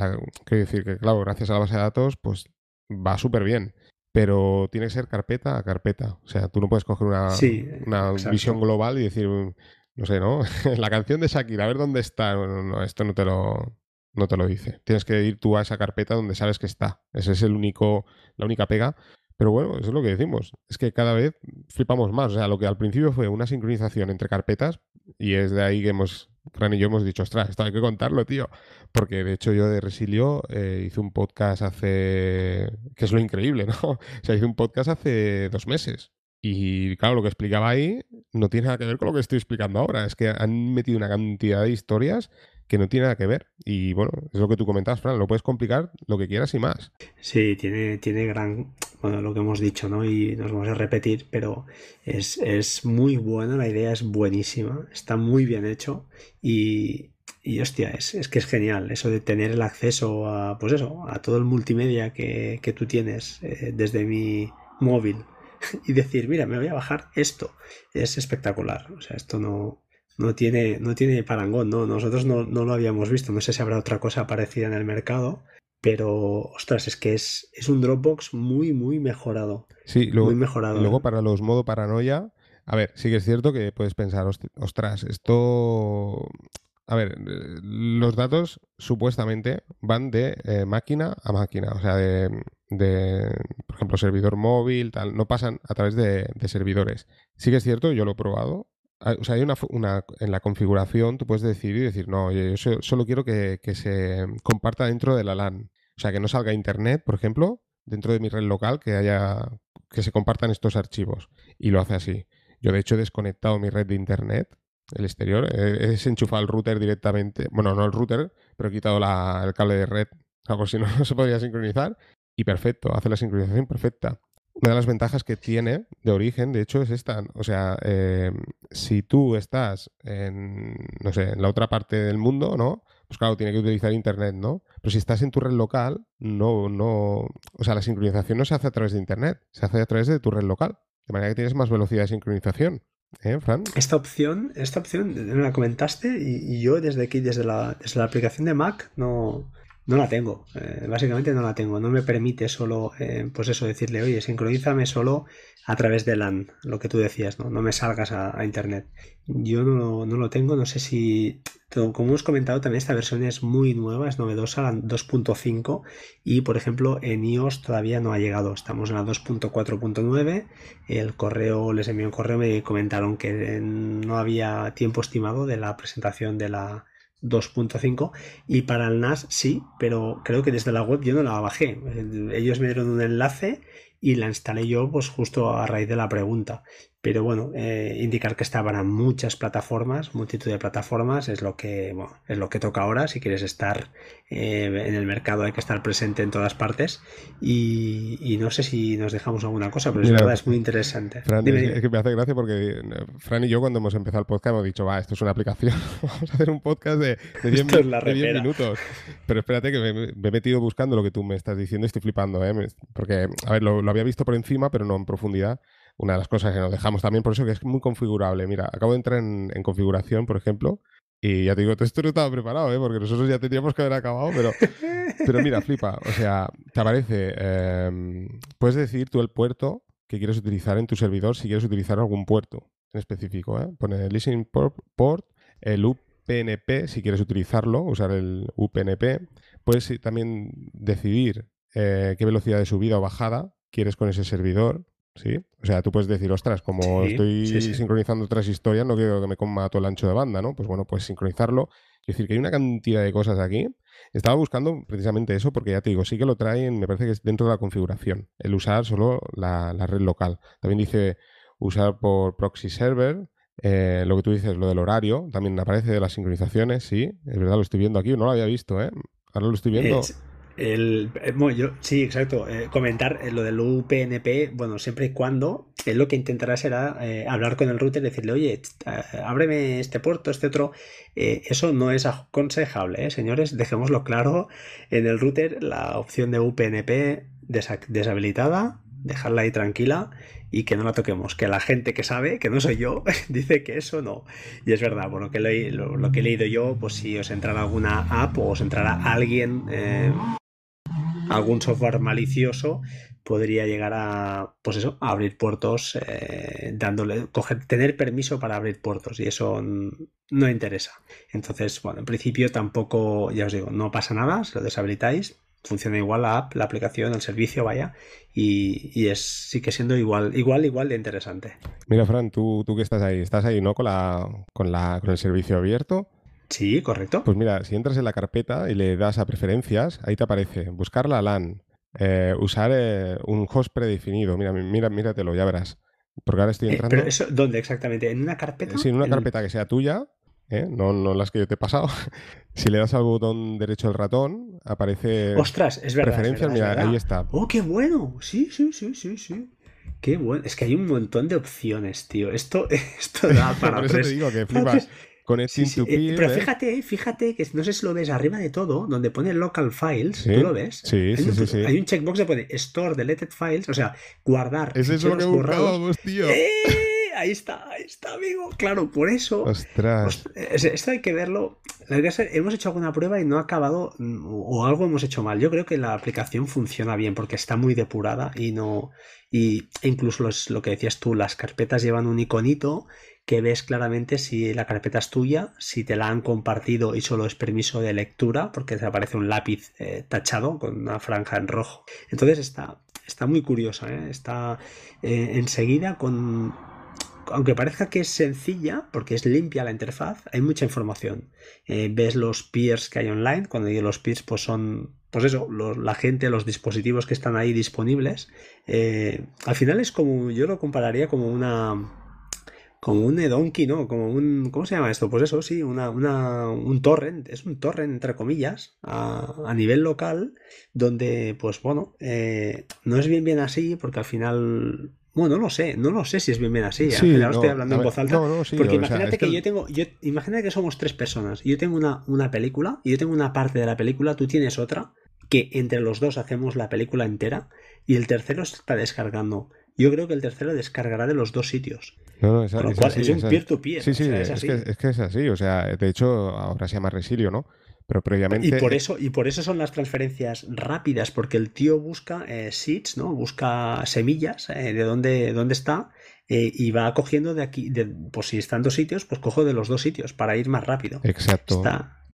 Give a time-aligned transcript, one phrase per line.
[0.43, 2.43] quiero decir que, claro, gracias a la base de datos, pues
[2.89, 3.73] va súper bien.
[4.11, 6.19] Pero tiene que ser carpeta a carpeta.
[6.25, 7.29] O sea, tú no puedes coger una,
[7.85, 9.29] una visión global y decir,
[9.95, 10.41] no sé, ¿no?
[10.77, 12.33] la canción de Shakira, a ver dónde está.
[12.33, 13.77] No, no, esto no te lo,
[14.13, 14.81] no te lo dice.
[14.83, 17.01] Tienes que ir tú a esa carpeta donde sabes que está.
[17.13, 18.05] Ese es el único,
[18.35, 18.97] la única pega.
[19.41, 20.51] Pero bueno, eso es lo que decimos.
[20.69, 21.33] Es que cada vez
[21.67, 22.33] flipamos más.
[22.33, 24.81] O sea, lo que al principio fue una sincronización entre carpetas,
[25.17, 27.81] y es de ahí que hemos, Fran y yo hemos dicho, ostras, esto hay que
[27.81, 28.51] contarlo, tío.
[28.91, 32.71] Porque de hecho yo de Resilio eh, hice un podcast hace.
[32.95, 33.93] que es lo increíble, ¿no?
[33.93, 36.11] O sea, hice un podcast hace dos meses.
[36.43, 39.37] Y claro, lo que explicaba ahí no tiene nada que ver con lo que estoy
[39.37, 40.05] explicando ahora.
[40.05, 42.29] Es que han metido una cantidad de historias
[42.71, 43.47] que no tiene nada que ver.
[43.65, 46.59] Y bueno, es lo que tú comentas, Fran, lo puedes complicar lo que quieras y
[46.59, 46.93] más.
[47.19, 50.05] Sí, tiene, tiene gran, bueno, lo que hemos dicho, ¿no?
[50.05, 51.65] Y nos vamos a repetir, pero
[52.05, 56.05] es, es muy bueno, la idea es buenísima, está muy bien hecho
[56.41, 57.09] y,
[57.43, 61.03] y hostia, es, es, que es genial eso de tener el acceso a, pues eso,
[61.09, 64.49] a todo el multimedia que, que tú tienes eh, desde mi
[64.79, 65.17] móvil
[65.85, 67.53] y decir, mira, me voy a bajar esto.
[67.93, 68.89] Es espectacular.
[68.93, 69.81] O sea, esto no,
[70.17, 71.85] no tiene, no tiene parangón, ¿no?
[71.85, 75.43] Nosotros no, lo habíamos visto, no sé si habrá otra cosa parecida en el mercado,
[75.81, 79.67] pero, ostras, es que es, es un Dropbox muy, muy mejorado.
[79.85, 80.79] Sí, luego, muy mejorado.
[80.79, 81.01] Luego ¿eh?
[81.01, 82.31] para los modo paranoia,
[82.65, 86.29] a ver, sí que es cierto que puedes pensar, ostras, esto...
[86.87, 92.29] A ver, los datos supuestamente van de eh, máquina a máquina, o sea, de,
[93.65, 97.07] por ejemplo, servidor móvil, tal, no pasan a través de, de servidores.
[97.37, 98.67] Sí que es cierto, yo lo he probado,
[99.03, 103.05] o sea, hay una, en la configuración, tú puedes decidir y decir, no, yo solo
[103.05, 105.71] quiero que, se comparta dentro de la LAN.
[105.97, 109.39] O sea, que no salga internet, por ejemplo, dentro de mi red local, que haya
[109.89, 111.29] que se compartan estos archivos.
[111.57, 112.27] Y lo hace así.
[112.61, 114.49] Yo, de hecho, he desconectado mi red de internet,
[114.95, 117.47] el exterior, he, desenchufado el router directamente.
[117.51, 120.07] Bueno, no el router, pero he quitado el cable de red.
[120.47, 121.97] Algo si no, no se podría sincronizar.
[122.35, 124.19] Y perfecto, hace la sincronización perfecta.
[124.61, 127.23] Una de las ventajas que tiene de origen, de hecho, es esta.
[127.33, 128.31] O sea, eh,
[128.69, 132.83] si tú estás en, no sé, en la otra parte del mundo, ¿no?
[133.07, 134.61] Pues claro, tiene que utilizar Internet, ¿no?
[134.81, 138.53] Pero si estás en tu red local, no, no, o sea, la sincronización no se
[138.53, 140.77] hace a través de Internet, se hace a través de tu red local.
[141.07, 142.83] De manera que tienes más velocidad de sincronización.
[143.23, 143.63] ¿Eh, Fran?
[143.75, 148.05] Esta opción, esta opción me la comentaste y, yo desde aquí, desde la, desde la
[148.05, 149.51] aplicación de Mac, no,
[149.87, 151.79] No la tengo, eh, básicamente no la tengo.
[151.79, 155.25] No me permite solo, eh, pues eso, decirle, oye, sincronízame solo
[155.65, 157.49] a través de LAN, lo que tú decías, ¿no?
[157.49, 158.87] No me salgas a, Internet.
[159.25, 163.43] Yo no, no, lo tengo, no sé si, como hemos comentado, también esta versión es
[163.43, 165.81] muy nueva, es novedosa, la 2.5,
[166.23, 168.53] y por ejemplo en iOS todavía no ha llegado.
[168.53, 170.47] Estamos en la 2.4.9,
[170.87, 175.77] el correo, les envió un correo, me comentaron que no había tiempo estimado de la
[175.77, 176.85] presentación de la
[177.21, 178.11] 2.5
[178.47, 181.79] y para el NAS sí, pero creo que desde la web yo no la bajé.
[182.33, 183.61] Ellos me dieron un enlace
[183.99, 186.63] y la instalé yo pues justo a raíz de la pregunta.
[187.01, 191.95] Pero bueno, eh, indicar que está para muchas plataformas, multitud de plataformas, es lo que,
[192.27, 193.07] es lo que toca ahora.
[193.07, 193.89] Si quieres estar
[194.29, 197.01] eh, en el mercado hay que estar presente en todas partes.
[197.41, 201.23] Y, no sé si nos dejamos alguna cosa, pero es verdad, es muy interesante.
[201.23, 202.83] Fran, es, que me hace gracia porque eh,
[203.17, 205.73] Fran y yo cuando hemos empezado el podcast hemos dicho, va, esto es una aplicación,
[206.03, 207.65] vamos a hacer un podcast de, 10,
[208.35, 208.77] minutos.
[209.25, 212.03] Pero espérate que me, he metido buscando lo que tú me estás diciendo y estoy
[212.03, 212.67] flipando, ¿eh?
[212.93, 215.59] porque, a ver, lo había visto por encima, pero no en profundidad
[215.97, 218.47] una de las cosas que nos dejamos también, por eso que es muy configurable.
[218.47, 220.81] Mira, acabo de entrar en, configuración, por ejemplo,
[221.21, 222.77] y ya te digo, esto no estaba preparado, ¿eh?
[222.77, 224.51] porque nosotros ya tendríamos que haber acabado, pero,
[225.25, 225.99] pero mira, flipa.
[226.05, 228.27] O sea, te aparece, em,
[228.57, 232.25] puedes decir tú el puerto que quieres utilizar en tu servidor si quieres utilizar algún
[232.25, 233.61] puerto en específico.
[233.61, 233.69] ¿eh?
[233.77, 235.25] Pone el listening port,
[235.61, 239.27] el UPnP si quieres utilizarlo, usar el UPnP.
[239.63, 244.85] Puedes también decidir eh, qué velocidad de subida o bajada quieres con ese servidor.
[245.15, 245.37] ¿Sí?
[245.61, 249.37] O sea, tú puedes decir, ostras, como estoy sincronizando otras historias, no quiero que me
[249.37, 250.55] coma todo el ancho de banda, ¿no?
[250.55, 251.69] Pues bueno, puedes sincronizarlo.
[252.01, 253.67] Es decir, que hay una cantidad de cosas aquí.
[254.13, 257.11] Estaba buscando precisamente eso porque ya te digo, sí que lo traen, me parece que
[257.11, 260.39] es dentro de la configuración, el usar solo la, red local.
[260.59, 261.17] También dice
[261.59, 263.29] usar por proxy server,
[263.61, 267.37] eh, lo que tú dices, lo del horario, también aparece de las sincronizaciones, sí, es
[267.37, 268.89] verdad, lo estoy viendo aquí, no lo había visto, ¿eh?
[269.33, 270.01] Ahora lo estoy viendo.
[270.57, 272.47] El, eh, yo, sí, exacto.
[272.47, 276.99] Eh, comentar eh, lo del UPnP, bueno, siempre y cuando él lo que intentará será
[277.27, 278.61] hablar con el router y decirle, oye,
[279.23, 280.73] ábreme este puerto, este otro.
[281.15, 283.57] eso no es aconsejable, señores.
[283.57, 284.47] Dejémoslo claro.
[284.91, 287.23] En el router, la opción de UPnP
[287.87, 290.11] deshabilitada, dejarla ahí tranquila
[290.51, 291.35] y que no la toquemos.
[291.35, 294.25] Que la gente que sabe, que no soy yo, dice que eso no.
[294.65, 297.61] Y es verdad, bueno, que lo, lo, que he leído yo, pues si os entrará
[297.61, 299.63] alguna app o os entrará alguien
[301.35, 302.81] algún software malicioso
[303.23, 308.81] podría llegar a, pues eso, a abrir puertos, eh, dándole, coger, tener permiso para abrir
[308.81, 310.93] puertos y eso no interesa.
[311.31, 315.97] Entonces, bueno, en principio tampoco, ya os digo, no pasa nada, si lo deshabilitáis, funciona
[315.97, 317.93] igual la app, la aplicación, el servicio, vaya,
[318.33, 321.57] y, es, sigue siendo igual, igual, igual de interesante.
[321.87, 323.73] Mira, Fran, tú, tú que estás ahí, estás ahí, ¿no?
[323.73, 326.07] Con la, con la, con el servicio abierto.
[326.51, 327.23] Sí, correcto.
[327.23, 330.69] Pues mira, si entras en la carpeta y le das a preferencias, ahí te aparece
[330.69, 331.63] buscar la LAN,
[331.97, 334.37] eh, usar eh, un host predefinido.
[334.37, 335.79] Mira, mira, míratelo, ya verás.
[336.25, 336.95] Porque ahora estoy eh, entrando.
[336.95, 338.11] ¿Pero eso dónde exactamente?
[338.11, 338.77] ¿En una carpeta?
[338.77, 340.07] Sí, en una carpeta que sea tuya,
[340.69, 341.87] no, no las que yo te he pasado.
[342.53, 345.35] si le das al botón derecho del ratón, aparece.
[345.35, 346.15] Ostras, es verdad.
[346.15, 347.25] Preferencias, mira, ahí está.
[347.31, 348.17] Oh, qué bueno.
[348.19, 349.49] Sí, sí, sí, sí, sí.
[350.01, 350.43] Qué bueno.
[350.45, 352.31] Es que hay un montón de opciones, tío.
[352.31, 353.77] Esto, esto da para.
[353.77, 354.89] Por eso te digo que flipas.
[355.39, 359.33] Eh, pero fíjate, fíjate que no sé si lo ves arriba de todo, donde pone
[359.33, 360.81] local files, ¿tú lo ves?
[360.83, 364.73] Sí, sí, sí, Hay un checkbox que pone store deleted files, o sea, guardar.
[364.75, 366.29] Es eso que buscábamos, tío.
[366.29, 366.47] ¡Eh!
[367.15, 368.49] Ahí está, ahí está, amigo.
[368.57, 369.43] Claro, por eso.
[369.43, 370.23] Ostras.
[370.33, 371.59] Esto hay que verlo.
[371.87, 375.39] Hemos hecho alguna prueba y no ha acabado, o algo hemos hecho mal.
[375.39, 378.91] Yo creo que la aplicación funciona bien porque está muy depurada y no.
[379.29, 382.87] Y incluso lo que decías tú, las carpetas llevan un iconito
[383.25, 387.25] que ves claramente si la carpeta es tuya, si te la han compartido y solo
[387.25, 391.47] es permiso de lectura, porque te aparece un lápiz eh, tachado con una franja en
[391.47, 391.85] rojo.
[392.09, 394.09] Entonces está, está muy curiosa, ¿eh?
[394.09, 394.59] está
[395.01, 396.53] eh, enseguida con...
[397.27, 401.29] Aunque parezca que es sencilla, porque es limpia la interfaz, hay mucha información.
[401.67, 405.95] ves los peers que hay online, cuando digo los peers, pues son pues eso, la
[405.95, 408.29] gente, los dispositivos que están ahí disponibles.
[408.67, 412.00] al final es como, yo lo compararía como una,
[412.81, 413.87] como un edonki, ¿no?
[413.87, 415.07] Como un, ¿cómo se llama esto?
[415.07, 419.81] Pues eso, sí, una, una, un torrent, es un torrent entre comillas, a, a nivel
[419.81, 420.33] local,
[420.73, 425.51] donde, pues bueno, eh, no es bien bien así, porque al final, bueno, no lo
[425.51, 427.99] sé, no lo sé si es bien bien así, sí, al estoy hablando en voz
[427.99, 428.19] alta,
[428.57, 432.31] porque imagínate que, yo tengo, yo, imagínate que somos tres personas, yo tengo una, una
[432.31, 434.93] película, y yo tengo una parte de la película, tú tienes otra,
[435.29, 437.47] que entre los dos hacemos la película entera,
[437.85, 439.49] y el tercero está descargando.
[439.77, 441.97] Yo creo que el tercero descargará de los dos sitios.
[442.21, 443.81] No, no, es, es, un peer-to-peer.
[443.81, 445.27] Sí, sí, es, que, es, que, es así.
[445.29, 447.47] O sea, de hecho, ahora se llama Resilio, ¿no?
[447.87, 448.47] Pero previamente.
[448.47, 452.51] Y por eso, y por eso son las transferencias rápidas, porque el tío busca eh,
[452.51, 453.13] seeds, ¿no?
[453.15, 455.89] Busca semillas eh, de dónde, dónde está
[456.29, 459.53] eh, y va cogiendo de aquí, de, pues si están dos sitios, pues cojo de
[459.53, 461.01] los dos sitios para ir más rápido.
[461.03, 461.61] Exacto.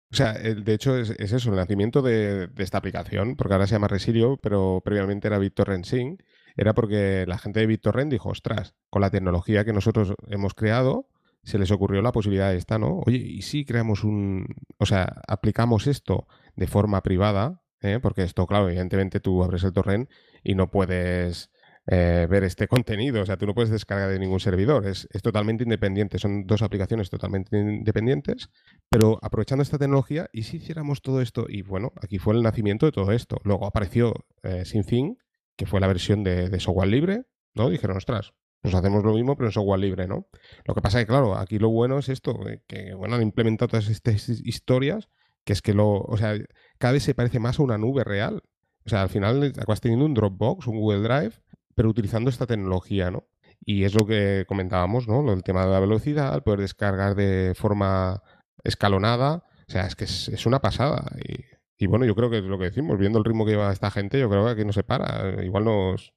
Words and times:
O 0.09 0.15
sea, 0.15 0.33
de 0.33 0.73
hecho 0.73 0.97
es, 0.97 1.11
eso, 1.11 1.49
el 1.49 1.57
nacimiento 1.57 2.01
de, 2.01 2.49
esta 2.57 2.77
aplicación, 2.77 3.35
porque 3.35 3.53
ahora 3.53 3.67
se 3.67 3.75
llama 3.75 3.89
Resilio, 3.89 4.39
pero 4.41 4.81
previamente 4.83 5.27
era 5.27 5.37
BitTorrent 5.37 5.85
Sync, 5.85 6.21
era 6.57 6.73
porque 6.73 7.25
la 7.27 7.37
gente 7.37 7.59
de 7.61 7.67
BitTorrent 7.67 8.11
dijo, 8.11 8.29
ostras, 8.29 8.75
con 8.89 9.01
la 9.01 9.11
tecnología 9.11 9.63
que 9.63 9.73
nosotros 9.73 10.13
hemos 10.27 10.53
creado, 10.53 11.07
se 11.43 11.57
les 11.57 11.71
ocurrió 11.71 12.01
la 12.01 12.11
posibilidad 12.11 12.49
de 12.49 12.57
esta, 12.57 12.77
¿no? 12.77 12.99
Oye, 13.05 13.17
¿y 13.17 13.43
si 13.43 13.63
creamos 13.63 14.03
un... 14.03 14.47
o 14.79 14.85
sea, 14.85 15.21
aplicamos 15.27 15.87
esto 15.87 16.27
de 16.55 16.67
forma 16.67 17.01
privada? 17.03 17.61
¿eh? 17.81 17.99
Porque 18.01 18.23
esto, 18.23 18.45
claro, 18.47 18.67
evidentemente 18.67 19.19
tú 19.19 19.43
abres 19.43 19.63
el 19.63 19.71
torrent 19.71 20.09
y 20.43 20.55
no 20.55 20.69
puedes 20.69 21.51
eh, 21.87 22.27
ver 22.29 22.43
este 22.43 22.67
contenido, 22.67 23.21
o 23.21 23.25
sea, 23.25 23.37
tú 23.37 23.45
no 23.45 23.53
puedes 23.53 23.69
descargar 23.69 24.09
de 24.09 24.19
ningún 24.19 24.39
servidor, 24.39 24.85
es, 24.87 25.07
totalmente 25.23 25.63
independiente, 25.63 26.19
son 26.19 26.45
dos 26.45 26.61
aplicaciones 26.61 27.09
totalmente 27.09 27.57
independientes, 27.57 28.49
pero 28.89 29.19
aprovechando 29.21 29.63
esta 29.63 29.77
tecnología, 29.77 30.29
¿y 30.33 30.43
si 30.43 30.57
hiciéramos 30.57 31.01
todo 31.01 31.21
esto? 31.21 31.45
Y 31.47 31.61
bueno, 31.61 31.93
aquí 32.01 32.17
fue 32.19 32.33
el 32.33 32.43
nacimiento 32.43 32.85
de 32.85 32.91
todo 32.91 33.11
esto. 33.13 33.39
Luego 33.43 33.65
apareció 33.65 34.13
eh, 34.43 34.65
SynthIn, 34.65 35.17
que 35.57 35.65
fue 35.65 35.81
la 35.81 35.87
versión 35.87 36.23
de, 36.23 36.49
de 36.49 36.59
software 36.59 36.87
libre, 36.87 37.23
¿no? 37.53 37.69
Dijeron, 37.69 37.97
ostras, 37.97 38.33
pues 38.61 38.73
hacemos 38.75 39.03
lo 39.03 39.13
mismo, 39.13 39.35
pero 39.35 39.47
en 39.47 39.53
software 39.53 39.79
libre, 39.79 40.07
¿no? 40.07 40.27
Lo 40.65 40.73
que 40.73 40.81
pasa 40.81 40.99
es 40.99 41.05
que, 41.05 41.09
claro, 41.09 41.35
aquí 41.37 41.59
lo 41.59 41.69
bueno 41.69 41.99
es 41.99 42.09
esto, 42.09 42.39
que, 42.67 42.93
bueno, 42.93 43.15
han 43.15 43.21
implementado 43.21 43.69
todas 43.69 43.87
estas 43.89 44.29
historias, 44.29 45.09
que 45.43 45.53
es 45.53 45.61
que 45.61 45.73
lo, 45.73 46.01
o 46.01 46.17
sea, 46.17 46.35
cada 46.77 46.93
vez 46.93 47.03
se 47.03 47.15
parece 47.15 47.39
más 47.39 47.59
a 47.59 47.63
una 47.63 47.77
nube 47.77 48.03
real. 48.03 48.43
O 48.85 48.89
sea, 48.89 49.01
al 49.01 49.09
final 49.09 49.53
acabas 49.57 49.81
teniendo 49.81 50.05
un 50.05 50.13
Dropbox, 50.13 50.67
un 50.67 50.79
Google 50.79 51.01
Drive, 51.01 51.41
pero 51.75 51.89
utilizando 51.89 52.29
esta 52.29 52.47
tecnología, 52.47 53.11
¿no? 53.11 53.27
Y 53.61 53.83
es 53.83 53.93
lo 53.93 54.05
que 54.05 54.45
comentábamos, 54.47 55.07
¿no? 55.07 55.23
Del 55.23 55.43
tema 55.43 55.65
de 55.65 55.71
la 55.71 55.79
velocidad, 55.79 56.33
el 56.35 56.41
poder 56.41 56.61
descargar 56.61 57.15
de 57.15 57.53
forma 57.55 58.21
escalonada. 58.63 59.43
O 59.67 59.71
sea, 59.71 59.85
es 59.87 59.95
que 59.95 60.05
es, 60.05 60.45
una 60.45 60.59
pasada. 60.59 61.05
Y, 61.17 61.43
y, 61.77 61.87
bueno, 61.87 62.05
yo 62.05 62.15
creo 62.15 62.29
que 62.29 62.39
es 62.39 62.43
lo 62.43 62.57
que 62.57 62.65
decimos, 62.65 62.97
viendo 62.97 63.19
el 63.19 63.25
ritmo 63.25 63.45
que 63.45 63.51
lleva 63.51 63.71
esta 63.71 63.91
gente, 63.91 64.19
yo 64.19 64.29
creo 64.29 64.45
que 64.45 64.51
aquí 64.51 64.65
no 64.65 64.73
se 64.73 64.83
para. 64.83 65.43
Igual 65.43 65.65
nos, 65.65 66.13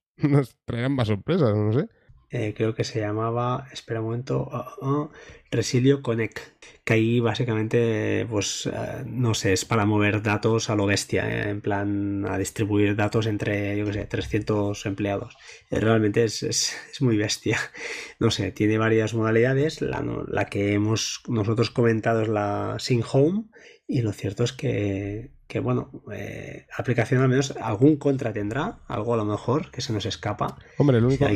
traerán 0.64 0.92
más 0.92 1.08
sorpresas, 1.08 1.56
no 1.56 1.72
sé. 1.72 1.88
Eh, 2.32 2.54
creo 2.56 2.76
que 2.76 2.84
se 2.84 3.00
llamaba, 3.00 3.66
espera 3.72 3.98
un 4.00 4.06
momento, 4.06 4.48
uh, 4.52 4.86
uh, 4.86 5.10
Resilio 5.50 6.00
Connect, 6.00 6.38
que 6.84 6.92
ahí 6.92 7.18
básicamente, 7.18 8.24
pues, 8.30 8.66
uh, 8.66 9.04
no 9.04 9.34
sé, 9.34 9.52
es 9.52 9.64
para 9.64 9.84
mover 9.84 10.22
datos 10.22 10.70
a 10.70 10.76
lo 10.76 10.86
bestia, 10.86 11.28
eh, 11.28 11.50
en 11.50 11.60
plan 11.60 12.24
a 12.28 12.38
distribuir 12.38 12.94
datos 12.94 13.26
entre, 13.26 13.76
yo 13.76 13.84
qué 13.86 13.94
sé, 13.94 14.06
300 14.06 14.86
empleados. 14.86 15.36
Eh, 15.70 15.80
realmente 15.80 16.22
es, 16.22 16.44
es, 16.44 16.76
es, 16.92 17.02
muy 17.02 17.16
bestia. 17.16 17.58
No 18.20 18.30
sé, 18.30 18.52
tiene 18.52 18.78
varias 18.78 19.14
modalidades, 19.14 19.80
la, 19.80 20.04
la 20.28 20.44
que 20.44 20.74
hemos 20.74 21.22
nosotros 21.26 21.70
comentado 21.70 22.22
es 22.22 22.28
la 22.28 22.76
Sync 22.78 23.04
Home, 23.12 23.44
y 23.88 24.02
lo 24.02 24.12
cierto 24.12 24.44
es 24.44 24.52
que 24.52 25.30
que 25.50 25.58
bueno, 25.58 25.90
eh, 26.12 26.68
aplicación 26.78 27.22
al 27.22 27.28
menos 27.28 27.56
algún 27.60 27.96
contra 27.96 28.32
tendrá, 28.32 28.78
algo 28.86 29.14
a 29.14 29.16
lo 29.16 29.24
mejor 29.24 29.72
que 29.72 29.80
se 29.80 29.92
nos 29.92 30.06
escapa. 30.06 30.56
Hombre, 30.78 30.98
el 30.98 31.04
único, 31.04 31.26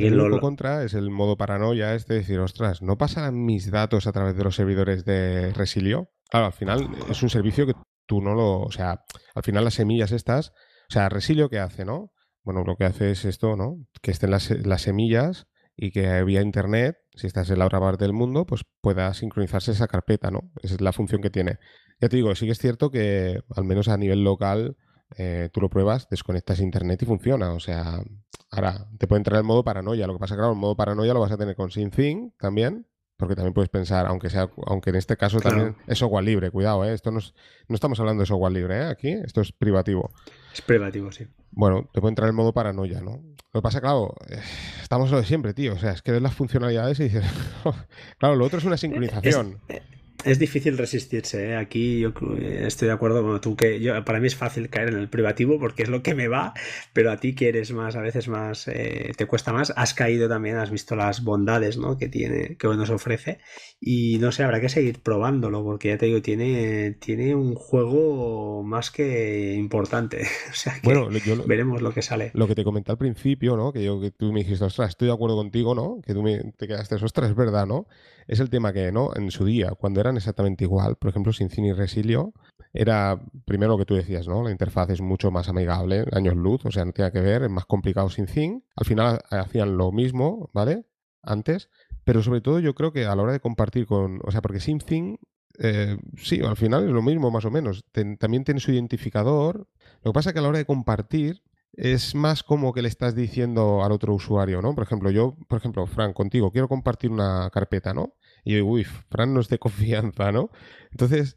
contra 0.41 0.85
es 0.85 0.95
el 0.95 1.11
modo 1.11 1.37
paranoia, 1.37 1.97
es 1.97 2.07
de 2.07 2.15
decir, 2.15 2.39
ostras, 2.39 2.81
¿no 2.81 2.97
pasarán 2.97 3.45
mis 3.45 3.73
datos 3.73 4.07
a 4.07 4.13
través 4.13 4.37
de 4.37 4.45
los 4.45 4.55
servidores 4.55 5.05
de 5.05 5.53
Resilio? 5.53 6.13
Claro, 6.31 6.47
al 6.47 6.53
final 6.53 6.89
es 7.11 7.23
un 7.25 7.29
servicio 7.29 7.67
que 7.67 7.75
tú 8.07 8.23
no 8.23 8.35
lo, 8.35 8.61
o 8.61 8.71
sea, 8.71 9.05
al 9.35 9.43
final 9.43 9.65
las 9.65 9.75
semillas 9.75 10.13
estas, 10.13 10.51
o 10.89 10.93
sea, 10.93 11.09
Resilio 11.09 11.49
qué 11.49 11.59
hace, 11.59 11.85
¿no? 11.85 12.13
Bueno, 12.45 12.63
lo 12.65 12.77
que 12.77 12.85
hace 12.85 13.11
es 13.11 13.25
esto, 13.25 13.57
¿no? 13.57 13.79
Que 14.01 14.13
estén 14.13 14.31
las, 14.31 14.49
las 14.65 14.83
semillas 14.83 15.49
y 15.77 15.91
que 15.91 16.23
vía 16.23 16.41
internet, 16.41 16.99
si 17.17 17.27
estás 17.27 17.51
en 17.51 17.59
la 17.59 17.67
otra 17.67 17.81
parte 17.81 18.05
del 18.05 18.13
mundo, 18.13 18.47
pues 18.47 18.63
pueda 18.81 19.13
sincronizarse 19.13 19.73
esa 19.73 19.89
carpeta, 19.89 20.31
¿no? 20.31 20.53
Esa 20.63 20.75
es 20.75 20.81
la 20.81 20.93
función 20.93 21.21
que 21.21 21.31
tiene. 21.31 21.59
Ya 22.01 22.09
te 22.09 22.17
digo, 22.17 22.35
sí 22.35 22.47
que 22.47 22.53
es 22.53 22.59
cierto 22.59 22.91
que 22.91 23.41
al 23.55 23.65
menos 23.65 23.89
a 23.89 23.97
nivel 23.97 24.25
local 24.25 24.77
eh, 25.17 25.49
tú 25.53 25.61
lo 25.61 25.71
pruebas, 25.71 26.09
desconectas 26.09 26.61
internet 26.61 27.03
y 27.03 27.07
funciona. 27.07 27.53
O 27.53 27.61
sea, 27.61 28.03
ahora 28.51 28.89
te 28.99 29.07
puede 29.07 29.21
entrar 29.21 29.39
el 29.39 29.45
modo 29.45 29.65
paranoia. 29.65 30.07
Lo 30.07 30.15
que 30.15 30.19
pasa, 30.21 30.35
claro, 30.35 30.53
el 30.53 30.59
modo 30.59 30.77
paranoia 30.77 31.15
lo 31.15 31.21
vas 31.21 31.33
a 31.33 31.37
tener 31.39 31.55
con 31.55 31.71
SynthIn 31.71 32.35
también, 32.39 32.87
porque 33.17 33.37
también 33.37 33.55
puedes 33.55 33.69
pensar, 33.69 34.07
aunque 34.07 34.29
sea, 34.29 34.51
aunque 34.67 34.91
en 34.91 34.97
este 34.97 35.17
caso 35.17 35.41
también 35.41 35.77
es 35.87 35.99
software 35.99 36.25
libre, 36.25 36.51
cuidado, 36.51 36.85
¿eh? 36.85 36.93
esto 36.93 37.11
no, 37.13 37.21
no 37.69 37.75
estamos 37.75 37.99
hablando 38.01 38.23
de 38.23 38.27
software 38.27 38.53
libre, 38.53 38.79
¿eh? 38.79 38.85
aquí, 38.87 39.09
esto 39.09 39.41
es 39.41 39.53
privativo. 39.53 40.13
Es 40.53 40.63
privativo, 40.63 41.13
sí. 41.13 41.27
Bueno, 41.53 41.89
te 41.93 42.01
puede 42.01 42.11
entrar 42.11 42.29
el 42.29 42.35
modo 42.35 42.53
paranoia, 42.53 43.01
¿no? 43.01 43.23
Lo 43.53 43.61
que 43.61 43.63
pasa, 43.63 43.81
claro, 43.81 44.15
eh, 44.29 44.41
estamos 44.83 45.13
lo 45.13 45.19
de 45.19 45.25
siempre, 45.25 45.55
tío. 45.55 45.75
O 45.75 45.79
sea, 45.79 45.93
es 45.93 46.03
que 46.03 46.11
ves 46.11 46.23
las 46.23 46.35
funcionalidades 46.35 46.99
y 46.99 47.05
dices, 47.05 47.25
claro, 48.19 48.35
lo 48.35 48.45
otro 48.45 48.59
es 48.59 48.65
una 48.65 48.77
sincronización. 48.77 49.61
Es, 49.69 49.81
es 50.25 50.39
difícil 50.39 50.79
resistirse. 50.79 51.51
¿eh? 51.51 51.57
Aquí 51.57 52.01
yo 52.01 52.13
estoy 52.41 52.89
de 52.89 52.95
acuerdo 52.95 53.23
con 53.23 53.41
tú 53.41 53.57
que 53.57 53.81
yo, 53.81 54.05
para 54.05 54.21
mí 54.21 54.27
es 54.27 54.37
fácil 54.37 54.69
caer 54.69 54.89
en 54.89 54.99
el 54.99 55.09
privativo 55.09 55.59
porque 55.59 55.83
es 55.83 55.89
lo 55.89 56.03
que 56.03 56.15
me 56.15 56.29
va, 56.29 56.55
pero 56.93 57.11
a 57.11 57.19
ti 57.19 57.35
que 57.35 57.49
eres 57.49 57.73
más, 57.73 57.97
a 57.97 58.01
veces 58.01 58.29
más, 58.29 58.69
eh, 58.69 59.13
te 59.17 59.27
cuesta 59.27 59.53
más. 59.53 59.73
Has 59.77 59.95
caído 59.95 60.29
también, 60.29 60.57
has 60.57 60.71
visto 60.71 60.97
las 60.97 61.23
bondades 61.23 61.79
¿no? 61.79 61.99
que 61.99 62.09
tiene, 62.09 62.57
que 62.57 62.69
nos 62.69 62.91
ofrece 62.91 63.39
y 63.81 64.19
no 64.19 64.33
sé, 64.33 64.43
habrá 64.43 64.61
que 64.61 64.69
seguir 64.69 65.01
probándolo 65.01 65.63
porque 65.63 65.89
ya 65.89 65.99
te 65.99 66.07
digo, 66.07 66.23
tiene, 66.23 66.93
tiene 66.93 67.35
un 67.35 67.55
juego 67.55 68.63
más 68.63 68.91
que 68.91 69.55
importante. 69.55 70.23
o 70.51 70.55
sea 70.55 70.75
que 70.75 70.81
bueno, 70.85 71.09
veremos 71.47 71.83
lo 71.83 71.93
que 71.93 72.03
sale. 72.03 72.31
Lo 72.35 72.47
que 72.47 72.55
te 72.55 72.65
comenté 72.65 72.93
al 72.93 72.99
principio, 72.99 73.57
¿no? 73.57 73.73
Que 73.73 73.85
yo 73.85 74.01
que 74.01 74.11
tú 74.11 74.33
me 74.33 74.41
dijiste, 74.41 74.65
ostras, 74.65 74.91
estoy 74.91 75.09
de 75.09 75.15
acuerdo 75.15 75.37
contigo, 75.37 75.75
¿no? 75.75 76.01
Que 76.05 76.15
tú 76.15 76.23
me, 76.23 76.53
te 76.57 76.67
quedaste, 76.67 76.95
ostras, 76.97 77.31
es 77.31 77.37
verdad, 77.37 77.67
¿no? 77.67 77.87
Es 78.27 78.41
el 78.41 78.51
tema 78.51 78.73
que, 78.73 78.93
¿no? 78.93 79.11
En 79.15 79.31
su 79.31 79.45
día, 79.45 79.73
cuando 79.79 80.01
eran 80.01 80.17
exactamente 80.17 80.65
igual, 80.65 80.97
por 80.97 81.11
ejemplo, 81.11 81.33
Syncini 81.33 81.69
y 81.69 81.73
Resilio, 81.73 82.33
era 82.73 83.21
primero 83.45 83.73
lo 83.73 83.79
que 83.79 83.85
tú 83.85 83.95
decías, 83.95 84.27
¿no? 84.27 84.43
La 84.43 84.51
interfaz 84.51 84.91
es 84.91 85.01
mucho 85.01 85.31
más 85.31 85.49
amigable, 85.49 86.05
años 86.13 86.35
luz, 86.35 86.65
o 86.65 86.71
sea, 86.71 86.85
no 86.85 86.93
tiene 86.93 87.13
que 87.13 87.21
ver, 87.21 87.43
es 87.43 87.51
más 87.51 87.67
complicado 87.67 88.09
Syncin. 88.09 88.65
Al 88.77 88.87
final 88.87 89.21
hacían 89.31 89.77
lo 89.77 89.93
mismo, 89.93 90.51
¿vale? 90.53 90.85
Antes, 91.23 91.71
pero 92.05 92.23
sobre 92.23 92.41
todo 92.41 92.59
yo 92.59 92.75
creo 92.75 92.93
que 92.93 93.07
a 93.07 93.15
la 93.15 93.23
hora 93.23 93.33
de 93.33 93.41
compartir 93.41 93.87
con, 93.87 94.21
o 94.25 94.31
sea, 94.31 94.43
porque 94.43 94.61
SyncThing 94.61 95.19
eh, 95.59 95.97
sí, 96.17 96.41
al 96.41 96.57
final 96.57 96.85
es 96.85 96.91
lo 96.91 97.03
mismo 97.03 97.31
más 97.31 97.45
o 97.45 97.51
menos. 97.51 97.85
también 98.19 98.45
tiene 98.45 98.61
su 98.61 98.73
identificador. 98.73 99.69
Lo 100.03 100.13
que 100.13 100.15
pasa 100.15 100.31
es 100.31 100.35
que 100.35 100.41
a 100.41 100.43
la 100.43 100.49
hora 100.49 100.59
de 100.59 100.65
compartir 100.65 101.43
es 101.77 102.15
más 102.15 102.43
como 102.43 102.73
que 102.73 102.83
le 102.83 102.89
estás 102.89 103.15
diciendo 103.15 103.85
al 103.85 103.93
otro 103.93 104.15
usuario, 104.15 104.63
¿no? 104.63 104.75
Por 104.75 104.85
ejemplo, 104.85 105.11
yo, 105.11 105.37
por 105.49 105.59
ejemplo, 105.59 105.87
Fran, 105.87 106.13
contigo, 106.13 106.51
quiero 106.51 106.69
compartir 106.69 107.11
una 107.11 107.51
carpeta, 107.51 107.93
¿no? 107.93 108.15
Y 108.45 108.57
yo 108.57 108.67
uy, 108.67 108.85
Fran 108.85 109.35
no 109.35 109.41
es 109.41 109.49
de 109.49 109.59
confianza, 109.59 110.33
¿no? 110.33 110.51
Entonces, 110.91 111.37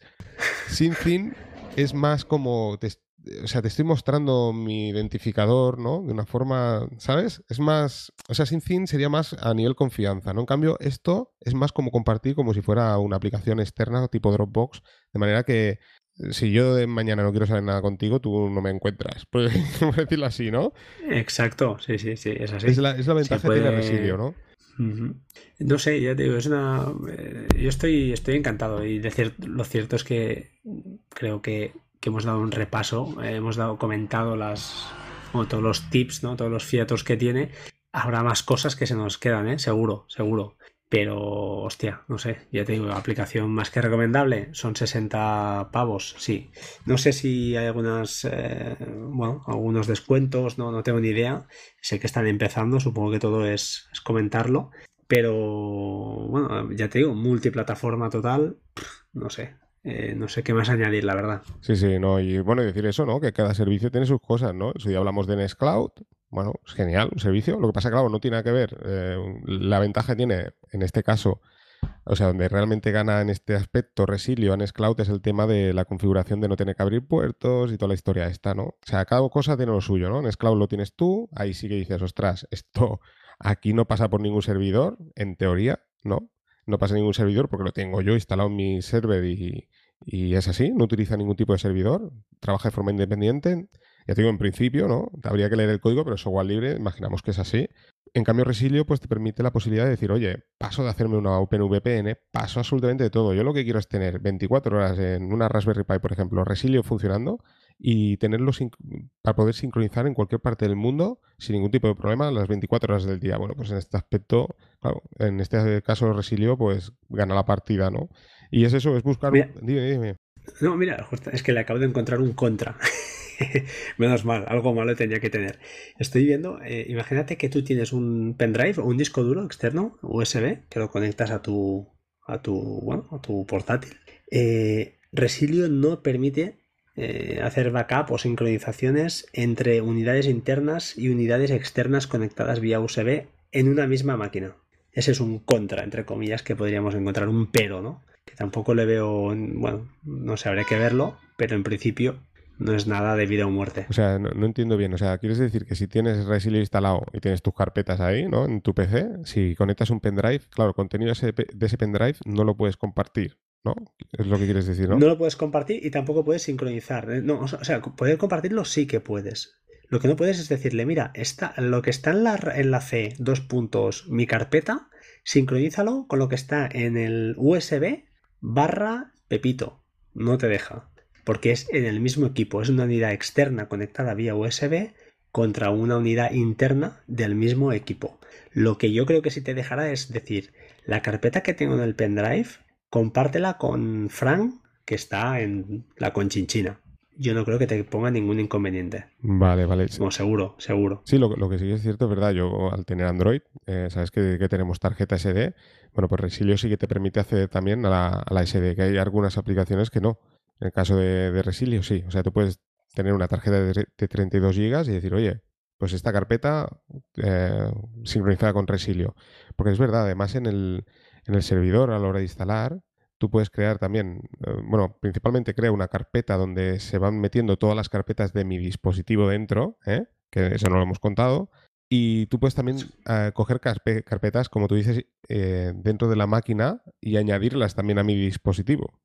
SyncThing 0.69 1.33
es 1.75 1.93
más 1.93 2.25
como, 2.25 2.77
o 3.43 3.47
sea, 3.47 3.61
te 3.61 3.67
estoy 3.67 3.85
mostrando 3.85 4.53
mi 4.53 4.89
identificador, 4.89 5.79
¿no? 5.79 6.03
De 6.03 6.11
una 6.11 6.25
forma, 6.25 6.87
¿sabes? 6.97 7.43
Es 7.49 7.59
más, 7.59 8.13
o 8.29 8.33
sea, 8.33 8.45
SyncThing 8.45 8.87
sería 8.87 9.09
más 9.09 9.33
a 9.33 9.53
nivel 9.53 9.75
confianza, 9.75 10.33
¿no? 10.33 10.41
En 10.41 10.45
cambio, 10.45 10.77
esto 10.79 11.33
es 11.41 11.53
más 11.53 11.71
como 11.71 11.91
compartir 11.91 12.35
como 12.35 12.53
si 12.53 12.61
fuera 12.61 12.97
una 12.97 13.17
aplicación 13.17 13.59
externa 13.59 14.07
tipo 14.07 14.31
Dropbox, 14.31 14.81
de 15.13 15.19
manera 15.19 15.43
que 15.43 15.79
si 16.31 16.51
yo 16.51 16.75
de 16.75 16.87
mañana 16.87 17.23
no 17.23 17.31
quiero 17.31 17.45
saber 17.45 17.63
nada 17.63 17.81
contigo, 17.81 18.19
tú 18.19 18.49
no 18.49 18.61
me 18.61 18.69
encuentras. 18.69 19.25
Por 19.25 19.49
decirlo 19.95 20.25
así, 20.25 20.51
¿no? 20.51 20.73
Exacto, 21.09 21.77
sí, 21.79 21.97
sí, 21.97 22.17
sí, 22.17 22.33
es 22.37 22.53
así. 22.53 22.67
Es 22.67 22.77
la, 22.77 22.91
es 22.91 23.07
la 23.07 23.13
ventaja 23.13 23.49
de 23.49 23.71
Resilio, 23.71 24.17
¿no? 24.17 24.35
No 25.59 25.79
sé, 25.79 25.99
ya 26.01 26.15
te 26.15 26.23
digo, 26.23 26.37
es 26.37 26.45
una. 26.45 26.85
Eh, 27.09 27.47
yo 27.59 27.69
estoy, 27.69 28.13
estoy 28.13 28.35
encantado 28.35 28.85
y 28.85 28.99
decir, 28.99 29.33
lo 29.43 29.63
cierto 29.63 29.95
es 29.95 30.03
que 30.03 30.51
creo 31.09 31.41
que 31.41 31.73
que 31.99 32.09
hemos 32.09 32.25
dado 32.25 32.39
un 32.39 32.51
repaso, 32.51 33.21
eh, 33.23 33.35
hemos 33.35 33.55
dado 33.55 33.77
comentado 33.77 34.35
las, 34.35 34.87
todos 35.31 35.63
los 35.63 35.89
tips, 35.89 36.23
¿no? 36.23 36.35
todos 36.35 36.51
los 36.51 36.65
fiatos 36.65 37.03
que 37.03 37.17
tiene. 37.17 37.51
Habrá 37.91 38.23
más 38.23 38.43
cosas 38.43 38.75
que 38.75 38.85
se 38.85 38.95
nos 38.95 39.17
quedan, 39.17 39.47
¿eh? 39.47 39.59
seguro, 39.59 40.05
seguro. 40.07 40.57
Pero, 40.89 41.19
hostia, 41.63 42.03
no 42.07 42.17
sé, 42.17 42.47
ya 42.49 42.63
te 42.63 42.71
digo, 42.71 42.89
aplicación 42.91 43.49
más 43.51 43.69
que 43.71 43.81
recomendable, 43.81 44.49
son 44.53 44.73
60 44.73 45.69
pavos, 45.73 46.15
sí. 46.17 46.49
No 46.85 46.97
sé 46.97 47.11
si 47.11 47.57
hay 47.57 47.65
algunas, 47.65 48.23
eh, 48.23 48.77
bueno, 48.79 49.43
algunos 49.47 49.87
descuentos, 49.87 50.57
no, 50.57 50.71
no 50.71 50.83
tengo 50.83 51.01
ni 51.01 51.09
idea. 51.09 51.45
Sé 51.81 51.99
que 51.99 52.07
están 52.07 52.25
empezando, 52.25 52.79
supongo 52.79 53.11
que 53.11 53.19
todo 53.19 53.45
es, 53.45 53.89
comentarlo. 54.05 54.71
Pero, 55.07 55.33
bueno, 55.33 56.71
ya 56.71 56.87
te 56.89 56.99
digo, 56.99 57.13
multiplataforma 57.13 58.09
total, 58.09 58.57
no 59.11 59.29
sé, 59.29 59.55
eh, 59.83 60.15
no 60.15 60.29
sé 60.29 60.41
qué 60.43 60.53
más 60.53 60.69
añadir, 60.69 61.03
la 61.03 61.15
verdad. 61.15 61.41
Sí, 61.59 61.75
sí, 61.75 61.99
no, 61.99 62.19
y 62.21 62.39
bueno, 62.39 62.61
decir 62.61 62.85
eso, 62.85 63.05
¿no? 63.05 63.19
Que 63.19 63.33
cada 63.33 63.53
servicio 63.53 63.91
tiene 63.91 64.05
sus 64.05 64.21
cosas, 64.21 64.53
¿no? 64.53 64.71
Si 64.77 64.95
hablamos 64.95 65.27
de 65.27 65.35
Nextcloud, 65.35 65.91
bueno, 66.29 66.53
es 66.65 66.73
genial, 66.73 67.09
un 67.11 67.19
servicio. 67.19 67.59
Lo 67.59 67.67
que 67.67 67.73
pasa, 67.73 67.89
claro, 67.89 68.09
no 68.09 68.19
tiene 68.19 68.35
nada 68.35 68.43
que 68.43 68.51
ver. 68.51 68.77
Eh, 68.85 69.17
la 69.45 69.79
ventaja 69.79 70.15
tiene, 70.15 70.51
en 70.71 70.81
este 70.81 71.03
caso, 71.03 71.41
o 72.05 72.15
sea, 72.15 72.27
donde 72.27 72.47
realmente 72.49 72.91
gana 72.91 73.21
en 73.21 73.29
este 73.29 73.55
aspecto 73.55 74.05
Resilio 74.05 74.53
en 74.53 74.65
Cloud 74.67 74.99
es 74.99 75.09
el 75.09 75.21
tema 75.21 75.47
de 75.47 75.73
la 75.73 75.85
configuración 75.85 76.41
de 76.41 76.47
no 76.47 76.55
tener 76.55 76.75
que 76.75 76.83
abrir 76.83 77.05
puertos 77.05 77.71
y 77.71 77.77
toda 77.77 77.89
la 77.89 77.93
historia 77.93 78.27
esta, 78.27 78.53
¿no? 78.53 78.63
O 78.63 78.77
sea, 78.83 79.05
cada 79.05 79.27
cosa 79.29 79.57
tiene 79.57 79.71
lo 79.71 79.81
suyo, 79.81 80.09
¿no? 80.09 80.19
En 80.19 80.31
Cloud 80.31 80.57
lo 80.57 80.67
tienes 80.67 80.95
tú, 80.95 81.29
ahí 81.35 81.53
sí 81.53 81.67
que 81.67 81.75
dices, 81.75 82.01
ostras, 82.01 82.47
esto 82.51 82.99
aquí 83.39 83.73
no 83.73 83.85
pasa 83.85 84.09
por 84.09 84.21
ningún 84.21 84.41
servidor, 84.41 84.97
en 85.15 85.35
teoría, 85.35 85.79
¿no? 86.03 86.29
No 86.65 86.77
pasa 86.79 86.95
ningún 86.95 87.13
servidor 87.13 87.49
porque 87.49 87.63
lo 87.65 87.71
tengo 87.71 88.01
yo 88.01 88.13
instalado 88.13 88.49
en 88.49 88.55
mi 88.55 88.81
server 88.81 89.23
y, 89.25 89.69
y 90.05 90.35
es 90.35 90.47
así, 90.47 90.71
no 90.71 90.85
utiliza 90.85 91.17
ningún 91.17 91.35
tipo 91.35 91.53
de 91.53 91.59
servidor, 91.59 92.11
trabaja 92.39 92.69
de 92.69 92.75
forma 92.75 92.91
independiente. 92.91 93.67
Ya 94.07 94.15
te 94.15 94.21
digo, 94.21 94.29
en 94.29 94.37
principio, 94.37 94.87
¿no? 94.87 95.11
Habría 95.23 95.49
que 95.49 95.57
leer 95.57 95.69
el 95.69 95.81
código, 95.81 96.03
pero 96.03 96.15
es 96.15 96.21
software 96.21 96.47
libre, 96.47 96.75
imaginamos 96.77 97.21
que 97.21 97.31
es 97.31 97.39
así. 97.39 97.67
En 98.13 98.23
cambio, 98.23 98.45
Resilio 98.45 98.85
pues 98.85 99.01
te 99.01 99.07
permite 99.07 99.43
la 99.43 99.51
posibilidad 99.51 99.83
de 99.83 99.91
decir, 99.91 100.11
oye, 100.11 100.45
paso 100.57 100.83
de 100.83 100.89
hacerme 100.89 101.17
una 101.17 101.37
OpenVPN, 101.39 102.17
paso 102.31 102.59
absolutamente 102.59 103.03
de 103.03 103.09
todo. 103.09 103.33
Yo 103.33 103.43
lo 103.43 103.53
que 103.53 103.63
quiero 103.63 103.79
es 103.79 103.87
tener 103.87 104.19
24 104.19 104.77
horas 104.77 104.97
en 104.97 105.31
una 105.33 105.49
Raspberry 105.49 105.83
Pi, 105.83 105.99
por 105.99 106.13
ejemplo, 106.13 106.43
Resilio 106.45 106.83
funcionando 106.83 107.43
y 107.77 108.17
tenerlo 108.17 108.51
para 109.21 109.35
poder 109.35 109.53
sincronizar 109.53 110.07
en 110.07 110.13
cualquier 110.13 110.41
parte 110.41 110.65
del 110.65 110.75
mundo 110.75 111.19
sin 111.37 111.55
ningún 111.55 111.69
tipo 111.69 111.87
de 111.87 111.95
problema 111.95 112.31
las 112.31 112.47
24 112.47 112.93
horas 112.93 113.05
del 113.05 113.19
día. 113.19 113.37
Bueno, 113.37 113.55
pues 113.55 113.69
en 113.71 113.77
este 113.77 113.97
aspecto, 113.97 114.55
claro, 114.79 115.03
en 115.19 115.39
este 115.39 115.81
caso 115.83 116.11
Resilio 116.13 116.57
pues 116.57 116.93
gana 117.09 117.35
la 117.35 117.45
partida, 117.45 117.91
¿no? 117.91 118.09
Y 118.49 118.65
es 118.65 118.73
eso, 118.73 118.95
es 118.95 119.03
buscar... 119.03 119.33
Dime, 119.33 119.91
dime. 119.91 120.15
No, 120.61 120.77
mira, 120.77 121.05
es 121.33 121.43
que 121.43 121.51
le 121.51 121.59
acabo 121.59 121.79
de 121.79 121.87
encontrar 121.87 122.21
un 122.21 122.31
contra. 122.33 122.77
Menos 123.97 124.25
mal, 124.25 124.45
algo 124.47 124.73
malo 124.73 124.95
tenía 124.95 125.19
que 125.19 125.29
tener. 125.29 125.59
Estoy 125.97 126.25
viendo, 126.25 126.59
eh, 126.63 126.85
imagínate 126.89 127.37
que 127.37 127.49
tú 127.49 127.63
tienes 127.63 127.93
un 127.93 128.35
pendrive 128.37 128.81
o 128.81 128.85
un 128.85 128.97
disco 128.97 129.23
duro 129.23 129.45
externo, 129.45 129.97
USB, 130.01 130.67
que 130.69 130.79
lo 130.79 130.89
conectas 130.89 131.31
a 131.31 131.41
tu, 131.41 131.87
a 132.25 132.41
tu, 132.41 132.81
bueno, 132.81 133.07
a 133.11 133.21
tu 133.21 133.45
portátil. 133.45 133.95
Eh, 134.31 134.99
Resilio 135.11 135.69
no 135.69 136.01
permite 136.01 136.59
eh, 136.95 137.39
hacer 137.43 137.71
backup 137.71 138.11
o 138.11 138.17
sincronizaciones 138.17 139.27
entre 139.33 139.81
unidades 139.81 140.27
internas 140.27 140.97
y 140.97 141.09
unidades 141.09 141.51
externas 141.51 142.07
conectadas 142.07 142.59
vía 142.59 142.79
USB 142.79 143.27
en 143.51 143.69
una 143.69 143.87
misma 143.87 144.17
máquina. 144.17 144.55
Ese 144.91 145.11
es 145.11 145.19
un 145.19 145.39
contra, 145.39 145.83
entre 145.83 146.05
comillas, 146.05 146.41
que 146.41 146.55
podríamos 146.55 146.95
encontrar, 146.95 147.29
un 147.29 147.51
pero, 147.51 147.81
¿no? 147.81 148.03
Que 148.25 148.35
tampoco 148.35 148.73
le 148.73 148.85
veo, 148.85 149.33
bueno, 149.35 149.87
no 150.03 150.37
sé, 150.37 150.49
habría 150.49 150.65
que 150.65 150.75
verlo, 150.75 151.17
pero 151.37 151.55
en 151.55 151.63
principio 151.63 152.19
no 152.59 152.73
es 152.73 152.87
nada 152.87 153.15
de 153.15 153.25
vida 153.25 153.45
o 153.45 153.49
muerte. 153.49 153.85
O 153.89 153.93
sea, 153.93 154.19
no, 154.19 154.45
entiendo 154.45 154.77
bien. 154.77 154.93
O 154.93 154.97
sea, 154.97 155.17
¿quieres 155.17 155.37
decir 155.37 155.65
que 155.65 155.75
si 155.75 155.87
tienes 155.87 156.25
Resilio 156.25 156.59
instalado 156.59 157.05
y 157.13 157.19
tienes 157.19 157.41
tus 157.41 157.53
carpetas 157.53 157.99
ahí, 157.99 158.27
¿no? 158.27 158.45
En 158.45 158.61
tu 158.61 158.73
PC, 158.73 159.25
si 159.25 159.55
conectas 159.55 159.89
un 159.89 159.99
pendrive, 159.99 160.41
claro, 160.49 160.73
contenido 160.73 161.13
de 161.13 161.65
ese 161.65 161.77
pendrive 161.77 162.15
no 162.25 162.43
lo 162.43 162.55
puedes 162.55 162.77
compartir, 162.77 163.37
¿no? 163.63 163.75
Es 164.11 164.27
lo 164.27 164.37
que 164.37 164.45
quieres 164.45 164.65
decir, 164.65 164.89
¿no? 164.89 164.97
No 164.97 165.07
lo 165.07 165.17
puedes 165.17 165.35
compartir 165.35 165.85
y 165.85 165.91
tampoco 165.91 166.23
puedes 166.23 166.43
sincronizar. 166.43 167.11
¿eh? 167.11 167.21
No, 167.21 167.39
o 167.39 167.47
sea, 167.47 167.81
poder 167.81 168.17
compartirlo 168.17 168.65
sí 168.65 168.87
que 168.87 168.99
puedes. 168.99 169.59
Lo 169.89 169.99
que 169.99 170.07
no 170.07 170.17
puedes 170.17 170.39
es 170.39 170.49
decirle, 170.49 170.85
mira, 170.85 171.11
está, 171.13 171.53
lo 171.57 171.81
que 171.81 171.91
está 171.91 172.11
en 172.11 172.23
la, 172.23 172.37
en 172.55 172.71
la 172.71 172.81
C, 172.81 173.15
dos 173.19 173.39
puntos, 173.39 174.07
mi 174.09 174.27
carpeta, 174.27 174.89
sincronízalo 175.23 176.07
con 176.07 176.19
lo 176.19 176.27
que 176.27 176.35
está 176.35 176.67
en 176.69 176.97
el 176.97 177.35
USB 177.37 178.03
barra 178.41 179.13
Pepito. 179.29 179.83
No 180.13 180.37
te 180.37 180.47
deja 180.47 180.89
porque 181.27 181.51
es 181.51 181.67
en 181.73 181.83
el 181.83 181.99
mismo 181.99 182.25
equipo, 182.25 182.61
es 182.61 182.69
una 182.69 182.85
unidad 182.85 183.11
externa 183.11 183.67
conectada 183.67 184.13
vía 184.13 184.33
USB 184.33 184.93
contra 185.29 185.71
una 185.71 185.97
unidad 185.97 186.31
interna 186.31 187.03
del 187.05 187.35
mismo 187.35 187.73
equipo. 187.73 188.17
Lo 188.53 188.77
que 188.77 188.93
yo 188.93 189.05
creo 189.05 189.21
que 189.21 189.29
sí 189.29 189.41
te 189.41 189.53
dejará 189.53 189.91
es 189.91 190.09
decir, 190.09 190.53
la 190.85 191.01
carpeta 191.01 191.43
que 191.43 191.53
tengo 191.53 191.75
en 191.75 191.81
el 191.81 191.95
pendrive, 191.95 192.47
compártela 192.89 193.57
con 193.57 194.07
Frank, 194.09 194.53
que 194.85 194.95
está 194.95 195.41
en 195.41 195.85
la 195.97 196.13
conchinchina. 196.13 196.79
Yo 197.17 197.33
no 197.33 197.43
creo 197.43 197.59
que 197.59 197.67
te 197.67 197.83
ponga 197.83 198.09
ningún 198.09 198.39
inconveniente. 198.39 199.07
Vale, 199.19 199.65
vale. 199.65 199.87
Como 199.97 200.11
seguro, 200.11 200.55
seguro. 200.59 201.01
Sí, 201.03 201.17
lo, 201.17 201.49
que 201.49 201.59
sí 201.59 201.69
es 201.69 201.81
cierto 201.81 202.05
es 202.05 202.09
verdad. 202.09 202.31
Yo 202.31 202.71
al 202.71 202.85
tener 202.85 203.05
Android, 203.05 203.41
eh, 203.65 203.87
sabes 203.89 204.11
que, 204.11 204.37
tenemos 204.47 204.79
tarjeta 204.79 205.17
SD. 205.17 205.55
Bueno, 205.93 206.07
pues 206.07 206.21
Resilio 206.21 206.57
sí 206.57 206.69
que 206.69 206.77
te 206.77 206.87
permite 206.87 207.19
acceder 207.19 207.49
también 207.49 207.85
a 207.85 207.89
la, 207.89 208.07
a 208.07 208.33
la 208.33 208.45
SD, 208.45 208.77
que 208.77 208.83
hay 208.83 208.97
algunas 208.97 209.37
aplicaciones 209.37 209.89
que 209.89 209.99
no. 209.99 210.19
En 210.59 210.67
el 210.67 210.71
caso 210.71 210.95
de, 210.95 211.41
Resilio, 211.43 211.83
sí. 211.83 212.03
O 212.07 212.11
sea, 212.11 212.23
tú 212.23 212.31
puedes 212.31 212.59
tener 212.93 213.13
una 213.13 213.27
tarjeta 213.27 213.61
de, 213.61 213.85
32 213.95 214.55
GB 214.55 214.89
y 214.89 214.91
decir, 214.91 215.13
oye, 215.13 215.41
pues 215.77 215.93
esta 215.93 216.11
carpeta 216.11 216.67
eh, 217.17 217.71
sincronizada 218.03 218.53
con 218.53 218.67
Resilio. 218.67 219.15
Porque 219.55 219.73
es 219.73 219.79
verdad, 219.79 220.03
además 220.03 220.35
en 220.35 220.47
el, 220.47 220.85
en 221.25 221.35
el 221.35 221.43
servidor 221.43 221.91
a 221.91 221.99
la 221.99 222.07
hora 222.07 222.19
de 222.19 222.25
instalar, 222.25 222.81
tú 223.19 223.29
puedes 223.29 223.51
crear 223.51 223.77
también, 223.77 224.21
eh, 224.45 224.53
bueno, 224.63 224.97
principalmente 224.99 225.53
crea 225.53 225.71
una 225.71 225.87
carpeta 225.87 226.37
donde 226.37 226.79
se 226.79 226.97
van 226.97 227.19
metiendo 227.19 227.57
todas 227.57 227.75
las 227.75 227.89
carpetas 227.89 228.33
de 228.33 228.45
mi 228.45 228.57
dispositivo 228.57 229.29
dentro, 229.29 229.77
¿eh? 229.85 230.05
que 230.31 230.47
eso 230.55 230.69
no 230.69 230.77
lo 230.77 230.83
hemos 230.83 230.99
contado. 230.99 231.51
Y 231.89 232.25
tú 232.25 232.37
puedes 232.37 232.53
también 232.53 232.79
coger 233.33 233.61
carpetas, 233.61 234.49
como 234.49 234.67
tú 234.67 234.75
dices, 234.75 235.05
dentro 235.29 236.09
de 236.09 236.17
la 236.17 236.27
máquina 236.27 236.81
y 236.99 237.15
añadirlas 237.15 237.75
también 237.75 237.97
a 237.97 238.03
mi 238.03 238.13
dispositivo. 238.13 238.99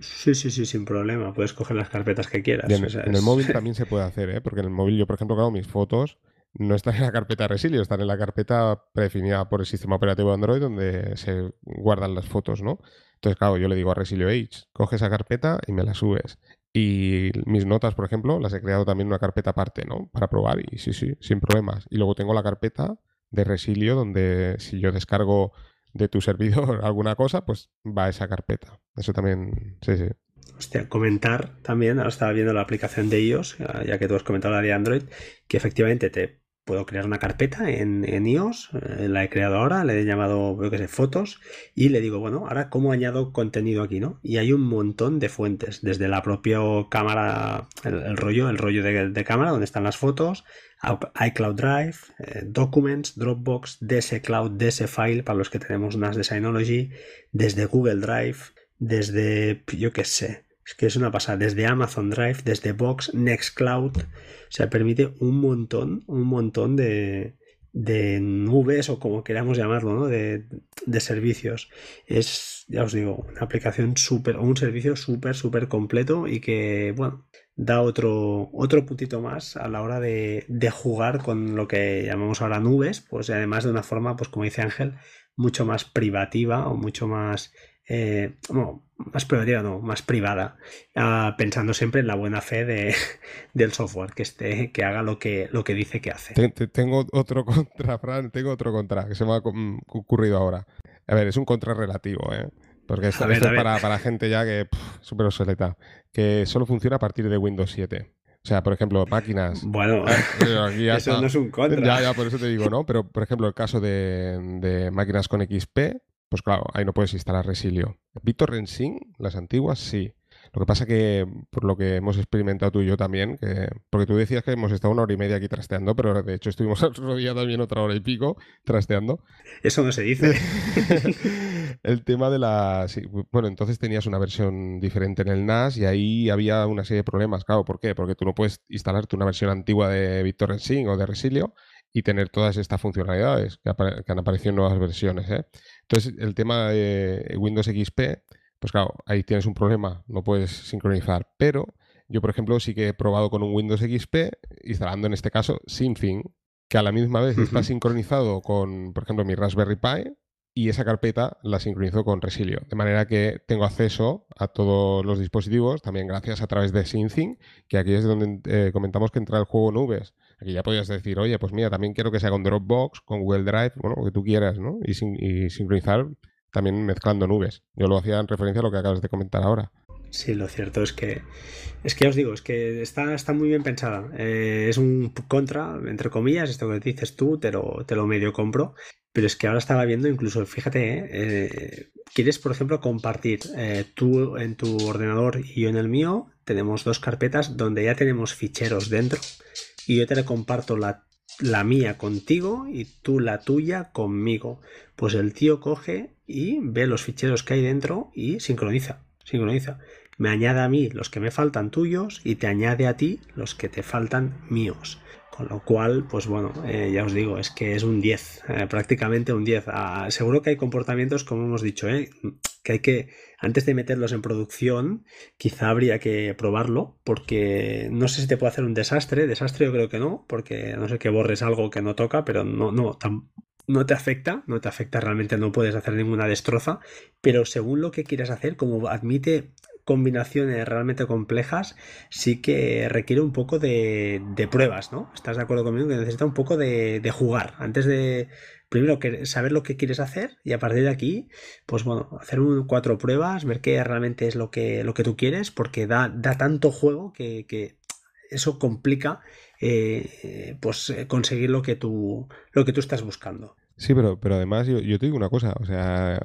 Sí, 0.00 0.34
sí, 0.34 0.50
sí, 0.50 0.66
sin 0.66 0.84
problema. 0.84 1.32
Puedes 1.32 1.52
coger 1.52 1.76
las 1.76 1.88
carpetas 1.88 2.28
que 2.28 2.42
quieras. 2.42 2.70
en, 2.70 3.14
el 3.14 3.22
móvil 3.22 3.46
también 3.46 3.74
se 3.74 3.86
puede 3.86 4.04
hacer, 4.04 4.30
¿eh? 4.30 4.40
porque 4.40 4.60
en 4.60 4.66
el 4.66 4.72
móvil 4.72 4.98
yo, 4.98 5.06
por 5.06 5.14
ejemplo, 5.14 5.36
claro, 5.36 5.50
mis 5.50 5.66
fotos 5.66 6.18
no 6.54 6.74
están 6.74 6.94
en 6.94 7.02
la 7.02 7.12
carpeta 7.12 7.48
Resilio, 7.48 7.82
están 7.82 8.00
en 8.00 8.06
la 8.06 8.18
carpeta 8.18 8.84
predefinida 8.92 9.48
por 9.48 9.60
el 9.60 9.66
sistema 9.66 9.96
operativo 9.96 10.28
de 10.28 10.34
Android 10.34 10.60
donde 10.60 11.16
se 11.16 11.52
guardan 11.62 12.14
las 12.14 12.26
fotos, 12.26 12.62
¿no? 12.62 12.78
Entonces, 13.14 13.38
claro, 13.38 13.56
yo 13.56 13.68
le 13.68 13.76
digo 13.76 13.90
a 13.90 13.94
Resilio 13.94 14.28
H, 14.28 14.66
coge 14.72 14.96
esa 14.96 15.10
carpeta 15.10 15.58
y 15.66 15.72
me 15.72 15.82
la 15.82 15.94
subes. 15.94 16.38
Y 16.72 17.30
mis 17.46 17.66
notas, 17.66 17.94
por 17.94 18.04
ejemplo, 18.04 18.38
las 18.40 18.52
he 18.52 18.60
creado 18.60 18.84
también 18.84 19.06
en 19.06 19.12
una 19.12 19.18
carpeta 19.18 19.50
aparte, 19.50 19.84
¿no? 19.84 20.08
Para 20.12 20.28
probar 20.28 20.60
y 20.60 20.78
sí, 20.78 20.92
sí, 20.92 21.16
sin 21.20 21.40
problemas. 21.40 21.86
Y 21.90 21.96
luego 21.96 22.14
tengo 22.14 22.34
la 22.34 22.42
carpeta 22.42 22.98
de 23.30 23.44
Resilio 23.44 23.94
donde 23.94 24.56
si 24.58 24.80
yo 24.80 24.92
descargo 24.92 25.52
de 25.94 26.08
tu 26.08 26.20
servidor 26.20 26.80
alguna 26.84 27.14
cosa, 27.14 27.44
pues 27.46 27.70
va 27.86 28.06
a 28.06 28.08
esa 28.10 28.28
carpeta. 28.28 28.80
Eso 28.96 29.12
también, 29.12 29.78
sí, 29.80 29.96
sí. 29.96 30.08
Hostia, 30.58 30.88
comentar 30.88 31.56
también, 31.62 31.98
ahora 31.98 32.10
estaba 32.10 32.32
viendo 32.32 32.52
la 32.52 32.60
aplicación 32.60 33.08
de 33.08 33.22
iOS, 33.22 33.56
ya 33.86 33.98
que 33.98 34.06
tú 34.06 34.14
has 34.14 34.22
comentado 34.22 34.54
la 34.54 34.60
de 34.60 34.72
Android, 34.72 35.02
que 35.48 35.56
efectivamente 35.56 36.10
te 36.10 36.43
puedo 36.64 36.86
crear 36.86 37.04
una 37.04 37.18
carpeta 37.18 37.70
en, 37.70 38.26
iOS, 38.26 38.70
eh, 38.72 39.08
la 39.08 39.24
he 39.24 39.28
creado 39.28 39.56
ahora, 39.56 39.84
le 39.84 40.00
he 40.00 40.04
llamado, 40.04 40.56
creo 40.56 40.70
que 40.70 40.78
sé, 40.78 40.88
fotos, 40.88 41.40
y 41.74 41.90
le 41.90 42.00
digo, 42.00 42.18
bueno, 42.18 42.46
ahora 42.48 42.70
cómo 42.70 42.92
añado 42.92 43.32
contenido 43.32 43.82
aquí, 43.82 44.00
¿no? 44.00 44.18
Y 44.22 44.38
hay 44.38 44.52
un 44.52 44.62
montón 44.62 45.18
de 45.18 45.28
fuentes, 45.28 45.82
desde 45.82 46.08
la 46.08 46.22
propia 46.22 46.58
cámara, 46.90 47.68
el, 47.84 48.16
rollo, 48.16 48.48
el 48.48 48.58
rollo 48.58 48.82
de, 48.82 49.24
cámara, 49.24 49.50
donde 49.50 49.64
están 49.64 49.84
las 49.84 49.96
fotos, 49.96 50.44
iCloud 51.26 51.54
Drive, 51.54 51.96
eh, 52.18 52.42
Documents, 52.44 53.16
Dropbox, 53.16 53.78
DS 53.80 54.20
Cloud, 54.22 54.52
DS 54.52 54.86
File, 54.88 55.22
para 55.22 55.38
los 55.38 55.50
que 55.50 55.58
tenemos 55.58 55.94
unas 55.94 56.16
de 56.16 56.24
Synology, 56.24 56.90
desde 57.32 57.66
Google 57.66 57.96
Drive, 57.96 58.38
desde, 58.78 59.62
yo 59.76 59.92
qué 59.92 60.04
sé, 60.04 60.44
es 60.66 60.74
que 60.74 60.86
es 60.86 60.96
una 60.96 61.10
pasada. 61.10 61.38
Desde 61.38 61.66
Amazon 61.66 62.10
Drive, 62.10 62.38
desde 62.44 62.72
Box, 62.72 63.14
Nextcloud. 63.14 63.96
O 63.96 64.50
sea, 64.50 64.70
permite 64.70 65.14
un 65.20 65.40
montón, 65.40 66.04
un 66.06 66.22
montón 66.22 66.76
de, 66.76 67.36
de 67.72 68.20
nubes 68.20 68.88
o 68.88 68.98
como 69.00 69.24
queramos 69.24 69.58
llamarlo, 69.58 69.94
¿no? 69.94 70.06
De, 70.06 70.46
de 70.86 71.00
servicios. 71.00 71.68
Es, 72.06 72.64
ya 72.68 72.84
os 72.84 72.92
digo, 72.92 73.26
una 73.28 73.40
aplicación 73.42 73.96
súper, 73.96 74.38
un 74.38 74.56
servicio 74.56 74.96
súper, 74.96 75.34
súper 75.34 75.68
completo 75.68 76.26
y 76.28 76.40
que, 76.40 76.94
bueno, 76.96 77.26
da 77.56 77.82
otro, 77.82 78.48
otro 78.52 78.86
más 79.20 79.56
a 79.56 79.68
la 79.68 79.82
hora 79.82 80.00
de, 80.00 80.44
de, 80.48 80.70
jugar 80.70 81.22
con 81.22 81.56
lo 81.56 81.68
que 81.68 82.04
llamamos 82.06 82.42
ahora 82.42 82.60
nubes, 82.60 83.00
pues 83.00 83.28
además 83.30 83.64
de 83.64 83.70
una 83.70 83.82
forma, 83.82 84.16
pues 84.16 84.28
como 84.28 84.44
dice 84.44 84.62
Ángel, 84.62 84.94
mucho 85.36 85.64
más 85.66 85.84
privativa 85.84 86.68
o 86.68 86.76
mucho 86.76 87.08
más 87.08 87.52
eh, 87.88 88.34
más 88.96 89.24
privativa, 89.24 89.62
no, 89.62 89.80
más 89.80 90.02
privada, 90.02 90.56
ah, 90.94 91.34
pensando 91.36 91.74
siempre 91.74 92.00
en 92.00 92.06
la 92.06 92.14
buena 92.14 92.40
fe 92.40 92.64
de, 92.64 92.94
del 93.54 93.72
software, 93.72 94.12
que 94.14 94.22
esté, 94.22 94.72
que 94.72 94.84
haga 94.84 95.02
lo 95.02 95.18
que, 95.18 95.48
lo 95.52 95.64
que 95.64 95.74
dice 95.74 96.00
que 96.00 96.10
hace. 96.10 96.34
Tengo 96.68 97.06
otro 97.12 97.44
contra, 97.44 97.98
Fran, 97.98 98.30
tengo 98.30 98.50
otro 98.50 98.72
contra, 98.72 99.06
que 99.06 99.14
se 99.14 99.24
me 99.24 99.32
ha 99.32 99.38
ocurrido 99.38 100.38
ahora. 100.38 100.66
A 101.06 101.14
ver, 101.14 101.28
es 101.28 101.36
un 101.36 101.44
contra 101.44 101.74
relativo, 101.74 102.32
¿eh? 102.32 102.48
Porque 102.86 103.08
esto, 103.08 103.30
es 103.30 103.40
para, 103.40 103.78
para, 103.78 103.98
gente 103.98 104.28
ya 104.28 104.44
que 104.44 104.68
súper 105.00 105.26
obsoleta, 105.26 105.76
que 106.12 106.44
solo 106.44 106.66
funciona 106.66 106.96
a 106.96 106.98
partir 106.98 107.28
de 107.30 107.38
Windows 107.38 107.72
7. 107.72 108.12
O 108.44 108.46
sea, 108.46 108.62
por 108.62 108.74
ejemplo, 108.74 109.06
máquinas. 109.06 109.64
Bueno, 109.64 110.04
eso 110.86 111.18
no 111.18 111.26
es 111.26 111.34
un 111.34 111.50
contra. 111.50 111.82
Ya, 111.82 112.02
ya, 112.02 112.12
por 112.12 112.26
eso 112.26 112.38
te 112.38 112.46
digo, 112.46 112.68
¿no? 112.68 112.84
Pero, 112.84 113.08
por 113.08 113.22
ejemplo, 113.22 113.46
el 113.46 113.54
caso 113.54 113.80
de, 113.80 114.38
de 114.60 114.90
máquinas 114.90 115.28
con 115.28 115.40
XP, 115.40 115.78
pues 116.34 116.42
claro, 116.42 116.64
ahí 116.74 116.84
no 116.84 116.92
puedes 116.92 117.12
instalar 117.12 117.46
Resilio. 117.46 117.96
BitTorrent 118.24 118.66
Sync, 118.66 119.02
las 119.18 119.36
antiguas, 119.36 119.78
sí. 119.78 120.14
Lo 120.52 120.58
que 120.58 120.66
pasa 120.66 120.84
que, 120.84 121.24
por 121.48 121.62
lo 121.62 121.76
que 121.76 121.94
hemos 121.94 122.16
experimentado 122.16 122.72
tú 122.72 122.80
y 122.80 122.86
yo 122.86 122.96
también, 122.96 123.38
que, 123.38 123.68
porque 123.88 124.04
tú 124.04 124.16
decías 124.16 124.42
que 124.42 124.50
hemos 124.50 124.72
estado 124.72 124.90
una 124.92 125.02
hora 125.02 125.14
y 125.14 125.16
media 125.16 125.36
aquí 125.36 125.46
trasteando, 125.46 125.94
pero 125.94 126.24
de 126.24 126.34
hecho 126.34 126.50
estuvimos 126.50 126.82
otro 126.82 127.14
día 127.14 127.36
también 127.36 127.60
otra 127.60 127.82
hora 127.82 127.94
y 127.94 128.00
pico 128.00 128.36
trasteando. 128.64 129.22
Eso 129.62 129.84
no 129.84 129.92
se 129.92 130.02
dice. 130.02 130.34
el 131.84 132.02
tema 132.02 132.30
de 132.30 132.40
la... 132.40 132.88
bueno, 133.30 133.46
entonces 133.46 133.78
tenías 133.78 134.06
una 134.06 134.18
versión 134.18 134.80
diferente 134.80 135.22
en 135.22 135.28
el 135.28 135.46
NAS 135.46 135.76
y 135.76 135.84
ahí 135.84 136.30
había 136.30 136.66
una 136.66 136.82
serie 136.82 137.02
de 137.02 137.04
problemas. 137.04 137.44
Claro, 137.44 137.64
¿por 137.64 137.78
qué? 137.78 137.94
Porque 137.94 138.16
tú 138.16 138.24
no 138.24 138.34
puedes 138.34 138.60
instalarte 138.68 139.14
una 139.14 139.26
versión 139.26 139.50
antigua 139.50 139.88
de 139.88 140.24
BitTorrent 140.24 140.88
o 140.88 140.96
de 140.96 141.06
Resilio 141.06 141.54
y 141.96 142.02
tener 142.02 142.28
todas 142.28 142.56
estas 142.56 142.80
funcionalidades 142.80 143.58
que, 143.58 143.70
han 143.70 144.18
aparecido 144.18 144.50
en 144.50 144.56
nuevas 144.56 144.78
versiones. 144.80 145.30
¿eh? 145.30 145.46
Entonces, 145.88 146.14
el 146.18 146.34
tema 146.34 146.70
de 146.70 147.36
Windows 147.38 147.66
XP, 147.66 148.00
pues 148.58 148.72
claro, 148.72 148.94
ahí 149.06 149.22
tienes 149.22 149.46
un 149.46 149.54
problema, 149.54 150.02
no 150.08 150.24
puedes 150.24 150.50
sincronizar. 150.50 151.28
Pero 151.36 151.74
yo, 152.08 152.20
por 152.20 152.30
ejemplo, 152.30 152.58
sí 152.60 152.74
que 152.74 152.88
he 152.88 152.94
probado 152.94 153.30
con 153.30 153.42
un 153.42 153.54
Windows 153.54 153.80
XP, 153.80 154.16
instalando 154.64 155.06
en 155.06 155.12
este 155.12 155.30
caso 155.30 155.60
Synfin, 155.66 156.22
que 156.68 156.78
a 156.78 156.82
la 156.82 156.92
misma 156.92 157.20
vez 157.20 157.38
está 157.38 157.62
sincronizado 157.62 158.40
con, 158.40 158.92
por 158.92 159.04
ejemplo, 159.04 159.24
mi 159.24 159.34
Raspberry 159.34 159.76
Pi 159.76 160.16
y 160.54 160.68
esa 160.68 160.84
carpeta 160.84 161.38
la 161.42 161.58
sincronizo 161.58 162.04
con 162.04 162.20
Resilio. 162.20 162.60
De 162.68 162.76
manera 162.76 163.06
que 163.06 163.42
tengo 163.46 163.64
acceso 163.64 164.26
a 164.38 164.48
todos 164.48 165.04
los 165.04 165.18
dispositivos, 165.18 165.82
también 165.82 166.06
gracias 166.06 166.40
a 166.40 166.46
través 166.46 166.72
de 166.72 166.86
Syncing, 166.86 167.38
que 167.68 167.76
aquí 167.76 167.92
es 167.92 168.04
donde 168.04 168.40
eh, 168.46 168.70
comentamos 168.72 169.10
que 169.10 169.18
entra 169.18 169.38
el 169.38 169.44
juego 169.44 169.72
nubes. 169.72 170.14
Aquí 170.40 170.52
ya 170.52 170.62
podías 170.62 170.88
decir, 170.88 171.18
oye, 171.18 171.38
pues 171.38 171.52
mira, 171.52 171.70
también 171.70 171.94
quiero 171.94 172.10
que 172.10 172.20
sea 172.20 172.30
con 172.30 172.42
Dropbox, 172.42 173.00
con 173.00 173.20
Google 173.20 173.44
Drive, 173.44 173.72
bueno, 173.76 173.96
lo 173.98 174.04
que 174.04 174.12
tú 174.12 174.22
quieras, 174.22 174.58
¿no? 174.58 174.78
Y, 174.84 174.92
y 174.92 175.50
sincronizar 175.50 176.06
también 176.52 176.86
mezclando 176.86 177.26
nubes. 177.26 177.62
Yo 177.74 177.86
lo 177.86 177.98
hacía 177.98 178.20
en 178.20 178.28
referencia 178.28 178.60
a 178.60 178.62
lo 178.62 178.70
que 178.70 178.78
acabas 178.78 179.02
de 179.02 179.08
comentar 179.08 179.42
ahora. 179.42 179.72
Sí, 180.10 180.32
lo 180.34 180.46
cierto 180.46 180.82
es 180.82 180.92
que 180.92 181.22
es 181.82 181.94
que 181.94 182.04
ya 182.04 182.10
os 182.10 182.16
digo, 182.16 182.32
es 182.32 182.40
que 182.40 182.80
está, 182.80 183.12
está 183.14 183.32
muy 183.32 183.48
bien 183.48 183.64
pensada. 183.64 184.08
Eh, 184.16 184.68
es 184.70 184.78
un 184.78 185.12
contra, 185.28 185.76
entre 185.86 186.08
comillas, 186.08 186.48
esto 186.48 186.70
que 186.70 186.78
dices 186.78 187.16
tú, 187.16 187.38
te 187.38 187.50
lo, 187.50 187.84
te 187.86 187.96
lo 187.96 188.06
medio 188.06 188.32
compro. 188.32 188.74
Pero 189.12 189.26
es 189.26 189.36
que 189.36 189.48
ahora 189.48 189.58
estaba 189.58 189.84
viendo, 189.84 190.08
incluso, 190.08 190.44
fíjate, 190.46 190.98
eh, 190.98 191.08
eh, 191.10 191.90
quieres, 192.14 192.38
por 192.38 192.52
ejemplo, 192.52 192.80
compartir 192.80 193.40
tú 193.94 194.36
en 194.36 194.56
tu 194.56 194.76
ordenador 194.88 195.40
y 195.44 195.62
yo 195.62 195.68
en 195.68 195.76
el 195.76 195.88
mío, 195.88 196.30
tenemos 196.44 196.84
dos 196.84 197.00
carpetas 197.00 197.56
donde 197.56 197.84
ya 197.84 197.94
tenemos 197.94 198.34
ficheros 198.34 198.90
dentro 198.90 199.20
y 199.86 199.96
yo 199.96 200.06
te 200.06 200.16
le 200.16 200.24
comparto 200.24 200.76
la, 200.76 201.04
la 201.40 201.64
mía 201.64 201.98
contigo 201.98 202.66
y 202.70 202.86
tú 203.02 203.20
la 203.20 203.40
tuya 203.40 203.90
conmigo. 203.92 204.60
Pues 204.96 205.14
el 205.14 205.32
tío 205.32 205.60
coge 205.60 206.10
y 206.26 206.58
ve 206.60 206.86
los 206.86 207.02
ficheros 207.02 207.42
que 207.42 207.54
hay 207.54 207.62
dentro 207.62 208.10
y 208.14 208.40
sincroniza, 208.40 209.04
sincroniza 209.24 209.78
me 210.16 210.30
añade 210.30 210.60
a 210.60 210.68
mí 210.68 210.90
los 210.90 211.10
que 211.10 211.20
me 211.20 211.30
faltan 211.30 211.70
tuyos 211.70 212.20
y 212.24 212.36
te 212.36 212.46
añade 212.46 212.86
a 212.86 212.96
ti 212.96 213.20
los 213.34 213.54
que 213.54 213.68
te 213.68 213.82
faltan 213.82 214.38
míos. 214.48 215.00
Con 215.30 215.48
lo 215.48 215.64
cual, 215.64 216.06
pues 216.08 216.28
bueno, 216.28 216.52
eh, 216.64 216.92
ya 216.94 217.04
os 217.04 217.12
digo, 217.12 217.38
es 217.38 217.50
que 217.50 217.74
es 217.74 217.82
un 217.82 218.00
10, 218.00 218.42
eh, 218.48 218.66
prácticamente 218.68 219.32
un 219.32 219.44
10. 219.44 219.64
Ah, 219.66 220.06
seguro 220.10 220.42
que 220.42 220.50
hay 220.50 220.56
comportamientos, 220.56 221.24
como 221.24 221.44
hemos 221.44 221.62
dicho, 221.62 221.88
eh, 221.88 222.10
que 222.62 222.72
hay 222.72 222.78
que, 222.78 223.08
antes 223.44 223.66
de 223.66 223.74
meterlos 223.74 224.12
en 224.12 224.22
producción, 224.22 225.04
quizá 225.36 225.68
habría 225.68 225.98
que 225.98 226.34
probarlo, 226.34 226.98
porque 227.04 227.88
no 227.90 228.08
sé 228.08 228.22
si 228.22 228.28
te 228.28 228.36
puede 228.36 228.52
hacer 228.52 228.64
un 228.64 228.74
desastre. 228.74 229.26
Desastre 229.26 229.66
yo 229.66 229.72
creo 229.72 229.88
que 229.88 229.98
no, 229.98 230.24
porque 230.28 230.76
no 230.76 230.88
sé 230.88 230.98
que 230.98 231.10
borres 231.10 231.42
algo 231.42 231.70
que 231.70 231.82
no 231.82 231.94
toca, 231.94 232.24
pero 232.24 232.44
no, 232.44 232.72
no, 232.72 232.98
no 233.66 233.86
te 233.86 233.94
afecta, 233.94 234.44
no 234.46 234.60
te 234.60 234.68
afecta 234.68 235.00
realmente, 235.00 235.38
no 235.38 235.52
puedes 235.52 235.74
hacer 235.74 235.94
ninguna 235.94 236.26
destroza, 236.26 236.80
pero 237.20 237.44
según 237.44 237.80
lo 237.80 237.90
que 237.90 238.04
quieras 238.04 238.30
hacer, 238.30 238.56
como 238.56 238.88
admite 238.88 239.52
combinaciones 239.84 240.66
realmente 240.66 241.06
complejas, 241.06 241.76
sí 242.08 242.40
que 242.40 242.88
requiere 242.88 243.20
un 243.20 243.32
poco 243.32 243.58
de, 243.58 244.22
pruebas, 244.50 244.92
¿no? 244.92 245.10
¿Estás 245.14 245.36
de 245.36 245.42
acuerdo 245.42 245.64
conmigo? 245.64 245.88
Que 245.88 245.96
necesita 245.96 246.24
un 246.24 246.34
poco 246.34 246.56
de, 246.56 247.10
jugar. 247.12 247.54
Antes 247.58 247.84
de, 247.84 248.28
primero, 248.68 248.98
que, 248.98 249.26
saber 249.26 249.52
lo 249.52 249.62
que 249.62 249.76
quieres 249.76 250.00
hacer 250.00 250.38
y 250.44 250.52
a 250.52 250.58
partir 250.58 250.82
de 250.82 250.90
aquí, 250.90 251.28
pues 251.66 251.84
bueno, 251.84 252.08
hacer 252.20 252.40
un, 252.40 252.66
cuatro 252.66 252.98
pruebas, 252.98 253.44
ver 253.44 253.60
qué 253.60 253.82
realmente 253.82 254.26
es 254.26 254.36
lo 254.36 254.50
que, 254.50 254.84
lo 254.84 254.94
que 254.94 255.04
tú 255.04 255.16
quieres, 255.16 255.50
porque 255.50 255.86
da, 255.86 256.12
da 256.14 256.36
tanto 256.36 256.70
juego 256.70 257.12
que, 257.12 257.76
eso 258.30 258.58
complica 258.58 259.20
eh, 259.60 260.56
pues 260.60 260.92
conseguir 261.06 261.50
lo 261.50 261.62
que 261.62 261.76
tú, 261.76 262.26
lo 262.52 262.64
que 262.64 262.72
tú 262.72 262.80
estás 262.80 263.02
buscando. 263.02 263.54
Sí, 263.76 263.94
pero, 263.94 264.18
pero 264.18 264.36
además 264.36 264.66
yo, 264.66 264.80
te 264.80 265.06
digo 265.06 265.16
una 265.16 265.28
cosa, 265.28 265.54
o 265.60 265.64
sea, 265.64 266.20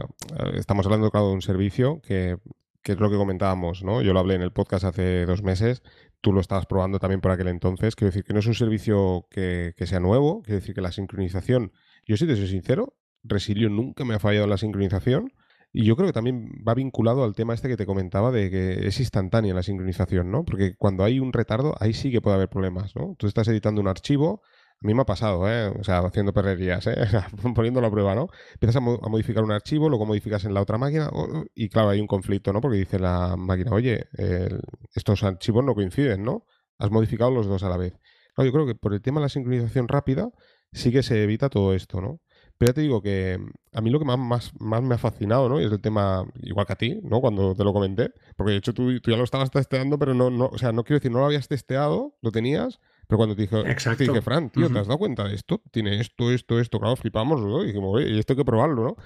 estamos 0.56 0.86
hablando 0.86 1.12
de 1.12 1.20
un 1.20 1.42
servicio 1.42 2.02
que 2.02 2.38
que 2.82 2.94
es 2.94 3.00
lo 3.00 3.10
que 3.10 3.18
comentábamos, 3.18 3.84
¿no? 3.84 4.02
Yo 4.02 4.14
lo 4.14 4.20
hablé 4.20 4.36
en 4.36 4.42
el 4.42 4.52
podcast 4.52 4.86
hace 4.86 5.26
dos 5.26 5.44
meses, 5.44 5.84
tú 6.22 6.32
lo 6.32 6.40
estabas 6.40 6.66
probando 6.66 7.00
también 7.00 7.22
por 7.22 7.32
aquel 7.32 7.48
entonces. 7.48 7.96
Quiero 7.96 8.10
decir 8.10 8.24
que 8.24 8.34
no 8.34 8.40
es 8.40 8.48
un 8.48 8.56
servicio 8.56 9.28
que, 9.30 9.74
sea 9.78 10.00
nuevo, 10.00 10.42
quiero 10.44 10.60
decir 10.60 10.76
que 10.76 10.82
la 10.82 10.92
sincronización, 10.92 11.74
yo 12.10 12.18
sí 12.18 12.26
te 12.26 12.36
soy 12.36 12.48
sincero, 12.48 12.96
Resilio 13.22 13.70
nunca 13.70 14.04
me 14.04 14.16
ha 14.16 14.20
fallado 14.20 14.48
la 14.48 14.58
sincronización. 14.58 15.32
Y 15.72 15.86
yo 15.86 15.96
creo 15.96 16.08
que 16.08 16.14
también 16.14 16.50
va 16.68 16.74
vinculado 16.74 17.24
al 17.24 17.36
tema 17.36 17.54
este 17.54 17.68
que 17.68 17.78
te 17.78 17.86
comentaba 17.86 18.32
de 18.32 18.50
que 18.50 18.88
es 18.88 19.00
instantánea 19.00 19.54
la 19.54 19.62
sincronización, 19.62 20.32
¿no? 20.32 20.44
Porque 20.44 20.74
cuando 20.76 21.04
hay 21.04 21.20
un 21.20 21.32
retardo, 21.32 21.76
ahí 21.80 21.94
sí 21.94 22.12
que 22.12 22.22
puede 22.22 22.38
haber 22.38 22.50
problemas, 22.50 22.96
¿no? 22.96 23.16
Tú 23.20 23.28
estás 23.28 23.48
editando 23.48 23.80
un 23.80 23.88
archivo, 23.88 24.42
a 24.82 24.88
mí 24.88 24.96
me 24.96 25.04
ha 25.04 25.06
pasado, 25.06 25.48
¿eh? 25.48 25.68
O 25.68 25.84
sea, 25.84 26.00
haciendo 26.00 26.34
perrerías, 26.34 26.88
¿eh? 26.88 26.96
poniendo 27.56 27.82
la 27.82 27.92
prueba, 27.92 28.16
¿no? 28.16 28.30
Empiezas 28.54 28.78
a, 28.78 28.80
modificar 28.80 29.44
un 29.44 29.52
archivo, 29.52 29.90
luego 29.90 30.08
modificas 30.08 30.44
en 30.46 30.56
la 30.56 30.62
otra 30.62 30.80
máquina 30.80 31.12
y 31.54 31.70
claro, 31.70 31.90
hay 31.90 32.02
un 32.02 32.08
conflicto, 32.08 32.52
¿no? 32.52 32.62
Porque 32.62 32.78
dice 32.78 32.98
la 32.98 33.36
máquina, 33.38 33.72
oye, 33.72 34.08
estos 34.96 35.22
archivos 35.22 35.64
no 35.64 35.76
coinciden, 35.76 36.24
¿no? 36.24 36.46
Has 36.80 36.90
modificado 36.90 37.30
los 37.30 37.46
dos 37.46 37.62
a 37.62 37.70
la 37.70 37.78
vez. 37.78 37.94
Claro, 38.34 38.48
yo 38.48 38.54
creo 38.54 38.66
que 38.66 38.74
por 38.74 38.96
el 38.96 39.02
tema 39.02 39.20
de 39.20 39.26
la 39.26 39.30
sincronización 39.30 39.88
rápida 39.88 40.32
sí 40.72 40.92
que 40.92 41.04
se 41.04 41.24
evita 41.24 41.50
todo 41.50 41.74
esto, 41.74 42.02
¿no? 42.02 42.20
Pero 42.58 42.72
ya 42.72 42.74
te 42.74 42.82
digo 42.82 43.02
que 43.02 43.40
a 43.74 43.82
mí 43.82 43.90
lo 43.90 44.00
que 44.00 44.06
más, 44.06 44.20
más, 44.20 44.52
más 44.60 44.82
me 44.84 44.96
ha 44.96 44.98
fascinado, 44.98 45.48
¿no? 45.48 45.62
Y 45.62 45.66
es 45.66 45.72
el 45.72 45.80
tema, 45.80 46.26
igual 46.42 46.66
que 46.66 46.74
a 46.74 46.76
ti, 46.76 47.00
¿no? 47.04 47.22
Cuando 47.22 47.56
te 47.56 47.64
lo 47.64 47.72
comenté, 47.74 48.12
porque 48.36 48.52
de 48.52 48.58
hecho 48.58 48.74
tú, 48.74 49.00
tú 49.00 49.12
ya 49.12 49.18
lo 49.18 49.24
estabas 49.24 49.50
testeando, 49.50 49.98
pero 49.98 50.14
no, 50.14 50.30
no, 50.30 50.48
o 50.48 50.58
sea, 50.58 50.72
no 50.74 50.84
quiero 50.84 51.00
decir, 51.00 51.12
no 51.12 51.20
lo 51.20 51.26
habías 51.26 51.48
testeado, 51.48 52.18
lo 52.22 52.32
tenías, 52.32 52.80
pero 53.10 53.18
cuando 53.18 53.36
te 53.36 53.42
dije, 53.42 53.64
te 53.98 54.04
dije 54.04 54.22
Fran, 54.22 54.52
tío, 54.52 54.70
¿te 54.70 54.78
has 54.78 54.86
dado 54.86 55.00
cuenta 55.00 55.24
de 55.24 55.34
esto? 55.34 55.64
Tiene 55.72 56.00
esto, 56.00 56.32
esto, 56.32 56.60
esto. 56.60 56.80
Claro, 56.80 56.96
flipamos, 56.96 57.42
¿no? 57.42 57.64
Y 57.64 57.68
dijimos, 57.70 57.90
oye, 57.96 58.08
y 58.08 58.20
esto 58.20 58.34
hay 58.34 58.38
que 58.38 58.46
probarlo, 58.46 58.84
¿no? 58.84 58.98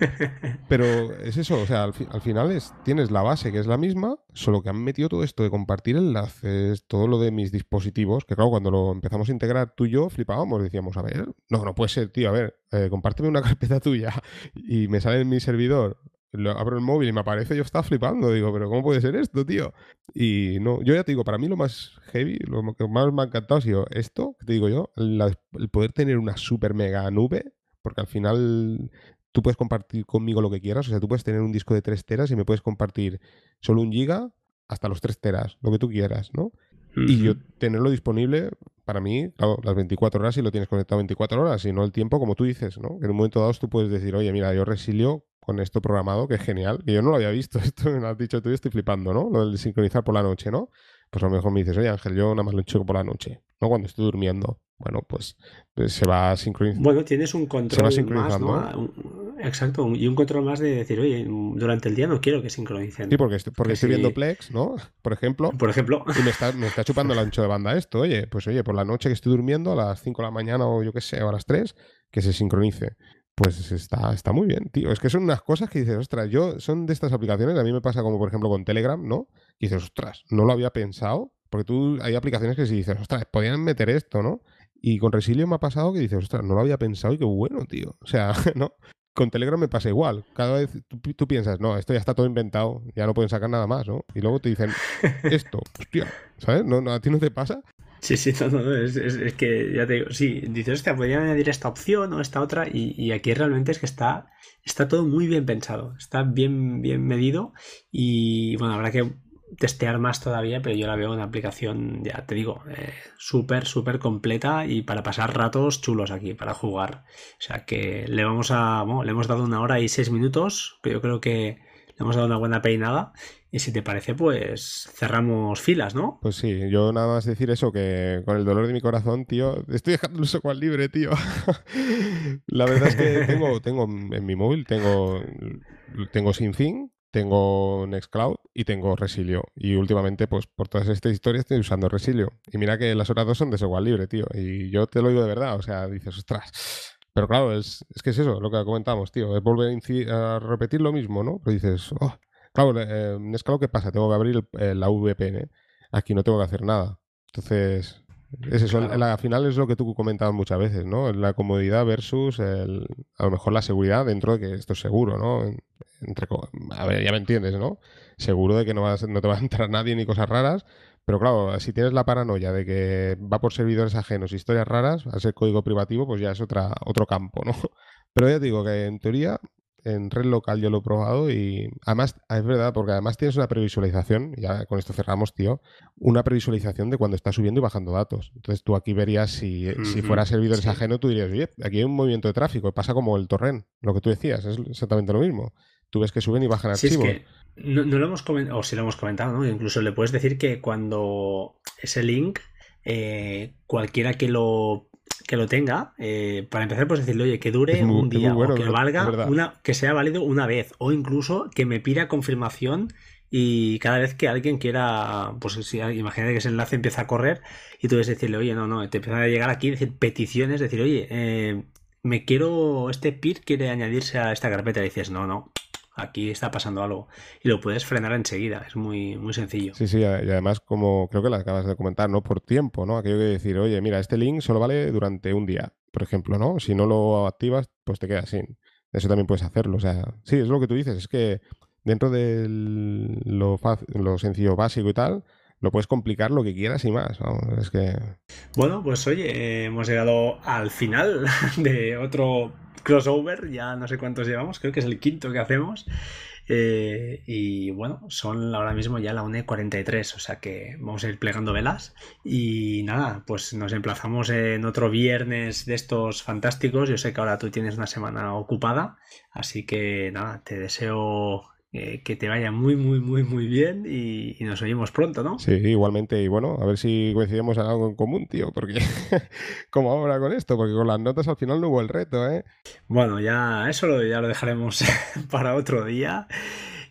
Pero 0.70 1.12
es 1.20 1.36
eso, 1.36 1.60
o 1.60 1.66
sea, 1.66 1.84
al, 1.84 1.92
final 1.92 2.52
es, 2.52 2.72
tienes 2.84 3.10
la 3.10 3.20
base 3.20 3.52
que 3.52 3.58
es 3.58 3.66
la 3.66 3.76
misma, 3.76 4.16
solo 4.32 4.62
que 4.62 4.70
han 4.70 4.82
metido 4.82 5.10
todo 5.10 5.24
esto 5.24 5.42
de 5.42 5.50
compartir 5.50 5.98
enlaces, 5.98 6.86
todo 6.86 7.06
lo 7.06 7.18
de 7.18 7.32
mis 7.32 7.52
dispositivos, 7.52 8.24
que 8.24 8.34
claro, 8.34 8.48
cuando 8.48 8.70
lo 8.70 8.92
empezamos 8.92 9.28
a 9.28 9.32
integrar 9.32 9.74
tú 9.76 9.84
y 9.84 9.90
yo, 9.90 10.08
flipábamos, 10.08 10.62
decíamos, 10.62 10.96
a 10.96 11.02
ver, 11.02 11.28
no, 11.50 11.66
no 11.66 11.74
puede 11.74 11.90
ser, 11.90 12.08
tío, 12.08 12.30
a 12.30 12.32
ver, 12.32 12.56
eh, 12.72 12.88
compárteme 12.88 13.28
una 13.28 13.42
carpeta 13.42 13.78
tuya 13.78 14.14
y 14.54 14.88
me 14.88 15.02
sale 15.02 15.20
en 15.20 15.28
mi 15.28 15.38
servidor 15.38 15.98
abro 16.56 16.76
el 16.76 16.82
móvil 16.82 17.08
y 17.08 17.12
me 17.12 17.20
aparece, 17.20 17.56
yo 17.56 17.62
estaba 17.62 17.82
flipando, 17.82 18.32
digo, 18.32 18.52
pero 18.52 18.68
¿cómo 18.68 18.82
puede 18.82 19.00
ser 19.00 19.16
esto, 19.16 19.44
tío? 19.46 19.72
Y 20.14 20.58
no, 20.60 20.82
yo 20.82 20.94
ya 20.94 21.04
te 21.04 21.12
digo, 21.12 21.24
para 21.24 21.38
mí 21.38 21.48
lo 21.48 21.56
más 21.56 21.92
heavy, 22.12 22.38
lo 22.46 22.74
que 22.74 22.86
más 22.88 23.12
me 23.12 23.22
ha 23.22 23.24
encantado 23.26 23.58
ha 23.58 23.62
sido 23.62 23.86
esto, 23.90 24.36
que 24.38 24.46
te 24.46 24.52
digo 24.54 24.68
yo, 24.68 24.92
el 24.96 25.68
poder 25.70 25.92
tener 25.92 26.18
una 26.18 26.36
super 26.36 26.74
mega 26.74 27.10
nube, 27.10 27.52
porque 27.82 28.00
al 28.00 28.06
final 28.06 28.90
tú 29.32 29.42
puedes 29.42 29.56
compartir 29.56 30.06
conmigo 30.06 30.40
lo 30.40 30.50
que 30.50 30.60
quieras, 30.60 30.86
o 30.86 30.90
sea, 30.90 31.00
tú 31.00 31.08
puedes 31.08 31.24
tener 31.24 31.40
un 31.40 31.52
disco 31.52 31.74
de 31.74 31.82
3 31.82 32.04
teras 32.04 32.30
y 32.30 32.36
me 32.36 32.44
puedes 32.44 32.62
compartir 32.62 33.20
solo 33.60 33.80
un 33.80 33.92
giga 33.92 34.32
hasta 34.68 34.88
los 34.88 35.00
3 35.00 35.20
teras, 35.20 35.58
lo 35.60 35.70
que 35.70 35.78
tú 35.78 35.88
quieras, 35.88 36.30
¿no? 36.32 36.52
Y 36.96 37.22
yo 37.22 37.34
tenerlo 37.58 37.90
disponible 37.90 38.50
para 38.84 39.00
mí, 39.00 39.30
claro, 39.36 39.58
las 39.62 39.74
24 39.74 40.20
horas 40.20 40.36
y 40.36 40.42
lo 40.42 40.50
tienes 40.50 40.68
conectado 40.68 40.98
24 40.98 41.40
horas, 41.40 41.64
y 41.64 41.72
no 41.72 41.84
el 41.84 41.92
tiempo 41.92 42.18
como 42.18 42.34
tú 42.34 42.44
dices, 42.44 42.78
¿no? 42.78 42.98
Que 42.98 43.06
en 43.06 43.10
un 43.10 43.16
momento 43.16 43.40
dado 43.40 43.52
tú 43.54 43.68
puedes 43.68 43.90
decir, 43.90 44.14
oye, 44.14 44.30
mira, 44.32 44.54
yo 44.54 44.64
resilio 44.64 45.24
con 45.40 45.60
esto 45.60 45.80
programado, 45.80 46.28
que 46.28 46.34
es 46.34 46.42
genial, 46.42 46.82
que 46.84 46.92
yo 46.92 47.02
no 47.02 47.10
lo 47.10 47.16
había 47.16 47.30
visto, 47.30 47.58
esto 47.60 47.90
me 47.90 48.00
lo 48.00 48.08
has 48.08 48.18
dicho 48.18 48.42
tú 48.42 48.50
y 48.50 48.54
estoy 48.54 48.70
flipando, 48.70 49.12
¿no? 49.12 49.30
Lo 49.30 49.46
del 49.46 49.58
sincronizar 49.58 50.04
por 50.04 50.14
la 50.14 50.22
noche, 50.22 50.50
¿no? 50.50 50.70
Pues 51.10 51.22
a 51.22 51.26
lo 51.26 51.32
mejor 51.32 51.52
me 51.52 51.60
dices, 51.60 51.76
oye 51.78 51.88
Ángel, 51.88 52.14
yo 52.14 52.30
nada 52.34 52.42
más 52.42 52.54
lo 52.54 52.60
hecho 52.60 52.84
por 52.84 52.96
la 52.96 53.04
noche, 53.04 53.42
¿no? 53.60 53.68
Cuando 53.68 53.86
estoy 53.86 54.04
durmiendo. 54.04 54.60
Bueno, 54.78 55.02
pues, 55.08 55.36
pues 55.72 55.92
se 55.92 56.06
va 56.06 56.32
a 56.32 56.36
sincronizar. 56.36 56.82
Bueno, 56.82 57.04
tienes 57.04 57.32
un 57.34 57.46
control 57.46 58.04
más, 58.06 58.40
¿no? 58.40 58.92
Exacto, 59.40 59.88
y 59.94 60.06
un 60.06 60.14
control 60.14 60.44
más 60.44 60.58
de 60.58 60.74
decir, 60.74 60.98
oye, 61.00 61.24
durante 61.28 61.88
el 61.88 61.94
día 61.94 62.06
no 62.06 62.20
quiero 62.20 62.42
que 62.42 62.50
sincronicen. 62.50 63.10
Sí, 63.10 63.16
porque 63.16 63.36
estoy, 63.36 63.52
porque 63.52 63.74
estoy 63.74 63.90
viendo 63.90 64.12
Plex, 64.12 64.50
¿no? 64.50 64.74
Por 65.02 65.12
ejemplo. 65.12 65.50
Por 65.52 65.70
ejemplo. 65.70 66.04
Y 66.18 66.22
me 66.22 66.30
está, 66.30 66.52
me 66.52 66.66
está 66.66 66.84
chupando 66.84 67.12
el 67.12 67.20
ancho 67.20 67.42
de 67.42 67.48
banda 67.48 67.76
esto, 67.76 68.00
oye, 68.00 68.26
pues 68.26 68.46
oye, 68.46 68.64
por 68.64 68.74
la 68.74 68.84
noche 68.84 69.08
que 69.08 69.14
estoy 69.14 69.32
durmiendo, 69.32 69.72
a 69.72 69.76
las 69.76 70.02
5 70.02 70.22
de 70.22 70.26
la 70.26 70.32
mañana 70.32 70.66
o 70.66 70.82
yo 70.82 70.92
qué 70.92 71.00
sé, 71.00 71.22
o 71.22 71.28
a 71.28 71.32
las 71.32 71.46
3, 71.46 71.74
que 72.10 72.22
se 72.22 72.32
sincronice. 72.32 72.96
Pues 73.34 73.72
está, 73.72 74.12
está 74.12 74.32
muy 74.32 74.46
bien, 74.46 74.70
tío. 74.70 74.92
Es 74.92 75.00
que 75.00 75.10
son 75.10 75.24
unas 75.24 75.42
cosas 75.42 75.68
que 75.68 75.80
dices, 75.80 75.96
ostras, 75.96 76.30
yo 76.30 76.60
son 76.60 76.86
de 76.86 76.92
estas 76.92 77.12
aplicaciones, 77.12 77.58
a 77.58 77.64
mí 77.64 77.72
me 77.72 77.80
pasa 77.80 78.02
como 78.02 78.18
por 78.18 78.28
ejemplo 78.28 78.48
con 78.48 78.64
Telegram, 78.64 79.02
¿no? 79.06 79.28
Y 79.58 79.66
dices, 79.66 79.82
ostras, 79.82 80.24
no 80.30 80.44
lo 80.44 80.52
había 80.52 80.70
pensado, 80.70 81.32
porque 81.50 81.64
tú 81.64 81.98
hay 82.00 82.14
aplicaciones 82.14 82.56
que 82.56 82.66
si 82.66 82.76
dices, 82.76 82.96
ostras, 83.00 83.24
podían 83.30 83.62
meter 83.62 83.90
esto, 83.90 84.22
¿no? 84.22 84.42
Y 84.86 84.98
con 84.98 85.12
Resilio 85.12 85.46
me 85.46 85.54
ha 85.54 85.60
pasado 85.60 85.94
que 85.94 85.98
dices, 85.98 86.18
ostras, 86.18 86.44
no 86.44 86.52
lo 86.52 86.60
había 86.60 86.76
pensado 86.76 87.14
y 87.14 87.18
qué 87.18 87.24
bueno, 87.24 87.64
tío. 87.64 87.96
O 88.02 88.06
sea, 88.06 88.34
¿no? 88.54 88.74
Con 89.14 89.30
Telegram 89.30 89.58
me 89.58 89.66
pasa 89.66 89.88
igual. 89.88 90.26
Cada 90.34 90.58
vez 90.58 90.76
tú, 91.16 91.26
piensas, 91.26 91.58
no, 91.58 91.78
esto 91.78 91.94
ya 91.94 92.00
está 92.00 92.12
todo 92.12 92.26
inventado, 92.26 92.82
ya 92.94 93.06
no 93.06 93.14
pueden 93.14 93.30
sacar 93.30 93.48
nada 93.48 93.66
más, 93.66 93.88
¿no? 93.88 94.04
Y 94.14 94.20
luego 94.20 94.40
te 94.40 94.50
dicen, 94.50 94.68
esto, 95.22 95.60
hostia, 95.80 96.12
¿sabes? 96.36 96.66
¿No, 96.66 96.78
¿A 96.92 97.00
ti 97.00 97.08
no 97.08 97.18
te 97.18 97.30
pasa? 97.30 97.62
Sí, 98.00 98.18
sí, 98.18 98.34
no, 98.38 98.60
no, 98.60 98.76
es, 98.76 98.96
es, 98.96 99.32
que 99.32 99.72
ya 99.74 99.86
te 99.86 99.94
digo, 99.94 100.10
sí, 100.10 100.42
dices, 100.50 100.74
hostia, 100.74 100.94
podría 100.94 101.22
añadir 101.22 101.48
esta 101.48 101.68
opción 101.68 102.12
o 102.12 102.20
esta 102.20 102.42
otra, 102.42 102.68
y, 102.68 102.94
y, 102.98 103.12
aquí 103.12 103.32
realmente 103.32 103.72
es 103.72 103.78
que 103.78 103.86
está, 103.86 104.26
está 104.62 104.86
todo 104.88 105.06
muy 105.06 105.26
bien 105.28 105.46
pensado, 105.46 105.94
está 105.98 106.24
bien, 106.24 106.82
bien 106.82 107.06
medido, 107.06 107.54
y 107.90 108.56
bueno, 108.56 108.74
habrá 108.74 108.90
que 108.90 109.14
testear 109.58 109.98
más 109.98 110.20
todavía, 110.20 110.60
pero 110.62 110.74
yo 110.76 110.86
la 110.86 110.96
veo 110.96 111.12
una 111.12 111.24
aplicación, 111.24 112.02
ya 112.04 112.26
te 112.26 112.34
digo, 112.34 112.62
eh, 112.68 112.92
súper, 113.18 113.66
súper 113.66 113.98
completa 113.98 114.66
y 114.66 114.82
para 114.82 115.02
pasar 115.02 115.36
ratos 115.36 115.80
chulos 115.80 116.10
aquí, 116.10 116.34
para 116.34 116.54
jugar. 116.54 117.04
O 117.38 117.42
sea 117.42 117.64
que 117.64 118.06
le 118.08 118.24
vamos 118.24 118.50
a, 118.50 118.82
bueno, 118.82 119.04
le 119.04 119.10
hemos 119.12 119.28
dado 119.28 119.44
una 119.44 119.60
hora 119.60 119.80
y 119.80 119.88
seis 119.88 120.10
minutos, 120.10 120.78
que 120.82 120.90
yo 120.90 121.00
creo 121.00 121.20
que 121.20 121.58
le 121.88 121.94
hemos 121.98 122.16
dado 122.16 122.26
una 122.26 122.36
buena 122.36 122.62
peinada. 122.62 123.12
Y 123.50 123.60
si 123.60 123.72
te 123.72 123.82
parece, 123.82 124.16
pues 124.16 124.90
cerramos 124.94 125.60
filas, 125.60 125.94
¿no? 125.94 126.18
Pues 126.20 126.34
sí, 126.34 126.68
yo 126.70 126.92
nada 126.92 127.06
más 127.06 127.24
decir 127.24 127.50
eso, 127.50 127.70
que 127.70 128.20
con 128.24 128.36
el 128.36 128.44
dolor 128.44 128.66
de 128.66 128.72
mi 128.72 128.80
corazón, 128.80 129.26
tío, 129.26 129.64
estoy 129.68 129.92
dejando 129.92 130.18
el 130.18 130.26
software 130.26 130.56
libre, 130.56 130.88
tío. 130.88 131.10
la 132.48 132.64
verdad 132.64 132.88
es 132.88 132.96
que 132.96 133.32
tengo, 133.32 133.60
tengo 133.60 133.84
en 133.84 134.26
mi 134.26 134.34
móvil, 134.34 134.66
tengo, 134.66 135.22
tengo 136.10 136.32
SynthIn, 136.32 136.90
tengo 137.14 137.86
Nextcloud 137.86 138.34
y 138.52 138.64
tengo 138.64 138.96
Resilio. 138.96 139.44
Y 139.54 139.76
últimamente, 139.76 140.26
pues 140.26 140.48
por 140.48 140.66
todas 140.66 140.88
estas 140.88 141.12
historias 141.12 141.44
estoy 141.44 141.60
usando 141.60 141.88
Resilio. 141.88 142.32
Y 142.50 142.58
mira 142.58 142.76
que 142.76 142.92
las 142.96 143.08
otras 143.08 143.24
dos 143.24 143.38
son 143.38 143.52
de 143.52 143.58
software 143.58 143.84
libre, 143.84 144.08
tío. 144.08 144.26
Y 144.34 144.68
yo 144.72 144.88
te 144.88 145.00
lo 145.00 145.10
digo 145.10 145.22
de 145.22 145.28
verdad, 145.28 145.54
o 145.54 145.62
sea, 145.62 145.86
dices, 145.86 146.18
ostras. 146.18 146.50
Pero 147.12 147.28
claro, 147.28 147.56
es, 147.56 147.84
es 147.94 148.02
que 148.02 148.10
es 148.10 148.18
eso, 148.18 148.40
lo 148.40 148.50
que 148.50 148.64
comentamos, 148.64 149.12
tío. 149.12 149.36
Es 149.36 149.42
volver 149.44 149.78
a, 150.10 150.40
repetir 150.40 150.80
lo 150.80 150.92
mismo, 150.92 151.22
¿no? 151.22 151.40
Pero 151.44 151.54
dices, 151.54 151.92
oh, 152.00 152.18
claro, 152.52 152.74
eh, 152.80 153.16
Nextcloud, 153.20 153.60
¿qué 153.60 153.68
pasa? 153.68 153.92
Tengo 153.92 154.08
que 154.08 154.14
abrir 154.16 154.48
la 154.52 154.88
VPN. 154.88 155.48
Aquí 155.92 156.14
no 156.14 156.24
tengo 156.24 156.38
que 156.38 156.44
hacer 156.46 156.62
nada. 156.62 156.98
Entonces, 157.32 158.04
es 158.50 158.62
eso, 158.62 158.78
al 158.78 159.18
final 159.18 159.46
es 159.46 159.56
lo 159.56 159.68
que 159.68 159.76
tú 159.76 159.94
comentabas 159.94 160.34
muchas 160.34 160.58
veces, 160.58 160.84
¿no? 160.84 161.12
La 161.12 161.34
comodidad 161.34 161.86
versus 161.86 162.40
el, 162.40 162.88
a 163.18 163.24
lo 163.26 163.30
mejor 163.30 163.52
la 163.52 163.62
seguridad 163.62 164.04
dentro 164.04 164.32
de 164.32 164.40
que 164.40 164.54
esto 164.54 164.72
es 164.72 164.80
seguro, 164.80 165.18
¿no? 165.18 165.48
Entre, 166.00 166.26
a 166.72 166.86
ver, 166.86 167.02
ya 167.02 167.12
me 167.12 167.18
entiendes, 167.18 167.54
¿no? 167.54 167.78
Seguro 168.16 168.56
de 168.56 168.64
que 168.64 168.74
no, 168.74 168.82
vas, 168.82 169.06
no 169.08 169.20
te 169.20 169.28
va 169.28 169.36
a 169.36 169.40
entrar 169.40 169.68
nadie 169.70 169.96
ni 169.96 170.06
cosas 170.06 170.28
raras, 170.28 170.64
pero 171.04 171.18
claro, 171.18 171.58
si 171.60 171.72
tienes 171.72 171.92
la 171.92 172.04
paranoia 172.04 172.52
de 172.52 172.64
que 172.64 173.18
va 173.20 173.40
por 173.40 173.52
servidores 173.52 173.94
ajenos, 173.94 174.32
historias 174.32 174.66
raras, 174.66 175.06
a 175.06 175.20
ser 175.20 175.34
código 175.34 175.62
privativo, 175.62 176.06
pues 176.06 176.20
ya 176.20 176.30
es 176.30 176.40
otra, 176.40 176.72
otro 176.84 177.06
campo, 177.06 177.42
¿no? 177.44 177.52
Pero 178.14 178.28
ya 178.28 178.38
digo 178.38 178.64
que 178.64 178.86
en 178.86 179.00
teoría 179.00 179.40
en 179.84 180.10
red 180.10 180.24
local 180.24 180.60
yo 180.60 180.70
lo 180.70 180.78
he 180.78 180.82
probado 180.82 181.30
y 181.30 181.70
además 181.84 182.16
es 182.28 182.44
verdad, 182.44 182.72
porque 182.72 182.92
además 182.92 183.16
tienes 183.18 183.36
una 183.36 183.48
previsualización, 183.48 184.34
ya 184.36 184.64
con 184.64 184.78
esto 184.78 184.92
cerramos, 184.92 185.34
tío, 185.34 185.60
una 185.96 186.24
previsualización 186.24 186.90
de 186.90 186.96
cuando 186.96 187.16
está 187.16 187.32
subiendo 187.32 187.60
y 187.60 187.62
bajando 187.62 187.92
datos. 187.92 188.32
Entonces 188.34 188.64
tú 188.64 188.76
aquí 188.76 188.94
verías 188.94 189.30
si, 189.30 189.70
si 189.84 190.00
fuera 190.00 190.24
servidores 190.24 190.66
ajeno, 190.66 190.98
tú 190.98 191.08
dirías, 191.08 191.30
oye, 191.30 191.50
aquí 191.62 191.78
hay 191.78 191.84
un 191.84 191.94
movimiento 191.94 192.28
de 192.28 192.34
tráfico, 192.34 192.72
pasa 192.72 192.94
como 192.94 193.16
el 193.16 193.28
torrent, 193.28 193.66
lo 193.80 193.92
que 193.92 194.00
tú 194.00 194.10
decías, 194.10 194.44
es 194.46 194.58
exactamente 194.58 195.12
lo 195.12 195.20
mismo. 195.20 195.52
Tú 195.94 196.00
ves 196.00 196.10
que 196.10 196.20
suben 196.20 196.42
y 196.42 196.48
bajan 196.48 196.72
archivos. 196.72 197.06
no, 197.54 197.84
lo 197.84 198.04
hemos 198.04 198.24
comentado, 198.24 198.58
o 198.58 198.64
si 198.64 198.74
lo 198.74 198.82
hemos 198.82 198.96
comentado, 198.96 199.32
¿no? 199.32 199.46
Incluso 199.46 199.80
le 199.80 199.92
puedes 199.92 200.10
decir 200.10 200.38
que 200.38 200.60
cuando 200.60 201.54
ese 201.80 202.02
link, 202.02 202.40
eh, 202.84 203.54
cualquiera 203.68 204.14
que 204.14 204.26
lo 204.26 204.88
que 205.28 205.36
lo 205.36 205.46
tenga, 205.46 205.94
eh, 205.98 206.48
para 206.50 206.64
empezar, 206.64 206.88
pues 206.88 206.98
decirle, 206.98 207.22
oye, 207.22 207.38
que 207.38 207.52
dure 207.52 207.84
un 207.84 208.08
día 208.08 208.34
o 208.34 208.54
que 208.56 208.64
valga 208.64 209.24
una, 209.28 209.60
que 209.62 209.72
sea 209.72 209.92
válido 209.92 210.24
una 210.24 210.48
vez, 210.48 210.72
o 210.78 210.90
incluso 210.90 211.48
que 211.54 211.64
me 211.64 211.78
pida 211.78 212.08
confirmación 212.08 212.92
y 213.30 213.78
cada 213.78 213.98
vez 213.98 214.16
que 214.16 214.26
alguien 214.26 214.58
quiera, 214.58 215.36
pues 215.40 215.54
si, 215.64 215.78
imagínate 215.78 216.32
que 216.32 216.38
ese 216.38 216.48
enlace 216.48 216.74
empieza 216.74 217.02
a 217.02 217.06
correr 217.06 217.40
y 217.80 217.86
tú 217.86 217.94
debes 217.94 218.08
decirle, 218.08 218.38
oye, 218.38 218.52
no, 218.56 218.66
no, 218.66 218.90
te 218.90 218.98
empiezan 218.98 219.22
a 219.22 219.28
llegar 219.28 219.48
aquí, 219.48 219.70
decir 219.70 219.96
peticiones, 219.96 220.60
decir, 220.60 220.80
oye, 220.80 221.06
eh, 221.08 221.62
me 222.02 222.24
quiero, 222.24 222.90
este 222.90 223.12
peer 223.12 223.42
quiere 223.42 223.70
añadirse 223.70 224.18
a 224.18 224.32
esta 224.32 224.50
carpeta 224.50 224.80
y 224.80 224.84
dices, 224.84 225.10
no, 225.10 225.28
no, 225.28 225.52
aquí 225.94 226.30
está 226.30 226.50
pasando 226.50 226.82
algo. 226.82 227.08
Y 227.42 227.48
lo 227.48 227.60
puedes 227.60 227.84
frenar 227.84 228.12
enseguida, 228.12 228.64
es 228.66 228.76
muy, 228.76 229.16
muy 229.16 229.32
sencillo. 229.32 229.74
Sí, 229.74 229.86
sí, 229.88 230.00
y 230.00 230.04
además, 230.04 230.60
como 230.60 231.08
creo 231.08 231.22
que 231.22 231.30
lo 231.30 231.36
acabas 231.36 231.66
de 231.66 231.76
comentar, 231.76 232.10
¿no? 232.10 232.22
Por 232.22 232.40
tiempo, 232.40 232.86
¿no? 232.86 232.98
Aquello 232.98 233.18
que 233.18 233.24
decir, 233.24 233.58
oye, 233.58 233.80
mira, 233.80 233.98
este 233.98 234.16
link 234.16 234.40
solo 234.40 234.60
vale 234.60 234.90
durante 234.90 235.32
un 235.32 235.46
día, 235.46 235.72
por 235.92 236.02
ejemplo, 236.02 236.38
¿no? 236.38 236.58
Si 236.60 236.74
no 236.74 236.86
lo 236.86 237.26
activas, 237.26 237.70
pues 237.84 237.98
te 237.98 238.08
quedas 238.08 238.30
sin. 238.30 238.58
Eso 238.92 239.08
también 239.08 239.26
puedes 239.26 239.42
hacerlo. 239.42 239.76
O 239.76 239.80
sea, 239.80 240.14
sí, 240.24 240.36
es 240.36 240.48
lo 240.48 240.60
que 240.60 240.68
tú 240.68 240.74
dices, 240.74 240.96
es 240.96 241.08
que 241.08 241.40
dentro 241.82 242.10
de 242.10 242.46
lo, 242.48 243.58
lo 243.88 244.18
sencillo 244.18 244.56
básico 244.56 244.88
y 244.88 244.94
tal, 244.94 245.24
lo 245.60 245.70
puedes 245.70 245.86
complicar 245.86 246.30
lo 246.30 246.44
que 246.44 246.54
quieras 246.54 246.84
y 246.84 246.90
más. 246.92 247.18
es 247.58 247.70
que. 247.70 247.96
Bueno, 248.56 248.82
pues 248.82 249.06
oye, 249.06 249.64
hemos 249.64 249.88
llegado 249.88 250.38
al 250.44 250.70
final 250.70 251.26
de 251.56 251.96
otro 251.96 252.52
crossover, 252.84 253.50
ya 253.50 253.74
no 253.76 253.88
sé 253.88 253.98
cuántos 253.98 254.28
llevamos, 254.28 254.60
creo 254.60 254.72
que 254.72 254.80
es 254.80 254.86
el 254.86 255.00
quinto 255.00 255.32
que 255.32 255.40
hacemos. 255.40 255.86
Eh, 256.46 257.22
y 257.26 257.70
bueno, 257.70 258.02
son 258.08 258.54
ahora 258.54 258.74
mismo 258.74 258.98
ya 258.98 259.14
la 259.14 259.22
1.43, 259.22 260.16
o 260.16 260.18
sea 260.18 260.40
que 260.40 260.76
vamos 260.78 261.04
a 261.04 261.08
ir 261.08 261.18
plegando 261.18 261.52
velas. 261.52 261.94
Y 262.22 262.82
nada, 262.84 263.24
pues 263.26 263.54
nos 263.54 263.72
emplazamos 263.72 264.30
en 264.30 264.64
otro 264.64 264.90
viernes 264.90 265.66
de 265.66 265.74
estos 265.74 266.22
fantásticos. 266.22 266.88
Yo 266.88 266.98
sé 266.98 267.12
que 267.12 267.20
ahora 267.20 267.38
tú 267.38 267.50
tienes 267.50 267.76
una 267.76 267.86
semana 267.86 268.34
ocupada, 268.34 268.98
así 269.32 269.64
que 269.64 270.10
nada, 270.12 270.42
te 270.44 270.58
deseo 270.58 271.53
eh, 271.76 272.02
que 272.04 272.14
te 272.14 272.28
vaya 272.28 272.52
muy, 272.52 272.76
muy, 272.76 273.00
muy, 273.00 273.24
muy 273.24 273.48
bien 273.48 273.84
y, 273.84 274.36
nos 274.44 274.62
oímos 274.62 274.92
pronto, 274.92 275.24
¿no? 275.24 275.38
Sí, 275.40 275.52
igualmente. 275.52 276.22
Y 276.22 276.28
bueno, 276.28 276.56
a 276.60 276.66
ver 276.66 276.78
si 276.78 277.10
coincidimos 277.14 277.56
en 277.56 277.64
algo 277.64 277.88
en 277.88 277.96
común, 277.96 278.28
tío, 278.28 278.52
porque 278.52 278.80
como 279.70 279.90
ahora 279.90 280.20
con 280.20 280.32
esto, 280.32 280.56
porque 280.56 280.72
con 280.72 280.86
las 280.86 281.00
notas 281.00 281.26
al 281.26 281.36
final 281.36 281.60
no 281.60 281.68
hubo 281.68 281.80
el 281.80 281.88
reto, 281.88 282.30
¿eh? 282.30 282.44
Bueno, 282.86 283.18
ya 283.18 283.68
eso 283.68 283.88
lo, 283.88 284.02
ya 284.04 284.20
lo 284.20 284.28
dejaremos 284.28 284.84
para 285.30 285.56
otro 285.56 285.84
día. 285.84 286.28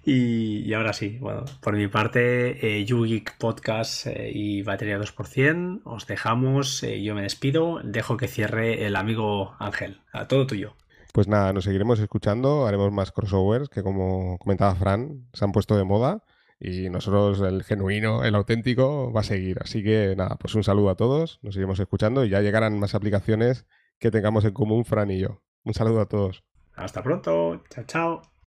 Y, 0.05 0.73
ahora 0.73 0.91
sí, 0.91 1.17
bueno, 1.21 1.45
por 1.61 1.77
mi 1.77 1.87
parte, 1.87 2.79
eh, 2.79 2.83
YouGeek 2.83 3.37
Podcast 3.37 4.07
eh, 4.07 4.31
y 4.33 4.61
Batería 4.61 4.99
2%, 4.99 5.81
os 5.85 6.07
dejamos, 6.07 6.83
eh, 6.83 7.01
yo 7.01 7.15
me 7.15 7.21
despido, 7.21 7.79
dejo 7.85 8.17
que 8.17 8.27
cierre 8.27 8.85
el 8.85 8.97
amigo 8.97 9.55
Ángel, 9.59 10.01
a 10.11 10.27
todo 10.27 10.45
tuyo. 10.45 10.75
Pues 11.13 11.27
nada, 11.27 11.53
nos 11.53 11.65
seguiremos 11.65 11.99
escuchando, 11.99 12.65
haremos 12.65 12.91
más 12.91 13.11
crossovers 13.11 13.69
que 13.69 13.83
como 13.83 14.39
comentaba 14.39 14.73
Fran, 14.73 15.27
se 15.31 15.45
han 15.45 15.51
puesto 15.51 15.77
de 15.77 15.83
moda 15.83 16.23
y 16.59 16.89
nosotros 16.89 17.39
el 17.41 17.61
genuino, 17.63 18.23
el 18.23 18.33
auténtico 18.33 19.13
va 19.13 19.19
a 19.19 19.23
seguir. 19.23 19.59
Así 19.61 19.83
que 19.83 20.15
nada, 20.17 20.37
pues 20.39 20.55
un 20.55 20.63
saludo 20.63 20.89
a 20.89 20.95
todos, 20.95 21.37
nos 21.43 21.53
seguiremos 21.53 21.79
escuchando 21.79 22.25
y 22.25 22.29
ya 22.29 22.41
llegarán 22.41 22.79
más 22.79 22.95
aplicaciones 22.95 23.67
que 23.99 24.09
tengamos 24.09 24.43
en 24.43 24.53
común 24.53 24.85
Fran 24.85 25.11
y 25.11 25.19
yo. 25.19 25.43
Un 25.63 25.75
saludo 25.75 26.01
a 26.01 26.07
todos. 26.07 26.43
Hasta 26.75 27.03
pronto, 27.03 27.61
chao, 27.69 27.83
chao. 27.85 28.32